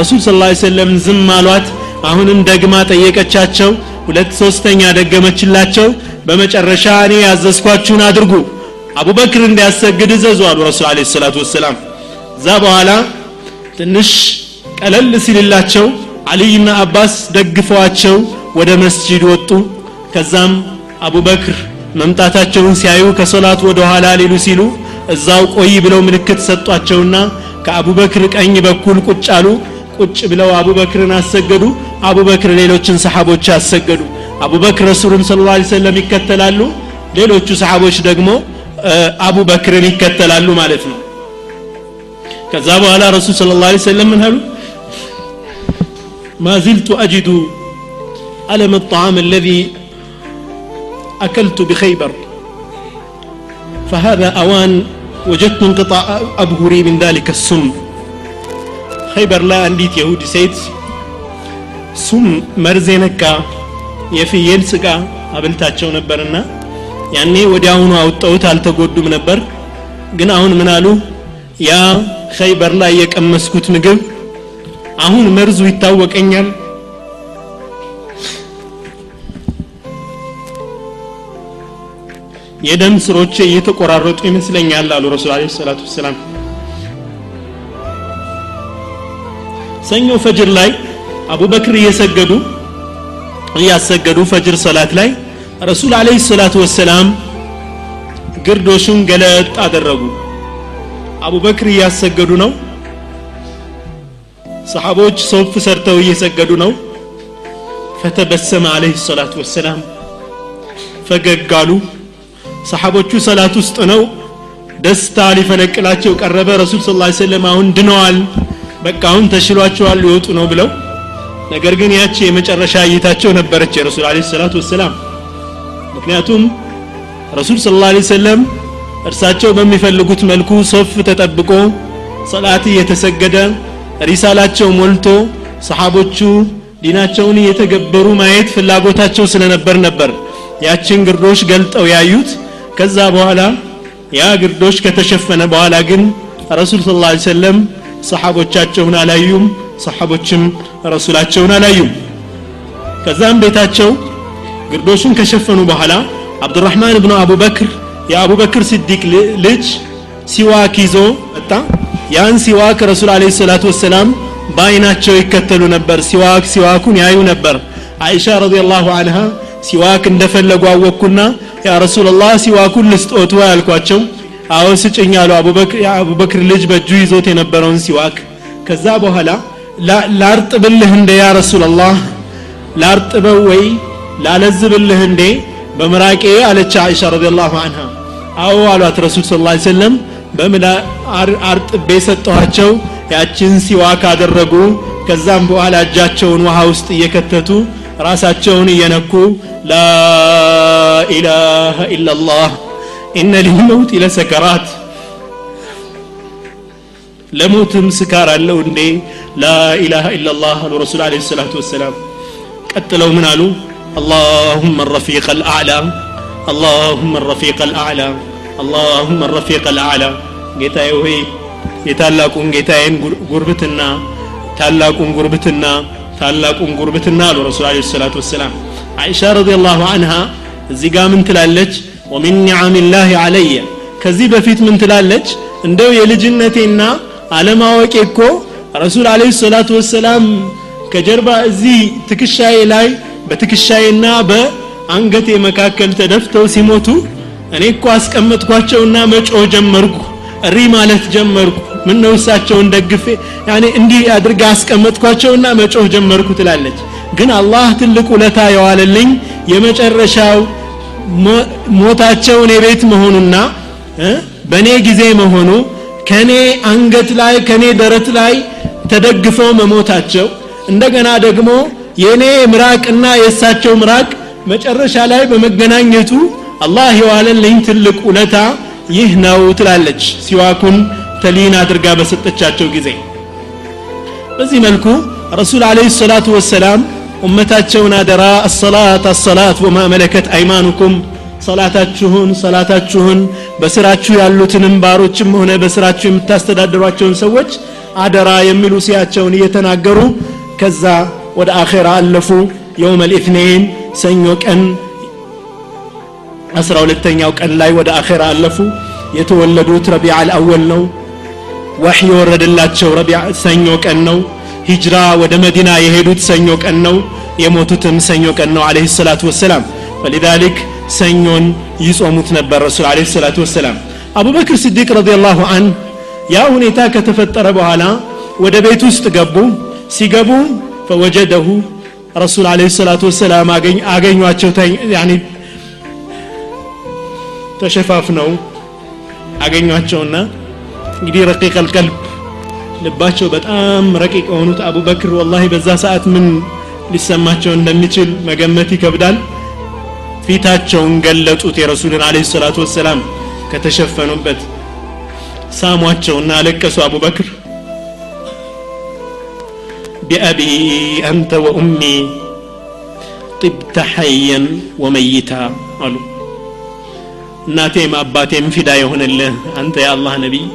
ረሱል 0.00 0.18
ስ 0.24 0.34
ላ 0.40 0.48
ሰለም 0.62 0.90
ዝም 1.06 1.28
አሏት። 1.36 1.66
አሁንም 2.08 2.38
ደግማ 2.48 2.74
ጠየቀቻቸው። 2.90 3.70
ሁለት 4.06 4.30
ሶስተኛ 4.40 4.80
ደገመችላቸው። 4.98 5.88
በመጨረሻ 6.26 6.84
እኔ 7.06 7.14
ያዘዝኳችሁን 7.26 8.02
አድርጉ። 8.08 8.32
አቡበክር 9.00 9.42
እንዲያሰግድ 9.48 10.10
እዘዙ 10.16 10.40
አሉ 10.50 10.58
ረሱል 10.70 10.86
አለ 10.90 11.04
ሰላቱ 11.12 11.36
ወሰላም። 11.44 11.76
እዛ 12.38 12.46
በኋላ 12.64 12.90
ትንሽ 13.78 14.10
ቀለል 14.80 15.12
ሲልላቸው 15.26 15.86
አልይና 16.32 16.68
አባስ 16.82 17.14
ደግፈዋቸው 17.36 18.16
ወደ 18.54 18.70
መስጂድ 18.82 19.22
ወጡ። 19.30 19.50
ከዛም 20.14 20.52
አቡበክር 21.06 21.56
መምጣታቸውን 22.00 22.74
ሲያዩ 22.80 23.04
ከሶላት 23.18 23.60
ወደ 23.68 23.80
ኋላ 23.90 24.06
ሊሉ 24.20 24.34
ሲሉ 24.44 24.60
እዛው 25.14 25.42
ቆይ 25.54 25.72
ብለው 25.84 26.00
ምልክት 26.06 26.40
ሰጧቸውና 26.46 27.16
ከአቡበክር 27.66 28.22
ቀኝ 28.34 28.54
በኩል 28.66 28.98
ቁጭ 29.08 29.26
አሉ። 29.36 29.46
ቁጭ 29.98 30.18
ብለው 30.32 30.50
አቡበክርን 30.58 31.12
አሰገዱ። 31.18 31.64
አቡበክር 32.08 32.50
ሌሎችን 32.60 32.96
ሰሓቦች 33.04 33.46
አሰገዱ። 33.56 34.00
አቡበክር 34.44 34.86
ረሱሉን 34.92 35.22
ስለ 35.28 35.40
ላ 35.48 35.54
ሰለም 35.72 35.96
ይከተላሉ። 36.00 36.60
ሌሎቹ 37.18 37.48
ሰሓቦች 37.62 37.96
ደግሞ 38.08 38.28
አቡበክርን 39.26 39.84
ይከተላሉ 39.90 40.48
ማለት 40.60 40.84
ነው። 40.90 40.98
ከዛ 42.52 42.68
በኋላ 42.82 43.02
ረሱል 43.16 43.34
ስለ 43.40 43.50
ላ 43.60 43.68
ሰለም 43.86 44.08
ምን 44.12 44.22
አሉ 44.26 44.34
ማዚልቱ 46.46 46.88
አጅዱ 47.02 47.28
ألم 48.51 48.73
الطعام 48.75 49.15
الذي 49.17 49.59
أكلت 51.21 51.59
بخيبر 51.61 52.11
فهذا 53.91 54.29
أوان 54.43 54.71
ወጀድቱ 55.31 55.61
እንቅጣዕ 55.69 56.07
አብሁሪ 56.43 56.73
ምን 56.87 56.95
ذلك 57.03 57.27
السم 57.37 57.63
ኸይበር 59.13 59.41
ላይ 59.49 59.59
አንዲት 59.67 59.93
የሁድ 59.99 60.21
ሴት 60.33 60.55
ሱም 62.03 62.25
መርዝ 62.63 62.87
የነካ 62.93 63.21
የፍየል 64.17 64.61
ስጋ 64.71 64.85
አብልታቸው 65.37 65.89
ነበርና 65.97 66.35
ያኔ 67.15 67.35
ወዲያውኑ 67.53 67.91
አውጠውት 68.01 68.43
አልተጎዱም 68.51 69.07
ነበር 69.15 69.39
ግን 70.19 70.29
አሁን 70.37 70.51
ምን 70.59 70.69
አሉ 70.75 70.85
ያ 71.67 71.73
ኸይበር 72.37 72.73
ላይ 72.81 72.93
የቀመስኩት 73.01 73.67
ምግብ 73.75 73.99
አሁን 75.07 75.25
መርዙ 75.37 75.59
ይታወቀኛል 75.69 76.47
የደም 82.62 82.94
ስሮቼ 83.04 83.34
እየተቆራረጡ 83.46 84.20
ይመስለኛል 84.28 84.88
አሉ 84.96 85.04
ረሱል 85.14 85.30
አለ 85.34 85.44
ሰላቱ 85.56 85.80
ወሰላም። 85.86 86.16
ሰኞ 89.88 90.08
ፈጅር 90.24 90.50
ላይ 90.58 90.70
አቡበክር 91.34 91.74
እየሰገዱ 91.80 92.32
እያሰገዱ 93.60 94.18
ፈጅር 94.30 94.56
ሰላት 94.64 94.92
ላይ 94.98 95.08
ረሱል 95.70 95.92
አለህ 95.98 96.18
ሰላቱ 96.28 96.54
ወሰላም 96.64 97.08
ግርዶሹን 98.46 99.00
ገለጥ 99.10 99.54
አደረጉ። 99.64 100.02
አቡበክር 101.26 101.68
እያሰገዱ 101.72 102.30
ነው። 102.42 102.50
ሰሓቦች 104.72 105.18
ሶፍ 105.30 105.52
ሰርተው 105.66 105.98
እየሰገዱ 106.02 106.50
ነው። 106.62 106.70
ፈተበሰመ 108.00 108.64
አለህ 108.76 108.94
ሰላቱ 109.06 109.34
ወሰላም 109.42 109.80
ፈገግ 111.08 111.52
አሉ 111.60 111.70
ሰሓቦቹ 112.70 113.10
ሰላት 113.26 113.54
ውስጥ 113.60 113.78
ነው። 113.92 114.00
ደስታ 114.84 115.18
ሊፈነቅላቸው 115.38 116.12
ቀረበ። 116.20 116.48
ረሱል 116.62 116.80
ስ 116.82 116.90
ሰለም 117.20 117.44
አሁን 117.50 117.66
ድነዋል። 117.76 118.16
በቃ 118.84 119.02
አሁን 119.10 119.24
ተሽሏቸዋል 119.32 119.98
ሊወጡ 120.04 120.26
ነው 120.38 120.46
ብለው። 120.52 120.68
ነገር 121.52 121.74
ግን 121.80 121.90
ያቺ 121.98 122.16
የመጨረሻ 122.26 122.74
እይታቸው 122.88 123.30
ነበረች 123.38 123.72
የረሱል 123.78 124.04
አለ 124.10 124.18
ሰላት 124.30 124.54
ወሰላም። 124.60 124.92
ምክንያቱም 125.96 126.42
ረሱል 127.38 127.58
ስ 127.64 127.72
ላ 127.74 127.90
ሰለም 128.10 128.40
እርሳቸው 129.08 129.50
በሚፈልጉት 129.58 130.20
መልኩ 130.30 130.50
ሶፍ 130.72 130.90
ተጠብቆ 131.08 131.50
ሰላት 132.32 132.64
እየተሰገደ 132.72 133.36
ሪሳላቸው 134.10 134.68
ሞልቶ 134.78 135.06
ሰሓቦቹ 135.68 136.18
ዲናቸውን 136.84 137.36
እየተገበሩ 137.42 138.06
ማየት 138.20 138.48
ፍላጎታቸው 138.54 139.26
ስለነበር 139.32 139.76
ነበር 139.86 140.10
ያችን 140.66 141.04
ግርዶሽ 141.08 141.40
ገልጠው 141.50 141.84
ያዩት 141.92 142.30
ከዛ 142.78 142.96
በኋላ 143.16 143.40
ያ 144.18 144.22
ግርዶሽ 144.42 144.76
ከተሸፈነ 144.84 145.42
በኋላ 145.52 145.74
ግን 145.90 146.02
ረሱል 146.60 146.80
ስ 146.86 146.94
ላ 147.02 147.10
ሰለም 147.26 147.58
ሰሓቦቻቸውን 148.10 148.94
አላዩም 149.02 149.44
ሰሓቦችም 149.84 150.42
ረሱላቸውን 150.94 151.52
አላዩም። 151.56 151.90
ከዛም 153.04 153.38
ቤታቸው 153.42 153.90
ግርዶሹን 154.72 155.14
ከሸፈኑ 155.18 155.60
በኋላ 155.70 155.92
አብዱራህማን 156.46 156.98
ብኑ 157.04 157.12
አቡበክር 157.22 157.68
የአቡበክር 158.12 158.62
ስዲቅ 158.70 159.02
ልጅ 159.44 159.64
ሲዋክ 160.32 160.76
ይዞ 160.84 160.96
መጣ። 161.34 161.50
ያን 162.14 162.36
ሲዋክ 162.44 162.80
ረሱል 162.90 163.10
عليه 163.14 163.24
الصلاة 163.38 163.64
والسلام 163.72 164.08
በአይናቸው 164.56 165.14
ይከተሉ 165.20 165.62
ነበር። 165.74 165.98
ሲዋክ 166.08 166.44
ሲዋኩን 166.52 166.96
ያዩ 167.02 167.18
ነበር። 167.30 167.56
አይሻ 168.06 168.26
رضي 168.44 168.65
الله 168.65 168.86
عنها 168.98 169.16
ሲዋክ 169.62 170.04
እንደፈለጉ 170.12 170.62
አወቅኩና 170.70 171.20
يا 171.66 171.72
رسول 171.84 172.11
الله 172.11 172.32
ሲዋኩን 172.44 172.86
ልስጦት 172.92 173.32
ያልኳቸው 173.44 174.00
አዎ 174.56 174.68
ስጭኝ 174.82 175.12
አሉ 175.20 175.30
የአቡበክር 175.84 176.40
ልጅ 176.50 176.62
በእጁ 176.70 176.90
ይዞት 177.02 177.26
የነበረውን 177.30 177.78
ሲዋክ። 177.84 178.16
ከዛ 178.68 178.86
በኋላ 179.04 179.30
ላርጥብልህ 180.20 180.90
እንዴ 180.98 181.10
يا 181.20 181.26
رسول 181.38 181.70
الله 181.70 181.94
ላርጥበው 182.82 183.38
ወይ? 183.50 183.64
ላለዝብልህ 184.24 185.00
እንዴ? 185.08 185.22
በምራቄ 185.78 186.22
አለች 186.48 186.72
አይሻ 186.84 187.10
ረዲየላሁ 187.14 187.52
አንሃ። 187.64 187.78
አዎ 188.44 188.58
አሏት 188.72 188.96
ረሱል 189.04 189.24
ስ 189.28 189.38
ላ 189.46 189.54
ሰለም 189.66 189.94
በምላ 190.38 190.66
አርጥቤ 191.50 191.88
ሰጠኋቸው? 192.06 192.70
ያችን 193.14 193.54
ሲዋክ 193.66 194.02
አደረጉ። 194.12 194.52
ከዛም 195.08 195.44
በኋላ 195.50 195.74
እጃቸውን 195.86 196.42
ውሃ 196.46 196.58
ውስጥ 196.70 196.86
እየከተቱ 196.96 197.48
ራሳቸውን 198.07 198.69
እየነኩ 198.73 199.11
ላኢላሃ 199.71 201.77
ኢላላህ 201.95 202.49
ኢነ 203.19 203.33
ሊልመውት 203.47 203.91
ለሰከራት 204.03 204.67
ለሞትም 207.39 207.87
ስካር 207.99 208.27
አለው 208.35 208.57
እንዴ 208.65 208.79
ላኢላሃ 209.43 210.05
ኢላላህ 210.17 210.59
አሉ 210.67 210.73
ረሱል 210.83 211.01
አለ 211.05 211.17
ሰላቱ 211.31 211.53
ወሰላም 211.61 211.95
ቀጥለው 212.73 213.11
ምን 213.17 213.27
አሉ 213.33 213.41
اللهم 214.01 214.77
الرفيق 214.87 215.25
الأعلى 215.37 215.77
اللهم 216.51 217.11
الرفيق 217.21 217.59
الأعلى 217.69 218.07
اللهم 218.63 219.19
الرفيق 219.29 219.63
الأعلى 219.73 220.09
ጌታዬ 220.61 220.89
ሆይ 221.01 221.15
የታላቁን 221.89 222.47
ጌታዬን 222.55 222.95
ጉርብትና 223.31 223.79
ታላቁን 224.59 225.09
ጉርብትና 225.17 225.63
ታላቁን 226.22 226.70
ጉርብትና 226.78 227.20
አሉ 227.30 227.38
ረሱል 227.48 227.64
አለ 227.68 227.78
ሰላቱ 227.92 228.14
ወሰላም። 228.20 228.52
አይሻ 229.02 229.30
ረዲየላሁ 229.38 229.80
አንሃ 229.94 230.12
እዚህ 230.72 230.90
ጋር 230.94 231.06
ምን 231.12 231.22
ትላለች? 231.28 231.72
ወሚን 232.12 232.36
ኒዓሚላህ 232.46 233.08
አለየ 233.22 233.54
ከዚህ 234.02 234.26
በፊት 234.34 234.58
ምን 234.66 234.76
ትላለች? 234.82 235.26
እንደው 235.68 235.90
የልጅነቴና 235.98 236.80
አለማወቄ 237.38 237.94
እኮ 238.08 238.18
ረሱል 238.82 239.06
አለ 239.12 239.22
ሰላቱ 239.40 239.68
ወሰላም 239.78 240.24
ከጀርባ 240.92 241.28
እዚህ 241.50 241.78
ትከሻዬ 242.08 242.56
ላይ 242.72 242.86
በትከሻዬና 243.28 244.06
በአንገቴ 244.30 245.28
መካከል 245.46 245.90
ተደፍተው 246.00 246.46
ሲሞቱ 246.54 246.86
እኔ 247.56 247.62
እኮ 247.74 247.84
አስቀመጥኳቸውና 247.96 248.96
መጮህ 249.12 249.44
ጀመርኩ 249.54 249.96
እሪ 250.42 250.56
ማለት 250.74 251.04
ጀመርኩ። 251.14 251.56
ምን 251.86 252.00
እሳቸውን 252.10 252.66
ደግፌ? 252.74 253.04
ያኔ 253.48 253.64
እንዲህ 253.78 254.02
አድርጋ 254.16 254.42
አስቀመጥኳቸውና 254.54 255.46
መጮህ 255.60 255.86
ጀመርኩ 255.94 256.28
ትላለች። 256.38 256.78
ግን 257.18 257.30
አላህ 257.38 257.66
ትልቅ 257.80 258.06
ውለታ 258.14 258.38
የዋለልኝ 258.54 259.08
የመጨረሻው 259.52 260.38
ሞታቸው 261.78 262.38
እኔ 262.44 262.52
ቤት 262.64 262.82
መሆኑና 262.92 263.34
በእኔ 264.50 264.68
ጊዜ 264.86 265.02
መሆኑ 265.20 265.50
ከኔ 266.08 266.30
አንገት 266.70 267.10
ላይ 267.20 267.34
ከኔ 267.48 267.64
ደረት 267.80 268.08
ላይ 268.18 268.32
ተደግፈው 268.92 269.50
መሞታቸው 269.60 270.26
እንደገና 270.72 271.08
ደግሞ 271.24 271.48
የእኔ 272.02 272.22
ምራቅና 272.52 273.06
የእሳቸው 273.20 273.72
ምራቅ 273.80 274.08
መጨረሻ 274.52 274.96
ላይ 275.12 275.22
በመገናኘቱ 275.30 276.10
አላህ 276.64 276.88
የዋለልኝ 277.00 277.56
ትልቅ 277.68 277.96
ውለታ 278.08 278.36
ይህ 278.92 279.10
ነው 279.24 279.40
ትላለች 279.58 280.02
ሲዋኩን 280.24 280.76
ተሊን 281.22 281.54
አድርጋ 281.60 281.86
በሰጠቻቸው 281.98 282.68
ጊዜ። 282.74 282.88
በዚህ 284.36 284.60
መልኩ 284.66 284.86
ረሱል 285.40 285.62
አለህ 285.68 285.88
ሰላቱ 285.98 286.26
ወሰላም 286.36 286.80
ኡመታቸውን 287.26 287.92
አደራ 287.98 288.22
አሰላት 288.48 289.04
አሰላት 289.10 289.58
ወማ 289.64 289.78
መለከት 289.92 290.26
አይማኑኩም 290.36 290.94
ሰላታችሁን 291.46 292.28
ሰላታችሁን 292.40 293.20
በስራችሁ 293.60 294.14
ያሉትንም 294.20 294.74
ባሮችም 294.82 295.30
ሆነ 295.38 295.52
በስራችሁ 295.62 296.08
የምታስተዳድሯቸውን 296.10 297.14
ሰዎች 297.22 297.50
አደራ 298.04 298.30
የሚሉ 298.48 298.74
ሲያቸውን 298.86 299.34
እየተናገሩ 299.38 299.98
ከዛ 300.60 300.84
ወደ 301.38 301.50
አኼራ 301.62 301.88
አለፉ። 302.00 302.28
የውም 302.80 303.02
ልኢትኔን 303.04 303.62
ሰኞ 304.02 304.24
ቀን 304.44 304.60
አስራ 306.59 306.75
ሁለተኛው 306.83 307.31
ቀን 307.39 307.51
ላይ 307.61 307.71
ወደ 307.79 307.89
አኼራ 307.99 308.23
አለፉ 308.33 308.57
የተወለዱት 309.17 309.85
ረቢዕ 309.93 310.13
አልአወል 310.19 310.63
ነው 310.71 310.81
ወሕይ 311.83 312.09
የወረደላቸው 312.11 312.89
ረቢዕ 312.99 313.19
ሰኞ 313.43 313.67
ቀን 313.85 313.99
ነው 314.07 314.17
ሂጅራ 314.69 314.95
ወደ 315.21 315.33
መዲና 315.43 315.69
የሄዱት 315.83 316.21
ሰኞ 316.29 316.47
ቀን 316.63 316.77
ነው 316.85 316.95
የሞቱትም 317.43 317.97
ሰኞ 318.07 318.25
ቀን 318.39 318.49
ነው 318.55 318.63
አለህ 318.69 318.85
ሰላቱ 318.97 319.21
ወሰላም 319.29 319.63
ፈሊዛሊክ 320.01 320.57
ሰኞን 320.97 321.45
ይጾሙት 321.87 322.29
ነበር 322.37 322.59
ረሱል 322.67 322.85
አለህ 322.91 323.07
ሰላቱ 323.15 323.37
ወሰላም 323.45 323.75
አቡበክር 324.19 324.57
ስዲቅ 324.63 324.89
ረዲየላሁ 324.99 325.39
አን 325.55 325.65
ያ 326.35 326.43
ሁኔታ 326.53 326.79
ከተፈጠረ 326.95 327.47
በኋላ 327.57 327.83
ወደ 328.45 328.55
ቤት 328.65 328.81
ውስጥ 328.89 329.05
ገቡ 329.17 329.35
ሲገቡ 329.97 330.29
ፈወጀደሁ 330.87 331.45
ረሱል 332.23 332.45
አለህ 332.51 332.69
ሰላቱ 332.79 333.03
ወሰላም 333.09 333.49
አገኟቸው 333.95 334.51
ተሸፋፍነው 337.61 338.29
አገኟቸውና 339.45 340.15
እንግዲህ 340.99 341.23
ረቂቅ 341.29 341.53
አልቀልብ 341.61 341.95
ልባቸው 342.85 343.27
በጣም 343.33 343.85
ረቂቅ 344.03 344.25
የሆኑት 344.29 344.59
አቡበክር 344.67 345.11
ወላሂ 345.19 345.45
በዛ 345.53 345.69
ሰዓት 345.83 346.05
ምን 346.13 346.25
ሊሰማቸው 346.93 347.51
እንደሚችል 347.55 348.09
መገመት 348.27 348.69
ይከብዳል 348.75 349.15
ፊታቸውን 350.25 350.93
ገለጡት 351.05 351.57
የረሱልን 351.61 352.03
አለ 352.07 352.17
ሰላቱ 352.31 352.57
ወሰላም 352.63 352.99
ከተሸፈኑበት 353.51 354.39
ሳሟቸውና 355.59 356.31
አለቀሱ 356.39 356.77
አቡበክር 356.85 357.27
ቢአቢ 360.09 360.41
አንተ 361.09 361.39
ወኡሚ 361.45 361.81
ጢብተ 363.41 363.77
ሐየን 363.93 364.45
ወመይታ 364.83 365.31
አሉ 365.85 365.95
እናቴም 367.47 367.93
አባቴም 367.99 368.47
ፊዳ 368.55 368.69
የሆነልህ 368.79 369.35
አንተ 369.59 369.75
የአላህ 369.83 370.13
ነቢይ 370.23 370.45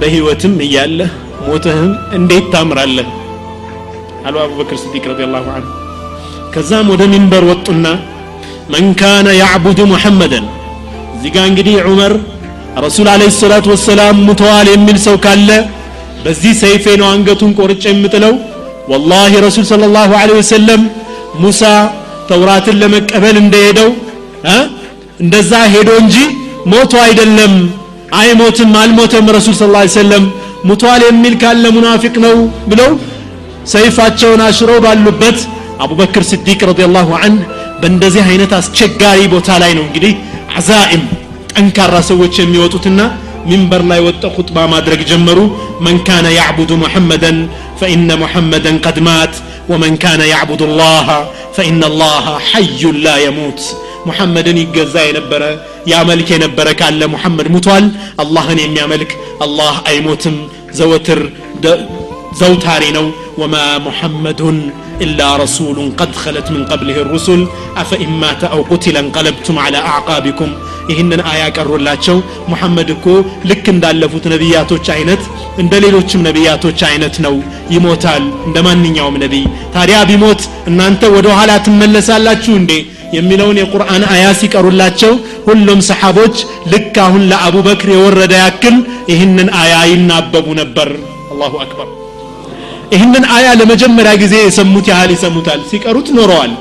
በህይወትም 0.00 0.54
እያለህ 0.66 1.10
ሞትህም 1.46 1.90
እንዴት 2.18 2.46
ታምራለህ 2.54 3.08
አሉ 4.26 4.36
አቡበክር 4.44 4.78
ስዲቅ 4.82 5.04
ረዲ 5.10 5.28
ላሁ 5.34 5.46
አንሁ 5.56 5.72
ከዛም 6.54 6.86
ወደ 6.92 7.02
ሚንበር 7.12 7.44
ወጡና 7.50 7.86
መን 8.72 8.86
ካነ 9.00 9.26
ያዕቡዱ 9.40 9.80
ሙሐመደን 9.92 10.46
እዚህ 11.16 11.30
ጋ 11.34 11.44
እንግዲህ 11.50 11.76
ዑመር 11.88 12.12
ረሱል 12.84 13.08
አለ 13.12 13.28
ሰላቱ 13.36 13.66
ወሰላም 13.74 14.16
ሙተዋል 14.28 14.68
የሚል 14.72 14.98
ሰው 15.06 15.16
ካለ 15.24 15.50
በዚህ 16.24 16.54
ሰይፌ 16.62 16.84
ነው 17.00 17.08
አንገቱን 17.12 17.52
ቆርጬ 17.58 17.84
የምጥለው 17.92 18.34
ወላሂ 18.90 19.32
ረሱል 19.46 19.64
ስለ 19.70 19.84
ላሁ 19.96 20.10
ወሰለም 20.38 20.82
ሙሳ 21.42 21.62
ተውራትን 22.28 22.76
ለመቀበል 22.82 23.36
እንደሄደው 23.42 23.90
እንደዛ 25.20 25.52
ሄዶ 25.74 25.90
እንጂ 26.02 26.16
ሞቶ 26.72 26.92
አይደለም 27.06 27.54
አይሞትም 28.20 28.72
አልሞተም 28.82 29.26
ረሱል 29.36 29.54
ስ 29.60 29.68
ላ 29.74 29.82
ሰለም 30.00 30.24
ሙቷል 30.68 31.02
የሚል 31.06 31.34
ካለ 31.42 31.64
ሙናፊቅ 31.76 32.14
ነው 32.24 32.36
ብለው 32.70 32.90
ሰይፋቸውን 33.72 34.40
አሽረው 34.46 34.78
ባሉበት 34.84 35.38
አቡበክር 35.84 36.24
ስዲቅ 36.30 36.60
ረዲየላሁ 36.70 37.08
አንህ 37.18 37.44
በእንደዚህ 37.80 38.24
አይነት 38.30 38.52
አስቸጋሪ 38.58 39.20
ቦታ 39.34 39.58
ላይ 39.62 39.72
ነው 39.78 39.84
እንግዲህ 39.88 40.12
አዛኢም 40.58 41.02
ጠንካራ 41.52 41.96
ሰዎች 42.10 42.34
የሚወጡትና 42.42 43.00
ሚንበር 43.50 43.82
ላይ 43.90 44.00
ወጠ 44.06 44.24
ኹጥባ 44.36 44.58
ማድረግ 44.74 45.00
ጀመሩ 45.10 45.38
መን 45.84 45.98
ካነ 46.06 46.26
ያዕቡዱ 46.38 46.70
ሙሐመደን 46.82 47.36
ፈኢነ 47.80 48.10
ሙሐመደን 48.22 48.76
ቀድ 48.86 48.98
ማት 49.08 49.34
ወመን 49.72 49.94
ካነ 50.02 50.22
ያዕቡዱ 50.32 50.62
ላህ 50.80 51.08
ፈኢነ 51.56 51.82
ላህ 52.00 52.24
ሐዩን 52.50 52.96
ላ 53.06 53.14
የሙት 53.24 53.60
ሙሐመድን 54.08 54.58
ይገዛ 54.62 54.94
የነበረ 55.06 55.42
ያመልክ 55.92 56.28
የነበረ 56.34 56.68
ካለ 56.80 57.00
ሙሐመድ 57.14 57.48
ሙቷል 57.54 57.86
አላህን 58.24 58.60
የሚያመልክ 58.64 59.12
አላህ 59.46 59.74
አይሞትም 59.92 60.36
ዘወትር 60.80 61.20
ዘውታሪ 62.40 62.84
ነው 62.98 63.06
ወማ 63.42 63.54
ሙሐመዱን 63.86 64.58
إلا 65.00 65.28
رسول 65.36 65.78
قد 66.00 66.10
خلت 66.14 66.46
من 66.50 66.62
قبله 66.64 66.96
الرسل 67.04 67.40
أفإن 67.76 68.10
مات 68.22 68.42
أو 68.46 68.60
قتل 68.62 68.96
انقلبتم 68.96 69.56
على 69.64 69.78
أعقابكم 69.90 70.50
ይህንን 70.90 71.20
አያ 71.30 71.42
ቀሩላቸው 71.56 72.16
ሙሐመድ 72.50 72.88
እኮ 72.94 73.06
ልክ 73.50 73.64
እንዳለፉት 73.72 74.24
ነቢያቶች 74.32 74.86
አይነት 74.94 75.22
እንደ 75.62 75.72
ሌሎችም 75.84 76.20
ነቢያቶች 76.28 76.80
አይነት 76.90 77.16
ነው 77.24 77.34
ይሞታል 77.74 78.24
እንደ 78.46 78.56
ማንኛውም 78.66 79.16
ነቢይ 79.24 79.44
ታዲያ 79.74 79.98
ቢሞት 80.10 80.42
እናንተ 80.70 81.10
ወደ 81.16 81.26
ኋላ 81.38 81.52
ትመለሳላችሁ 81.66 82.54
እንዴ 82.60 82.72
የሚለውን 83.16 83.60
የቁርአን 83.60 84.02
አያ 84.14 84.24
ሲቀሩላቸው 84.40 85.12
ሁሉም 85.46 85.80
ሰሓቦች 85.88 86.36
ልክ 86.72 86.94
አሁን 87.04 87.22
ለአቡበክር 87.30 87.90
የወረደ 87.94 88.34
ያክል 88.42 88.76
ይህንን 89.12 89.48
አያ 89.60 89.74
ይናበቡ 89.92 90.46
ነበር 90.60 90.88
አላሁ 91.32 91.54
አክበር 91.64 91.88
ይህንን 92.92 93.24
አያ 93.36 93.46
ለመጀመሪያ 93.60 94.12
ጊዜ 94.22 94.34
የሰሙት 94.42 94.86
ያህል 94.92 95.10
ይሰሙታል 95.14 95.60
ሲቀሩት 95.70 96.08
ኖረዋል 96.18 96.52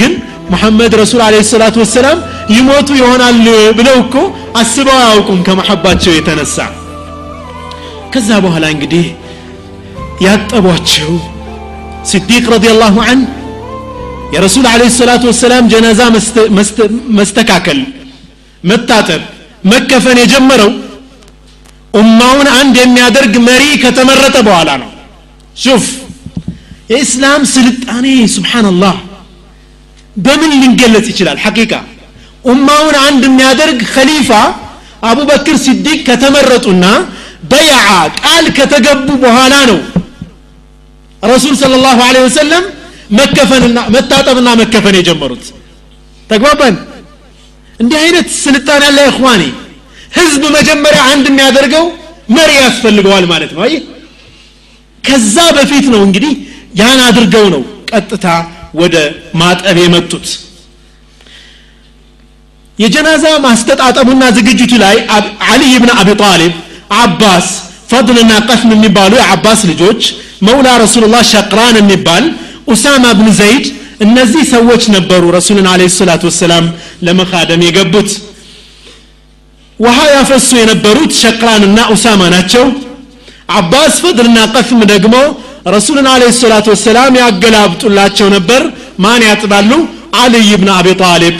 ግን 0.00 0.12
ሙሐመድ 0.52 0.92
ረሱል 1.00 1.20
አለ 1.24 1.34
ሰላቱ 1.50 1.76
ወሰላም 1.82 2.18
ይሞቱ 2.54 2.88
ይሆናል 3.00 3.36
ብለው 3.78 3.96
እኮ 4.04 4.14
አስበው 4.60 4.96
አያውቁም 5.00 5.40
ከመሐባቸው 5.46 6.12
የተነሳ 6.16 6.56
ከዛ 8.14 8.30
በኋላ 8.44 8.64
እንግዲህ 8.74 9.04
ያጠቧቸው 10.26 11.12
ስዲቅ 12.10 12.44
ረዲየላሁ 12.54 12.96
አን 13.10 13.20
የረሱል 14.34 14.66
አለ 14.70 14.82
ሰላቱ 14.96 15.22
ወሰላም 15.30 15.64
ጀናዛ 15.72 16.00
መስተካከል 17.18 17.78
መታጠብ 18.64 19.22
መከፈን 19.72 20.18
የጀመረው 20.22 20.70
ኡማውን 22.00 22.48
አንድ 22.58 22.74
የሚያደርግ 22.82 23.34
መሪ 23.48 23.64
ከተመረጠ 23.82 24.36
በኋላ 24.46 24.70
ነው 24.82 24.90
ሹፍ 25.56 25.86
የእስላም 26.92 27.42
ስልጣኔ 27.54 28.06
ስብሓንላህ 28.36 28.96
በምን 30.16 30.52
ሊገለጽ 30.62 31.06
ይችላል 31.12 31.38
ሐቂቃ 31.44 31.72
ኡማውን 32.44 32.96
አንድ 33.06 33.22
የሚያደርግ 33.28 33.80
ከሊፋ 33.92 34.30
አቡበክር 35.10 35.56
ሲዲቅ 35.64 35.98
ከተመረጡና 36.08 36.84
በይዓ 37.52 37.78
ቃል 38.20 38.46
ከተገቡ 38.58 39.08
በኋላ 39.24 39.54
ነው 39.70 39.78
ረሱል 41.22 41.54
ስለ 41.60 41.72
ላሁ 41.84 42.00
ለ 42.14 42.20
ወሰለም 42.26 42.64
መከፈንና 43.11 43.79
መታጠብና 43.95 44.49
መከፈን 44.61 44.95
የጀመሩት። 44.99 45.43
ተግባባን? 46.29 46.75
እንዲህ 47.79 47.97
አይነት 48.03 48.27
ስልጣን 48.43 48.81
ያለ 48.87 48.99
እኽዋኔ 49.11 49.43
ህዝብ 50.17 50.43
መጀመሪያ 50.55 51.01
አንድ 51.11 51.25
የሚያደርገው 51.29 51.85
መሪ 52.37 52.51
ያስፈልገዋል 52.63 53.25
ማለት 53.31 53.51
ነው። 53.55 53.61
አየህ? 53.65 53.81
ከዛ 55.03 55.35
በፊት 55.57 55.85
ነው 55.93 56.01
እንግዲህ 56.07 56.31
ያን 56.79 56.99
አድርገው 57.07 57.45
ነው 57.53 57.61
ቀጥታ 57.91 58.25
ወደ 58.73 58.95
ማጠብ 59.39 59.77
የመጡት። 59.83 60.25
የጀናዛ 62.77 63.25
ማስተጣጠቡና 63.45 64.23
ዝግጅቱ 64.37 64.73
ላይ 64.83 64.95
አልይ 65.47 65.73
ብን 65.83 65.91
አቢ 65.95 66.09
ጣሊብ 66.21 66.53
አባስ 66.97 67.47
ፈድልና 67.91 68.31
ቀስም 68.49 68.69
የሚባሉ 68.75 69.13
የአባስ 69.19 69.61
ልጆች 69.71 70.01
መውላ 70.47 70.67
ረሱሉላህ 70.83 71.21
ሸቅራን 71.31 71.75
የሚባል 71.79 72.25
ኡሳማ 72.67 73.05
ብን 73.19 73.29
ዘይድ 73.39 73.65
እነዚህ 74.05 74.43
ሰዎች 74.53 74.83
ነበሩ 74.95 75.23
ረሱልን 75.35 75.67
አለ 75.71 75.81
ሰላት 75.97 76.23
ወሰላም 76.27 76.65
ለመካደም 77.05 77.61
የገቡት። 77.65 78.09
ውሃ 79.79 79.97
ያፈሱ 80.15 80.49
የነበሩት 80.59 81.11
ሸቅራንና 81.21 81.79
ኡሳማ 81.93 82.21
ናቸው። 82.35 82.65
አባስ 83.57 83.93
ፈድልና 84.03 84.37
ቀስም 84.53 84.79
ደግሞ 84.93 85.15
ረሱልን 85.75 86.07
አለ 86.13 86.23
ሰላት 86.39 86.67
ወሰላም 86.73 87.13
ያገላብጡላቸው 87.21 88.27
ነበር። 88.35 88.61
ማን 88.99 89.21
ያጥባሉ? 89.29 89.71
አልይ 90.21 90.49
ብን 90.61 90.69
አቢ 90.75 90.87
ጣሊብ 91.01 91.35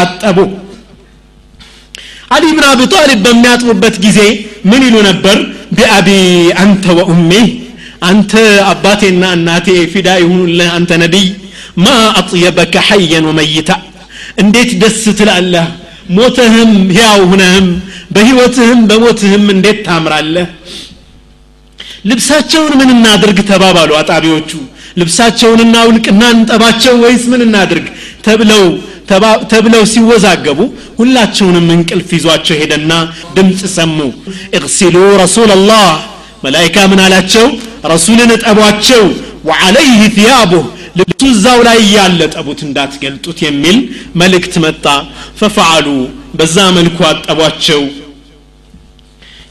አጠቡ። 0.00 0.38
አሊ 2.34 2.44
ብን 2.56 2.66
አቢ 2.70 2.80
ጣሊብ 2.94 3.18
በሚያጥቡበት 3.26 3.96
ጊዜ 4.04 4.18
ምን 4.70 4.82
ይሉ 4.86 4.96
ነበር? 5.08 5.36
ቢአቢ 5.76 6.08
አንተ 6.62 6.84
ወኡሜ 6.98 7.30
አንተ 8.09 8.31
አባቴና 8.71 9.23
እናቴ 9.37 9.67
ፊዳ 9.93 10.09
ይሁኑልህ 10.23 10.69
አንተ 10.77 10.91
ነቢይ 11.03 11.27
ማ 11.77 11.87
አጥየበከ 12.19 12.75
ሐየን 12.87 13.25
ወመይታ 13.29 13.69
እንዴት 14.43 14.71
ደስ 14.81 15.01
ትላለህ 15.19 15.67
ሞተህም 16.17 16.73
ሕያው 16.97 17.21
ሁነህም 17.31 17.67
በህይወትህም 18.15 18.79
በሞትህም 18.89 19.45
እንዴት 19.55 19.79
ታምራለህ 19.87 20.47
ልብሳቸውን 22.09 22.73
ምን 22.79 22.89
እናድርግ 22.95 23.39
ተባባሉ 23.49 23.91
አጣቢዎቹ 24.01 24.51
ልብሳቸውን 25.01 25.61
እናውልቅና 25.65 26.21
እንጠባቸው 26.35 26.93
ወይስ 27.03 27.23
ምን 27.31 27.41
እናድርግ 27.47 27.87
ተብለው 28.27 28.63
ተብለው 29.51 29.83
ሲወዛገቡ 29.91 30.59
ሁላቸውንም 30.99 31.67
እንቅልፍ 31.75 32.09
ይዟቸው 32.17 32.55
ሄደና 32.61 32.93
ድምፅ 33.35 33.61
ሰሙ 33.75 33.97
እግሲሉ 34.57 34.95
ረሱላላህ 35.23 35.85
መላይካ 36.42 36.76
ምን 36.90 37.00
አላቸው? 37.04 37.46
ረሱልን 37.92 38.30
ጠቧቸው። 38.44 39.02
ወአለይህ 39.48 40.00
ثያቡህ 40.16 40.64
ልብሱ 40.98 41.20
እዛው 41.32 41.58
ላይ 41.66 41.78
እያለ 41.84 42.20
ጠቡት 42.34 42.60
እንዳትገልጡት 42.66 43.38
የሚል 43.46 43.76
መልእክት 44.20 44.54
መጣ። 44.64 44.84
ፈፈዓሉ 45.40 45.86
በዛ 46.38 46.56
መልኩ 46.76 46.98
አጠቧቸው። 47.10 47.82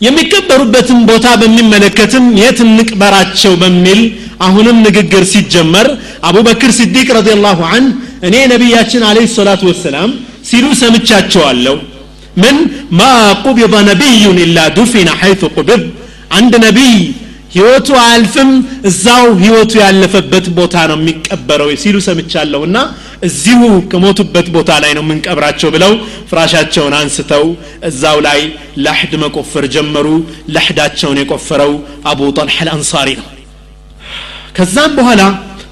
የሚቀበሩበትን 0.01 0.99
ቦታ 1.09 1.27
በሚመለከትም 1.41 2.25
የት 2.41 2.59
እንቅበራቸው 2.65 3.53
በሚል 3.61 3.99
አሁንም 4.45 4.77
ንግግር 4.85 5.23
ሲጀመር 5.33 5.87
አቡበክር 6.29 6.71
ሲዲቅ 6.77 7.07
ረዲላሁ 7.17 7.59
አንህ 7.71 7.91
እኔ 8.27 8.35
ነቢያችን 8.53 9.03
አለ 9.09 9.17
ሰላቱ 9.35 9.61
ወሰላም 9.71 10.09
ሲሉ 10.49 10.65
ሰምቻቸዋለሁ። 10.81 11.75
ምን 12.43 12.57
ማ 12.97 13.01
ቁቢض 13.43 13.73
ነቢዩን 13.89 14.37
ኢላ 14.45 14.59
ዱፊነ 14.77 15.09
ሐይث 15.21 15.41
ቁብብ 15.55 15.81
አንድ 16.38 16.54
ነቢይ 16.66 16.96
ህይወቱ 17.54 17.88
አያልፍም 18.02 18.48
እዛው 18.88 19.26
ህይወቱ 19.42 19.72
ያለፈበት 19.82 20.46
ቦታ 20.56 20.76
ነው 20.90 20.96
የሚቀበረው 21.00 21.68
ሲሉ 21.82 21.96
ሰምቻለሁና 22.06 22.78
እዚሁ 23.28 23.60
ከሞቱበት 23.92 24.46
ቦታ 24.56 24.70
ላይ 24.84 24.92
ነው 24.96 25.02
የምንቀብራቸው 25.04 25.70
ብለው 25.74 25.92
ፍራሻቸውን 26.30 26.94
አንስተው 26.98 27.44
እዛው 27.90 28.18
ላይ 28.26 28.40
ለሕድ 28.86 29.12
መቆፈር 29.22 29.66
ጀመሩ 29.76 30.08
ለሕዳቸውን 30.56 31.20
የቆፈረው 31.22 31.72
አቡ 32.12 32.28
ጠልሐ 32.38 32.58
አልአንሳሪ 32.64 33.08
ነው 33.20 33.28
ከዛም 34.58 34.92
በኋላ 34.98 35.22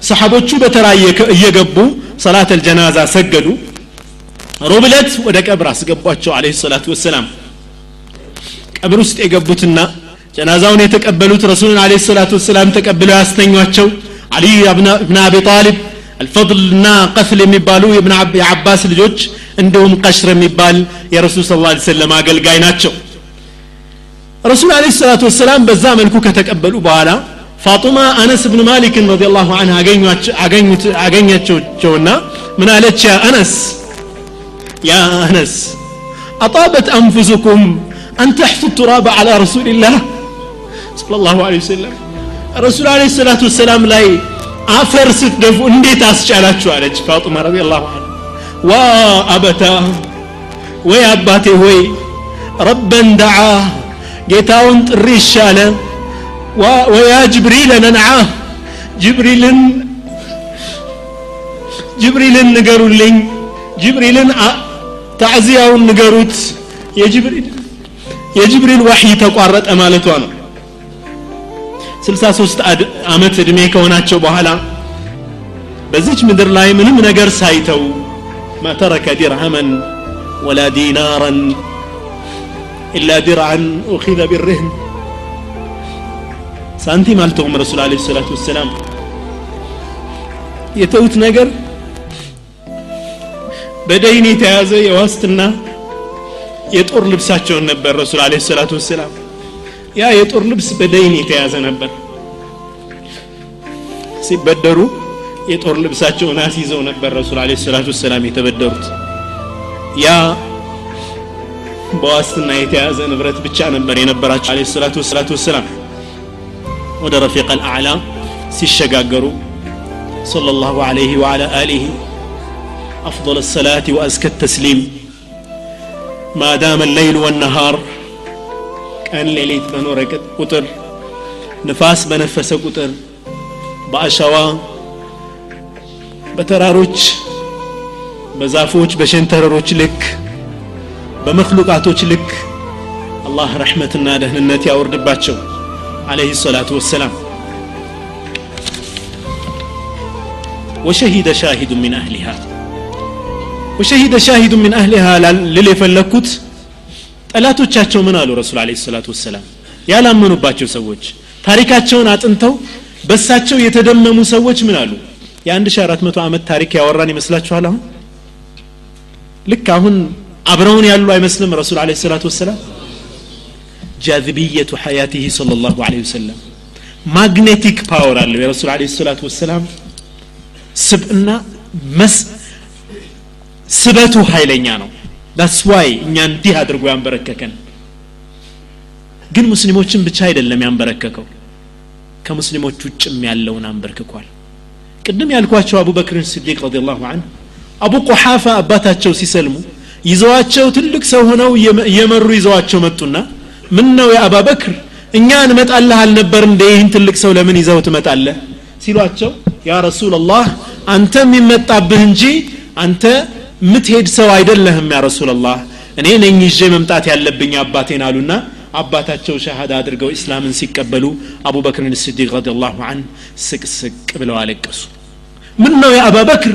ሰሓቦቹ 0.09 0.49
በተራ 0.63 0.87
እየገቡ 1.35 1.77
ሰላት 2.25 2.49
አልጀናዛ 2.55 2.97
ሰገዱ 3.15 3.47
ሮብለት 4.71 5.11
ወደ 5.27 5.37
ቀብር 5.47 5.67
አስገቧቸው 5.71 6.33
አለ 6.37 6.51
ሰላቱ 6.61 6.85
ወሰላም 6.93 7.25
ቀብር 8.79 8.99
ውስጥ 9.03 9.17
የገቡትና 9.23 9.79
ጀናዛውን 10.40 10.80
የተቀበሉት 10.82 11.42
ረሱልን 11.50 11.78
አለ 11.80 11.92
ሰላቱ 12.04 12.30
ወሰላም 12.38 12.68
ተቀብለው 12.76 13.14
ያስተኟቸው 13.20 13.86
አልይ 14.36 14.60
ብን 15.08 15.16
አቢ 15.24 15.34
ጣሊብ 15.48 15.76
አልፈضልና 16.22 16.86
ቀፍል 17.16 17.40
የሚባሉ 17.44 17.82
የአባስ 18.38 18.82
ልጆች 18.92 19.18
እንዲሁም 19.62 19.92
ቀሽር 20.04 20.28
የሚባል 20.32 20.76
የረሱል 21.14 21.44
ስ 21.48 21.58
ላ 21.64 21.72
ሰለም 21.88 22.12
አገልጋይ 22.18 22.58
ናቸው 22.64 22.92
ረሱል 24.52 24.70
አለ 24.76 24.86
ሰላቱ 25.00 25.22
ወሰላም 25.30 25.66
በዛ 25.68 25.84
መልኩ 26.00 26.22
ከተቀበሉ 26.26 26.74
በኋላ 26.86 27.10
ፋጡማ 27.64 27.98
አነስ 28.22 28.44
ብን 28.52 28.62
ማሊክን 28.70 29.10
ረዲ 29.12 29.28
ላሁ 29.36 29.50
አንህ 29.58 29.76
አገኛቸውና 31.04 32.08
ምን 32.60 32.70
አለች 32.76 33.02
ያ 33.10 33.16
አነስ 33.28 33.52
ያ 34.90 34.96
አነስ 35.28 35.54
أطابت 36.46 36.86
أنفسكم 37.00 37.60
أن 38.22 38.28
تحفوا 38.38 38.68
التراب 38.70 39.06
على 39.18 39.32
رسول 39.44 39.66
الله 39.68 39.94
صلى 40.96 41.16
الله 41.16 41.44
عليه 41.44 41.56
وسلم 41.58 41.92
رسول 42.56 42.80
الله 42.80 42.90
عليه 42.90 43.04
الصلاة 43.06 43.38
والسلام 43.42 43.86
ላይ 43.86 44.18
አፈር 44.68 45.12
ስትደፉ 45.12 45.62
እንዴት 45.62 45.94
አስቻላችሁ 45.94 46.60
አለች 46.62 46.96
فاطمة 47.08 47.42
رضي 47.42 47.60
الله 47.60 47.82
عنه 47.88 48.06
وابتا 48.64 49.82
ويا 50.84 51.12
أباتي 51.12 51.50
هوي 51.50 51.90
ربا 52.60 53.00
دعا 53.00 53.68
جيتاونت 54.28 54.90
الرشالة 54.90 55.74
ويا 56.92 57.26
جبريل 57.26 57.70
ننعاه 57.82 58.26
جبريل 59.00 59.42
جبريل 62.00 62.34
نقروا 62.54 62.88
لين 62.88 63.16
جبريل 63.82 64.16
تعزيه 65.18 65.76
نقروت 65.76 66.34
يا 66.96 67.06
جبريل 67.06 67.44
يا 68.36 68.44
جبريل 68.52 68.80
وحي 68.82 69.14
تقارت 69.14 69.68
أمالتوانو 69.68 70.26
63 72.02 72.60
ዓመት 73.14 73.34
እድሜ 73.42 73.58
ከሆናቸው 73.74 74.18
በኋላ 74.24 74.48
በዚች 75.92 76.20
ምድር 76.28 76.48
ላይ 76.56 76.68
ምንም 76.78 76.96
ነገር 77.06 77.28
ሳይተው 77.38 77.82
ما 78.64 78.76
ترك 78.76 79.14
درهما 79.20 79.68
ولا 80.46 80.60
دينارا 80.76 81.38
إلا 82.98 83.10
درعا 83.26 83.64
أخذ 83.94 84.20
برهن 84.30 84.68
ሳንቲም 86.84 87.18
አልተውም 87.24 87.56
ረሱል 87.62 87.80
عليه 87.84 87.94
الصلاة 88.06 88.28
والسلام። 88.36 88.68
የተውት 90.80 91.14
ነገር 91.24 91.48
በ 93.88 94.03
دين 94.03 94.26
የተያዘ 94.30 94.72
የዋስትና 94.86 95.40
የጦር 96.76 97.04
ልብሳቸውን 97.12 97.64
ነበር 97.70 97.92
ረሱል 98.02 98.20
عليه 98.24 98.34
الصلاة 98.48 98.72
والسلام። 98.78 99.12
ያ 99.99 100.07
የጦር 100.19 100.43
ልብስ 100.51 100.67
በደይን 100.79 101.13
የተያዘ 101.19 101.55
ነበር 101.67 101.91
ሲበደሩ 104.27 104.79
የጦር 105.51 105.75
ልብሳቸውን 105.85 106.37
አስይዘው 106.45 106.79
ነበር 106.89 107.11
ረሱል 107.19 107.39
አለ 107.43 107.51
ሰላቱ 107.63 107.87
ወሰላም 107.93 108.23
የተበደሩት 108.27 108.85
ያ 110.03 110.13
በዋስትና 112.01 112.51
የተያዘ 112.59 112.99
ንብረት 113.11 113.37
ብቻ 113.45 113.67
ነበር 113.75 113.95
የነበራቸው 114.01 114.51
አለ 114.53 114.61
ሰላቱ 114.73 114.95
ወሰላም 115.37 115.67
ወደ 117.05 117.15
ረፊቅ 117.25 117.47
አልአዕላ 117.55 117.89
ሲሸጋገሩ 118.59 119.25
صلى 120.25 120.49
الله 120.51 120.75
عليه 120.83 121.11
وعلى 121.17 121.45
آله 121.63 121.83
أفضل 123.05 123.37
الصلاة 123.37 123.87
وأزكى 123.89 124.27
التسليم 124.27 124.79
ما 126.35 126.51
دام 126.55 126.79
الليل 126.81 127.15
والنهار 127.15 127.75
ቀን 129.10 129.28
ሌሊት 129.36 129.64
በኖረ 129.72 130.00
ቁጥር 130.38 130.64
ንፋስ 131.68 132.00
በነፈሰ 132.10 132.50
ቁጥር 132.64 132.90
በአሸዋ 133.92 134.34
በተራሮች 136.36 136.98
በዛፎች 138.38 138.92
በሸንተረሮች 139.00 139.70
ልክ 139.80 139.98
በመክሉቃቶች 141.24 142.02
ልክ 142.12 142.28
አላህ 143.26 143.50
ረሕመትና 143.62 144.08
ደህንነት 144.22 144.62
ያወርድባቸው። 144.68 145.36
አለህ 146.10 146.30
ሰላቱ 146.42 146.70
ወሰላም። 146.78 147.12
ወሸሂደ 150.86 151.28
ሻሂዱ 151.40 151.72
ምን 151.82 151.94
አህሊሃ 151.98 152.26
ወሸሂደ 153.80 154.14
ሻሂዱ 154.26 154.54
ምን 154.62 154.72
አህሊሃ 154.78 155.04
ልል 155.54 155.68
የፈለግኩት 155.70 156.28
ጠላቶቻቸው 157.30 158.00
ምን 158.06 158.16
አሉ? 158.20 158.30
ረሱል 158.40 158.58
عليه 158.62 158.70
الصلاة 158.84 159.06
والسلام 159.14 159.44
ያላመኑባቸው 159.90 160.68
ሰዎች 160.76 161.02
ታሪካቸውን 161.44 162.08
አጥንተው 162.12 162.52
በሳቸው 163.08 163.58
የተደመሙ 163.64 164.18
ሰዎች 164.34 164.58
ምን 164.68 164.76
አሉ? 164.82 164.92
የ1400 165.48 166.18
ዓመት 166.26 166.42
ታሪክ 166.50 166.70
ያወራን 166.78 167.10
ይመስላችኋል 167.14 167.64
አሁን? 167.68 167.80
ልክ 169.50 169.66
አሁን 169.76 169.94
አብረውን 170.52 170.86
ያሉ 170.90 171.08
አይመስልም 171.14 171.50
ረሱል 171.60 171.78
عليه 171.82 171.90
الصلاة 172.02 172.24
والسلام? 172.28 172.58
جاذبية 174.04 174.70
حياته 174.82 175.24
صለ 175.38 175.50
ላሁ 175.64 175.74
ወሰለም 175.96 176.38
magnetic 177.16 177.78
power 177.90 178.16
አለው 178.22 178.40
የረሱል 178.42 178.70
عليه 178.74 178.82
الصلاة 178.96 179.20
والسلام። 179.26 179.62
ስብእና 180.86 181.28
ስበቱ 183.68 184.14
ኃይለኛ 184.32 184.66
ነው። 184.82 184.88
that's 185.40 185.56
why 185.68 185.88
እኛን 186.04 186.16
እንዲህ 186.30 186.54
አድርጎ 186.60 186.84
ያንበረከከን። 186.90 187.52
ግን 189.34 189.46
ሙስሊሞችን 189.52 190.00
ብቻ 190.06 190.18
አይደለም 190.28 190.62
ያንበረከከው 190.66 191.26
ከሙስሊሞች 192.26 192.78
ውጭም 192.86 193.20
ያለውን 193.28 193.64
አንበርክኳል። 193.70 194.26
ቅድም 195.04 195.30
ያልኳቸው 195.34 195.76
አቡበክርን 195.80 196.26
ስዲቅ 196.32 196.58
رضي 196.64 196.82
الله 196.82 197.00
عنه 197.10 197.26
አቡ 197.80 197.94
ቆሓፋ 198.08 198.44
አባታቸው 198.60 199.12
ሲሰልሙ 199.20 199.54
ይዘዋቸው 200.04 200.66
ትልቅ 200.76 201.02
ሰው 201.12 201.22
ሆነው 201.30 201.50
እየመሩ 201.90 202.28
ይዘዋቸው 202.38 202.80
መጡና 202.86 203.16
ምን 203.76 203.88
ነው 203.98 204.08
يا 204.14 204.24
أبا 204.24 204.44
بكر 204.44 204.74
እኛ 205.14 205.30
እንመጣለህ 205.46 205.98
አልነበር 206.04 206.42
እንዴ 206.50 206.62
ይህን 206.72 206.88
ትልቅ 206.94 207.16
ሰው 207.22 207.30
ለምን 207.36 207.56
ይዘው 207.60 207.78
ትመጣለህ? 207.86 208.36
ሲሏቸው 208.84 209.30
ያ 209.68 209.78
ረሱላላህ 209.88 210.44
አንተ 210.94 211.14
የሚመጣብህ 211.24 212.02
እንጂ 212.08 212.22
አንተ 212.84 213.04
ምትሄድ 213.62 214.06
ሰው 214.16 214.28
አይደለህም 214.36 214.86
ያ 214.94 215.00
ረሱላላህ 215.06 215.56
እኔ 216.00 216.08
ነኝ 216.22 216.38
ይዤ 216.46 216.60
መምጣት 216.74 217.04
ያለብኝ 217.10 217.52
አባቴን 217.62 218.02
አሉና 218.06 218.32
አባታቸው 218.80 219.36
ሸሃዳ 219.44 219.72
አድርገው 219.80 220.10
እስላምን 220.16 220.52
ሲቀበሉ 220.58 221.04
አቡበክርን 221.48 221.94
ስዲቅ 222.02 222.28
ረዲየላሁ 222.36 222.76
ዐን 222.88 223.00
ስቅ 223.46 223.62
ስቅ 223.74 223.92
ብለው 224.20 224.36
አለቀሱ። 224.42 224.80
ምን 225.58 225.72
ነው 225.82 225.90
የአባበክር 225.96 226.54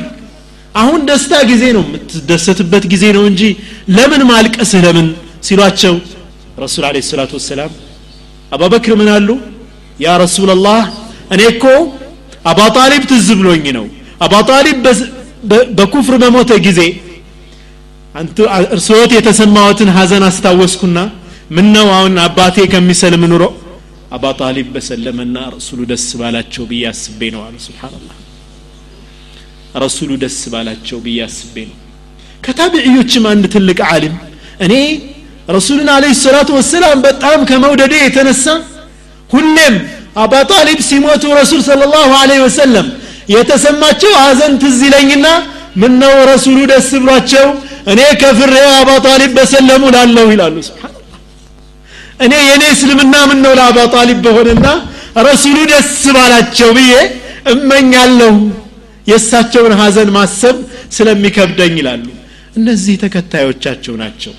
አሁን 0.75 1.01
ደስታ 1.09 1.33
ጊዜ 1.51 1.63
ነው 1.75 1.83
የምትደሰትበት 1.87 2.85
ጊዜ 2.93 3.05
ነው 3.17 3.23
እንጂ 3.31 3.41
ለምን 3.97 4.21
ማልቀስህ 4.31 4.81
ለምን 4.87 5.07
ሲሏቸው 5.47 5.95
ረሱል 6.63 6.83
አለ 6.89 6.97
ሰላቱ 7.09 7.31
ወሰላም 7.39 7.71
አባበክር 8.55 8.93
ምን 8.99 9.09
አሉ? 9.15 9.29
ያ 9.99 10.17
ረሱላላህ 10.23 10.81
እኔ 11.33 11.41
እኮ 11.53 11.63
አባ 12.51 12.59
ጣሊብ 12.77 13.03
ትዝ 13.11 13.27
ብሎኝ 13.39 13.65
ነው። 13.77 13.85
አባ 14.25 14.33
ጣሊብ 14.49 14.77
በኩፍር 15.78 16.14
በሞተ 16.22 16.52
ጊዜ 16.66 16.80
እርስዎት 18.74 19.10
የተሰማዎትን 19.16 19.90
ሀዘን 19.96 20.24
አስታወስኩና 20.28 20.98
ምን 21.56 21.66
ነው 21.76 21.86
አሁን 21.96 22.14
አባቴ 22.24 22.56
ከሚሰልም 22.72 23.24
ኑሮ 23.32 23.44
አባ 24.16 24.24
ጣሊብ 24.40 24.68
በሰለመና 24.74 25.36
ረሱሉ 25.56 25.80
ደስ 25.90 26.06
ባላቸው 26.20 26.64
ብዬ 26.70 26.82
አስቤ 26.90 27.20
ነው 27.34 27.42
አሉ 27.46 27.54
ስብሓንላህ 27.66 28.16
ረሱሉ 29.84 30.10
ደስ 30.22 30.38
ባላቸው 30.52 30.98
ብዬ 31.04 31.18
አስቤ 31.28 31.54
ነው 31.70 31.76
ከታቢዕዮችም 32.46 33.24
አንድ 33.32 33.44
ትልቅ 33.54 33.78
ዓሊም 33.92 34.14
እኔ 34.66 34.74
ረሱልን 35.56 35.88
አለ 35.94 36.04
ሰላቱ 36.24 36.50
ወሰላም 36.58 36.98
በጣም 37.06 37.40
ከመውደዴ 37.50 37.94
የተነሳ 38.02 38.44
ሁሌም 39.30 39.74
አባ 40.22 40.34
ጣሊብ 40.52 40.80
ሲሞቱ 40.88 41.24
ረሱል 41.40 41.60
ስለ 41.68 41.82
ላሁ 41.92 42.10
ወሰለም 42.44 42.88
የተሰማቸው 43.29 44.11
ሀዘን 44.21 44.53
ትዝ 44.61 44.79
ይለኝና 44.87 45.27
ምነው 45.81 46.13
ረሱሉ 46.31 46.57
ደስ 46.71 46.89
ብሏቸው? 47.01 47.47
እኔ 47.91 48.01
ከፍሬ 48.21 48.53
አባ 48.75 48.89
ጣሊብ 49.05 49.31
በሰለሙ 49.37 49.83
ላለሁ 49.95 50.25
ይላሉ። 50.33 50.55
እኔ 52.25 52.33
የእኔ 52.47 52.63
እስልምና 52.75 53.15
ምን 53.29 53.39
ነው 53.45 53.53
ለአባ 53.59 53.77
ጣሊብ 53.95 54.19
በሆነና 54.25 54.67
ረሱሉ 55.27 55.57
ደስ 55.71 55.91
ባላቸው 56.15 56.69
ብዬ 56.77 56.93
እመኛለሁ። 57.53 58.33
የእሳቸውን 59.07 59.73
ሀዘን 59.81 60.09
ማሰብ 60.15 60.55
ስለሚከብደኝ 60.95 61.73
ይላሉ። 61.81 62.05
እነዚህ 62.57 62.95
ተከታዮቻቸው 63.03 63.95
ናቸው። 64.01 64.33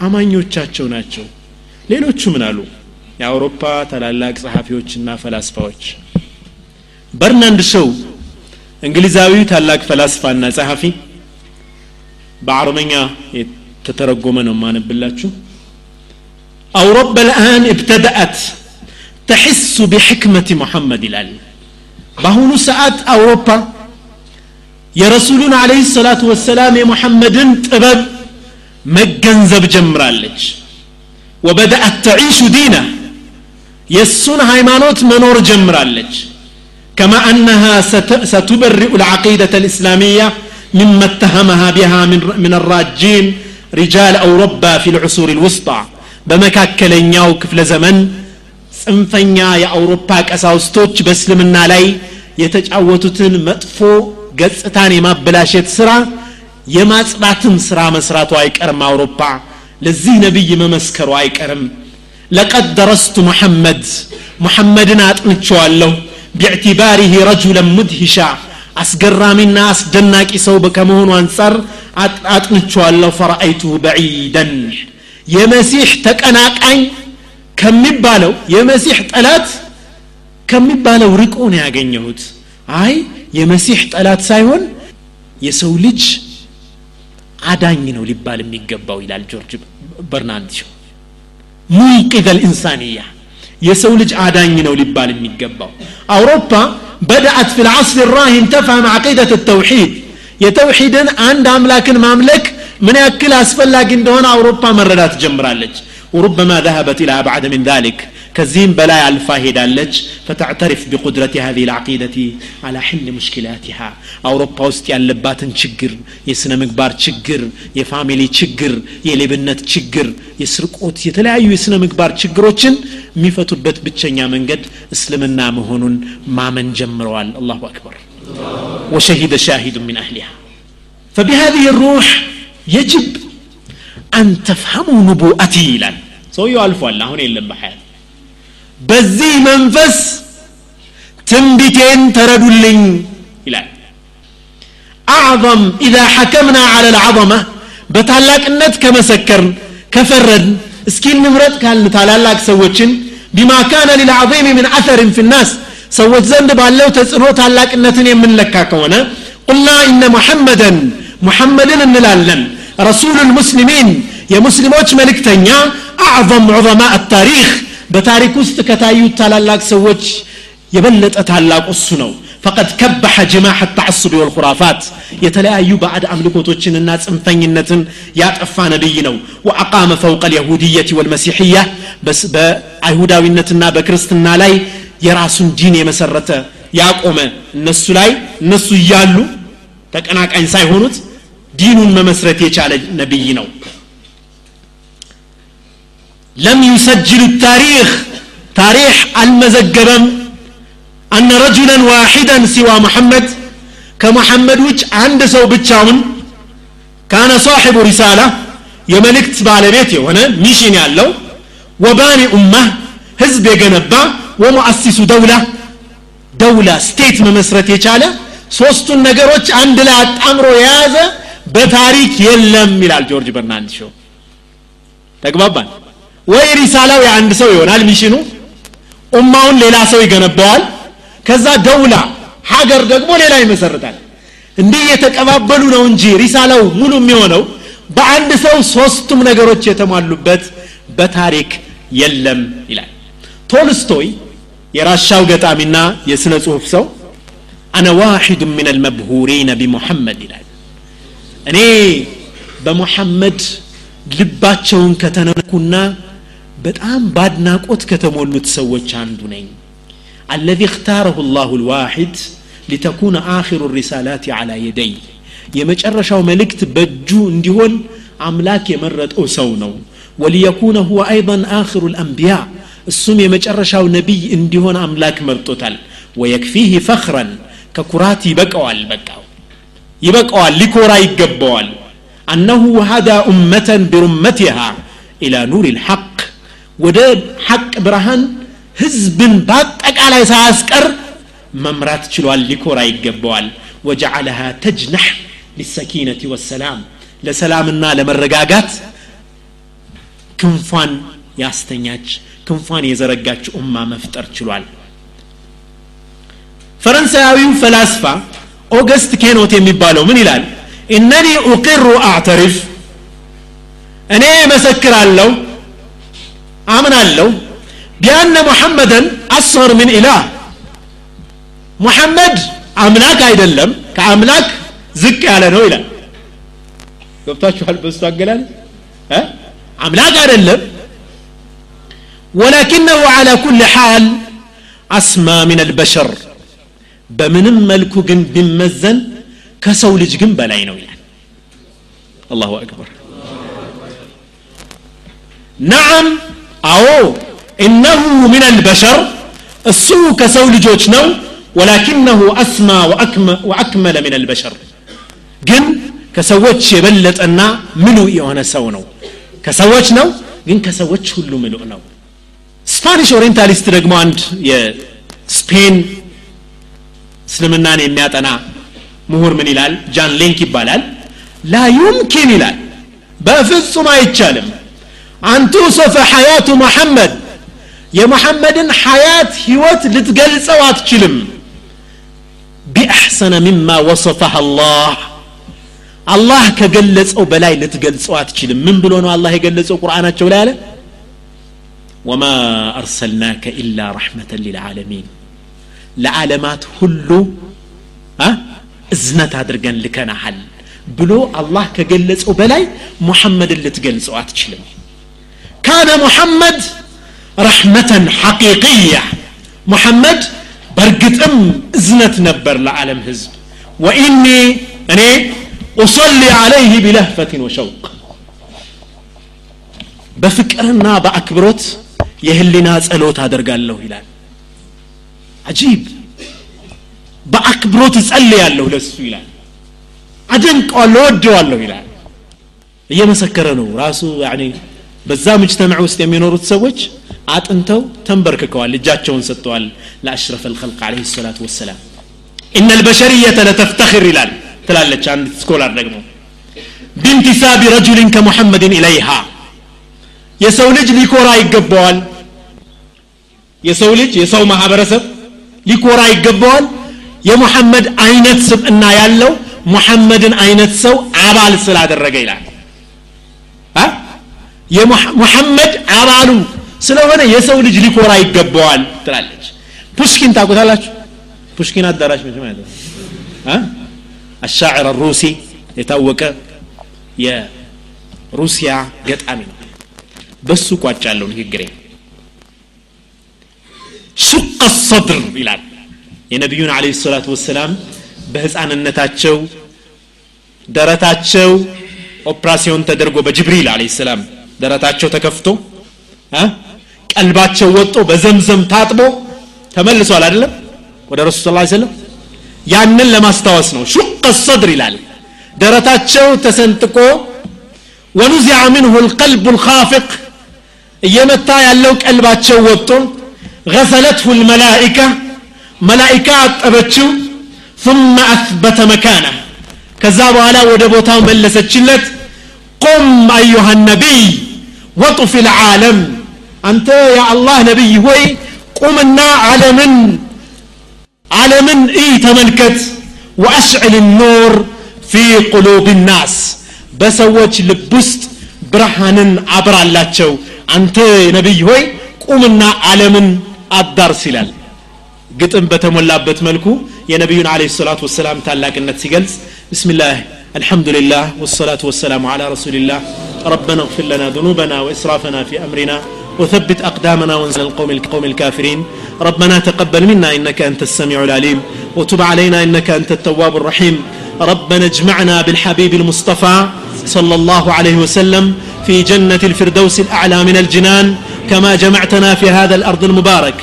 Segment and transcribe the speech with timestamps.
[0.00, 1.24] አማኞቻቸው ናቸው።
[1.90, 2.58] ሌሎቹ ምን አሉ?
[3.20, 3.60] የአውሮፓ
[3.90, 5.82] ታላላቅ ጸሐፊዎችና ፈላስፋዎች
[7.14, 7.86] በርናንድ ሾው
[8.82, 10.82] እንግሊዛዊው ታላቅ ፈላስፋና ጸሐፊ
[12.46, 12.92] በአረበኛ
[13.38, 15.30] የተተረጎመ ነው ማነብላችሁ
[16.72, 18.36] አውሮፓ ልአን እብተደአት
[19.30, 21.30] ተሕሱ ቢሕክመት ሙሐመድ ይላል
[22.16, 23.48] በአሁኑ ሰዓት አውሮፓ
[24.94, 28.00] የረሱሉን አለህ ሰላቱ ወሰላም የሙሐመድን ጥበብ
[28.96, 30.42] መገንዘብ ጀምራለች
[31.42, 32.76] ወበደአት ተዒሹ ዲና
[33.88, 36.12] የእሱን ሃይማኖት መኖር ጀምራለች
[36.97, 37.73] كما أنها
[38.25, 40.27] ستبرئ العقيدة الإسلامية
[40.73, 43.25] مما اتهمها بها من, من الراجين
[43.73, 45.79] رجال أوروبا في العصور الوسطى
[46.29, 47.97] በመካከለኛው ክፍለ ዘመን
[48.81, 51.83] ጽንፈኛ የአውሮፓ ቀሳውስቶች በእስልምና ላይ
[52.43, 53.77] የተጫወቱትን መጥፎ
[54.41, 55.89] ገጽታን የማበላሸት ስራ
[56.75, 59.21] የማጽዳትን ስራ መስራቱ አይቀርም አውሮፓ
[59.85, 61.63] ለዚህ ነቢይ መመስከሩ አይቀርም
[62.37, 63.83] ለቀድ ደረስቱ ሙሐመድ
[64.45, 65.91] ሙሐመድን አጥንቸዋለሁ
[66.39, 68.17] ቢዕትባሪህ ረጁለን ሙድሂሻ
[68.81, 71.53] አስገራሚና አስደናቂ ሰው ከመሆኑ አንጻር
[72.35, 74.51] አጥንቸዋለሁ ፈረአይቱሁ በዒደን
[75.27, 76.79] የመሲሕ ተቀናቃኝ
[77.57, 79.47] ከሚባለው የመሲሕ ጠላት
[80.47, 82.21] ከሚባለው ርቆ ነው ያገኘሁት
[82.81, 82.93] አይ
[83.37, 84.61] የመሲሕ ጠላት ሳይሆን
[85.41, 86.01] የሰው ልጅ
[87.51, 89.51] አዳኝ ነው ሊባል የሚገባው ይላል ጆርጅ
[90.11, 90.55] በርናንድ
[91.69, 92.99] ሙንቂዘ ልኢንሳንያ
[93.67, 95.71] የሰው ልጅ አዳኝ ነው ሊባል የሚገባው
[96.15, 96.51] አውሮፓ
[97.11, 99.91] بدأت في العصر الراهن تفهم عقيدة التوحيد
[100.43, 102.45] የተውሒድን አንድ አምላክን ማምለክ
[102.85, 105.75] ምን ያክል አስፈላጊ እንደሆነ አውሮፓ መረዳት ጀምራለች
[106.15, 107.97] وربما ذهبت إلى أبعد من ذلك
[108.37, 109.93] كزيم بلا ألفا هدالج
[110.27, 112.17] فتعترف بقدرة هذه العقيدة
[112.65, 113.89] على حل مشكلاتها
[114.29, 115.91] أوروبا وسط ያለባትን ችግር
[116.29, 117.41] የስነ ምግባር ችግር
[117.79, 118.73] የፋሚሊ ችግር
[119.09, 120.07] የሌብነት ችግር
[120.41, 122.75] የስርቆት የተለያዩ የስነ ምግባር ችግሮችን
[123.17, 124.63] የሚፈቱበት ብቸኛ መንገድ
[124.97, 125.95] እስልምና መሆኑን
[126.37, 127.97] ማመን ጀምረዋል አላሁ አክበር
[128.93, 130.31] وشهد شاهد من أهلها
[131.15, 132.07] فبهذه الروح
[132.67, 133.07] يجب
[134.19, 135.95] أن تفهموا نبوءتي ይላል
[136.37, 137.79] ሰውየው አልፏል አሁን የለም በሐያት
[138.88, 139.96] በዚህ መንፈስ
[141.26, 142.80] ትንቢቴን ተረዱልኝ
[143.46, 143.68] ይላል
[145.08, 147.32] አዕظም ኢዛ ሐከምና አለ ልዓظመ
[147.94, 149.48] በታላቅነት ከመሰከርን
[149.94, 150.46] ከፈረድን
[150.90, 152.90] እስኪ እንምረጥ ካልን ታላላቅ ሰዎችን
[153.36, 155.50] ቢማ ካነ ሊልዓظም ምን አሰርን ፊ ናስ
[155.98, 158.94] ሰዎች ዘንድ ባለው ተጽዕኖ ታላቅነትን የምንለካ ከሆነ
[159.48, 160.76] ቁልና ኢነ ሙሐመደን
[161.26, 162.40] ሙሐመድን እንላለን
[162.88, 163.88] ረሱሉ ልሙስሊሚን
[164.32, 165.48] የሙስሊሞች መልእክተኛ
[166.06, 167.48] አዕظም ዑظማ አታሪክ
[167.90, 170.02] በታሪክ ውስጥ ከታዩት ታላላቅ ሰዎች
[170.72, 172.10] የበለጠ ታላቁ እሱ ነው።
[172.44, 174.80] ፈቀድ ከበሐ ጅማሕ ተዓሱቢ ወልኹራፋት።
[175.24, 177.80] የተለያዩ ባዕድ አምልኮቶችንና ጽንፈኝነትን
[178.20, 179.14] ያጠፋ ነቢይ ነው።
[179.46, 181.56] ወአቃመ ፈውቀ ልየሁድየት ወልመሲሕያ።
[182.34, 184.52] በአይሁዳዊነትና በክርስትና ላይ
[185.06, 186.30] የራሱን ዲን የመሰረተ
[186.78, 187.18] ያቆመ
[187.58, 188.10] እነሱ ላይ
[188.44, 189.16] እነሱ እያሉ
[189.92, 190.94] ተቀናቃኝ ሳይሆኑት
[191.54, 193.46] ዲኑን መመስረት የቻለ ነቢይ ነው
[196.35, 197.87] ለም ዩሰጅል ታሪክ
[198.55, 200.03] ታሪክ አልመዘገበም
[201.11, 203.27] አነ ረጁለን ዋሒደን ሲዋ ሙሐመድ
[204.01, 205.97] ከሙሐመድ ውጭ አንድ ሰው ብቻውን
[207.09, 208.21] ካነ ሳሒቡ ሪሳላ
[208.93, 211.09] የመልእክት ባለቤት የሆነ ሚሽን ያለው
[211.79, 212.67] ወባኒ ኡማህ
[213.21, 213.93] ህዝብ የገነባ
[214.43, 215.33] ወሙአሲሱ ደውላ
[216.33, 218.03] ደውላ ስቴት መመስረት የቻለ
[218.57, 220.95] ሶስቱን ነገሮች አንድ ላይ አጣምሮ የያዘ
[221.55, 223.89] በታሪክ የለም ይላል ጆርጅ በርናንድ ሾው
[225.23, 225.67] ተግባባን
[226.28, 228.14] ወይ ሪሳላው የአንድ ሰው ይሆናል ሚሽኑ
[229.12, 230.62] ኡማውን ሌላ ሰው ይገነባዋል።
[231.26, 231.94] ከዛ ደውላ
[232.52, 233.96] ሀገር ደግሞ ሌላ ይመሰርታል።
[234.58, 237.42] እንዲህ የተቀባበሉ ነው እንጂ ሪሳላው ሙሉ የሚሆነው
[237.96, 240.42] በአንድ ሰው ሶስቱም ነገሮች የተሟሉበት
[240.98, 241.50] በታሪክ
[242.00, 242.90] የለም ይላል።
[243.52, 244.06] ቶልስቶይ
[244.74, 245.76] የራሻው ገጣሚና
[246.10, 246.84] የስነ ጽሁፍ ሰው
[247.74, 250.44] አነ ዋሒድ ምን አልመብሁሪነ ቢሙሐመድ ይላል።
[251.50, 251.58] እኔ
[252.64, 253.40] በሙሐመድ
[254.14, 255.74] ልባቸውን ከተነኩና
[256.64, 259.46] በጣም በአድናቆት ከተሞሉት ሰዎች አንዱ ነኝ።
[260.28, 262.14] አለዚ እክታረሁ ላሁ ልዋሒድ
[262.70, 264.92] ሊተኩነ አኪሩ ሪሳላት አላ የደይ።
[265.58, 267.72] የመጨረሻው መልእክት በእጁ እንዲሆን
[268.28, 269.72] አምላክ የመረጠው ሰው ነው።
[270.18, 272.34] ወሊየኩነ ሁወ አይضን አኪሩ ልአንቢያ።
[272.90, 275.76] እሱም የመጨረሻው ነቢይ እንዲሆን አምላክ መርጦታል።
[276.16, 277.30] ወየክፊህ ፈክረን
[277.76, 279.08] ከኩራት ይበቀዋል በቃ።
[280.02, 281.68] ይበቀዋል ሊኮራ ይገባዋል።
[282.28, 284.58] አነሁ ሃዳ ኡመተን ብሩመትሃ
[285.24, 286.13] ኢላ ኑር ልሐቅ
[286.79, 286.99] ወደ
[287.47, 288.21] ሐቅ ብርሃን
[288.81, 290.85] ህዝብን በአጠቃላይ ሳያስቀር
[291.63, 293.47] መምራት ችሏል ሊኮራ ይገባዋል
[293.87, 295.05] ወጀዓለሃ ተጅነሕ
[295.59, 296.79] ሊሰኪነት ወሰላም
[297.25, 298.69] ለሰላምና ለመረጋጋት
[300.41, 300.91] ክንፏን
[301.41, 302.07] ያስተኛች
[302.47, 304.63] ክንፏን የዘረጋች ኡማ መፍጠር ችሏል
[306.81, 308.03] ፈረንሳያዊው ፈላስፋ
[308.77, 310.43] ኦገስት ኬኖት የሚባለው ምን ይላል
[310.97, 312.55] እነኒ ኡቅሩ አዕተሪፍ
[314.15, 315.29] እኔ መሰክራለሁ
[316.71, 317.27] አምናለሁ
[318.01, 319.05] ቢአነ ሙሐመደን
[319.37, 320.19] አስር ምን ኢላህ
[321.79, 322.37] ሙሐመድ
[322.83, 324.47] አምላክ አይደለም ከአምላክ
[325.01, 325.83] ዝቅ ያለ ነው ይላል
[327.25, 328.49] ገብታችኋል በሱ አገላለጽ
[329.11, 329.19] እ?
[329.79, 330.61] አምላክ አይደለም
[332.33, 334.05] ወላኪነሁ ዓላ ኩል ሓል
[334.89, 336.09] አስማ ምን አልበሸር
[337.09, 338.97] በምንም መልኩ ግን ቢመዘን
[339.61, 340.99] ከሰው ልጅ ግን በላይ ነው ይላል
[342.29, 342.89] አላሁ አክበር
[345.65, 346.07] ነዓም
[346.64, 346.86] አዎ
[347.66, 349.00] إنه من البشر
[349.70, 349.88] እሱ
[350.20, 351.04] ከሰው ልጆች ነው።
[351.58, 352.68] ولكنه أسمى
[353.48, 354.54] وأكمل من البشر
[355.42, 355.64] ግን
[356.16, 357.40] ከሰዎች የበለጠና
[357.82, 358.82] ምሉእ የሆነ ሰው ነው።
[359.46, 360.08] ከሰዎች ነው
[360.48, 361.80] ግን ከሰዎች ሁሉ ምሉእ ነው።
[362.66, 365.76] Spanish orientalist ደግሞ አንድ የስፔን
[367.28, 368.28] እስልምናን የሚያጠና
[369.10, 369.72] ምሁር ምን ይላል?
[369.94, 370.82] ጃን ሌንክ ይባላል።
[371.44, 372.56] ላ ዩምኪን ይላል።
[373.20, 374.46] በፍጹም አይቻልም
[375.29, 377.13] አንቱ ሰፈ ሐያቱ ሙሐመድ
[377.93, 381.15] የሙሐመድን ሐያት ህይወት ልትገልጸው አትችልም
[382.75, 384.95] ቢአሕሰነ ሚማ ወሰፈህ አላህ
[386.07, 390.51] አላህ ከገለጸው በላይ ልትገልጸው አትችልም ምን ብሎ ነው አላህ የገለጸው ቁርአናቸው ላይ አለ
[392.09, 392.23] ወማ
[392.79, 395.07] አርሰልናከ ኢላ ረሕመተን ሊልዓለሚን
[396.03, 397.09] ለዓለማት ሁሉ
[398.19, 398.29] አ
[398.95, 400.37] እዝነት አድርገን ልከናሃል
[400.99, 401.11] ብሎ
[401.41, 402.63] አላህ ከገለጸው በላይ
[403.07, 404.63] ሙሐመድን ልትገልጸው አትችልም
[405.67, 406.59] ካነ ሙሐመድ
[407.45, 408.95] ረሕመተን ሐቂቅያ
[409.67, 410.21] ሙሐመድ
[410.77, 411.35] በእርግጥም
[411.79, 413.31] እዝነት ነበር ለዓለም ህዝብ
[413.85, 414.25] ወኢኒ
[414.93, 415.01] እኔ
[415.83, 417.83] ኡሰሊ ዓለይህ ቢለህፈትን ወሸውቅ
[420.17, 421.61] በፍቅርና በአክብሮት
[422.27, 424.05] የህሊና ጸሎት አደርጋለሁ ይላል
[425.45, 425.83] አጂብ
[427.25, 429.27] በአክብሮት እጸልያለሁ ለሱ ይላል
[430.29, 431.85] አደንቀዋለሁ ወደዋለሁ ይላል
[432.89, 434.41] እየመሰከረ ነው ራሱ ያኒ
[435.06, 436.78] በዛ ሙጅተማዕ ውስጥ የሚኖሩት ሰዎች
[437.34, 439.64] አጥንተው ተንበርክከዋል እጃቸውን ሰጥተዋል።
[440.04, 441.78] ለአሽረፍ አልኸልቅ አለህ ሰላቱ ወሰላም።
[442.58, 444.30] ኢነ ልበሸርየተ ለተፍተኽር ይላል
[444.66, 445.96] ትላለች አንድ ስኮላር ደግሞ።
[446.96, 449.08] ቢንቲሳቢ ረጁልን ከሙሐመድን ኢለይሃ።
[450.40, 451.98] የሰው ልጅ ሊኮራ ይገባዋል።
[453.64, 455.02] የሰው ልጅ የሰው ማህበረሰብ
[455.66, 456.64] ሊኮራ ይገባዋል።
[457.28, 459.30] የሙሐመድ አይነት ስብዕና ያለው
[459.66, 462.42] ሙሐመድን አይነት ሰው አባል ስላደረገ ይላል?
[464.69, 466.29] የሙሐመድ አባሉ
[466.87, 469.45] ስለሆነ የሰው ልጅ ሊኮራ ይገባዋል ትላለች
[469.97, 470.91] ፑሽኪን ታቁታላችሁ
[471.57, 472.67] ፑሽኪን አዳራሽ መቼ ማለት ነው
[473.47, 473.55] አ?
[474.45, 475.23] አሻዕር ሩሲ
[475.79, 476.21] የታወቀ
[477.23, 478.69] የሩሲያ
[479.07, 479.55] ገጣሚ ነው
[480.43, 481.63] በሱ ቋጫለሁ ንግግሬ
[484.21, 485.61] ሱቀ ሰድር ይላል
[486.31, 487.71] የነቢዩን አለ ሰላቱ ወሰላም
[488.33, 489.37] በህፃንነታቸው
[490.67, 491.51] ደረታቸው
[492.31, 494.21] ኦፕራሲዮን ተደርጎ በጅብሪል አለ ሰላም
[494.61, 495.47] ደረታቸው ተከፍቶ
[496.39, 496.43] አ?
[497.13, 498.99] ቀልባቸው ወጦ በዘምዘም ታጥቦ
[499.75, 500.51] ተመልሷል አይደለም
[501.11, 501.91] ወደ ረሱል ስ ሰለም
[502.73, 504.95] ያንን ለማስታወስ ነው ሹቀ ሰድር ይላል
[505.61, 506.97] ደረታቸው ተሰንጥቆ
[508.15, 510.07] ወኑዚዐ ምንሁ ልቀልቡ ልካፍቅ
[511.03, 512.91] እየመታ ያለው ቀልባቸው ወጥቶ
[513.75, 515.05] غسلته الملائكة
[515.81, 517.07] ملائكة أطبتشو
[517.85, 519.33] ثم أثبت مكانه
[520.01, 521.73] كذاب على ودبوتا ملسة
[522.83, 524.42] قم أيها النبي وطف
[524.96, 525.98] ወጡፊ ልዓለም
[526.64, 528.22] አንተ የአላህ ነቢይ ሆይ
[528.80, 529.94] ቁምና ዓለምን
[531.30, 532.78] ዓለምን እይ ተመልከት።
[533.42, 534.52] ወአሽዕል ኑር
[535.10, 535.22] ፊ
[535.52, 536.34] ቁሉብ ናስ
[537.00, 538.22] በሰዎች ልብ ውስጥ
[538.72, 540.30] ብርሃንን አብራላቸው።
[540.76, 540.96] አንተ
[541.36, 541.82] ነቢይ ሆይ
[542.26, 543.26] ቁምና ዓለምን
[543.78, 544.50] አዳርስ ይላል።
[545.32, 546.66] ግጥም በተሞላበት መልኩ
[547.12, 549.32] የነቢዩን አለ ሰላት ወሰላም ታላቅነት ሲገልጽ
[549.70, 550.16] ብስሚላህ
[550.56, 553.00] الحمد لله والصلاة والسلام على رسول الله
[553.46, 556.00] ربنا اغفر لنا ذنوبنا وإسرافنا في أمرنا
[556.38, 558.84] وثبت أقدامنا وانزل القوم القوم الكافرين.
[559.20, 561.62] ربنا تقبل منا إنك أنت السميع العليم
[561.96, 564.02] وتب علينا إنك أنت التواب الرحيم.
[564.40, 566.68] ربنا اجمعنا بالحبيب المصطفى
[567.06, 568.54] صلى الله عليه وسلم
[568.86, 571.16] في جنة الفردوس الأعلى من الجنان
[571.50, 573.54] كما جمعتنا في هذا الأرض المبارك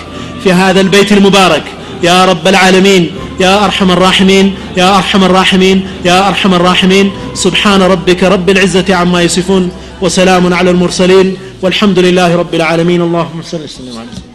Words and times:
في 0.43 0.53
هذا 0.53 0.81
البيت 0.81 1.11
المبارك. 1.11 1.63
يا 2.03 2.25
رب 2.25 2.47
العالمين 2.47 3.11
يا 3.39 3.65
أرحم 3.65 3.91
الراحمين 3.91 4.55
يا 4.77 4.97
أرحم 4.97 5.23
الراحمين 5.23 5.87
يا 6.05 6.27
أرحم 6.27 6.53
الراحمين. 6.53 7.11
سبحان 7.33 7.81
ربك 7.81 8.23
رب 8.23 8.49
العزة 8.49 8.95
عما 8.95 9.21
يصفون 9.21 9.71
وسلام 10.01 10.53
على 10.53 10.69
المرسلين 10.71 11.37
والحمد 11.61 11.99
لله 11.99 12.35
رب 12.35 12.53
العالمين. 12.55 13.01
اللهم 13.01 13.41
صل 13.41 13.63
وسلم 13.63 13.97
على 13.97 14.09
سيدنا 14.15 14.30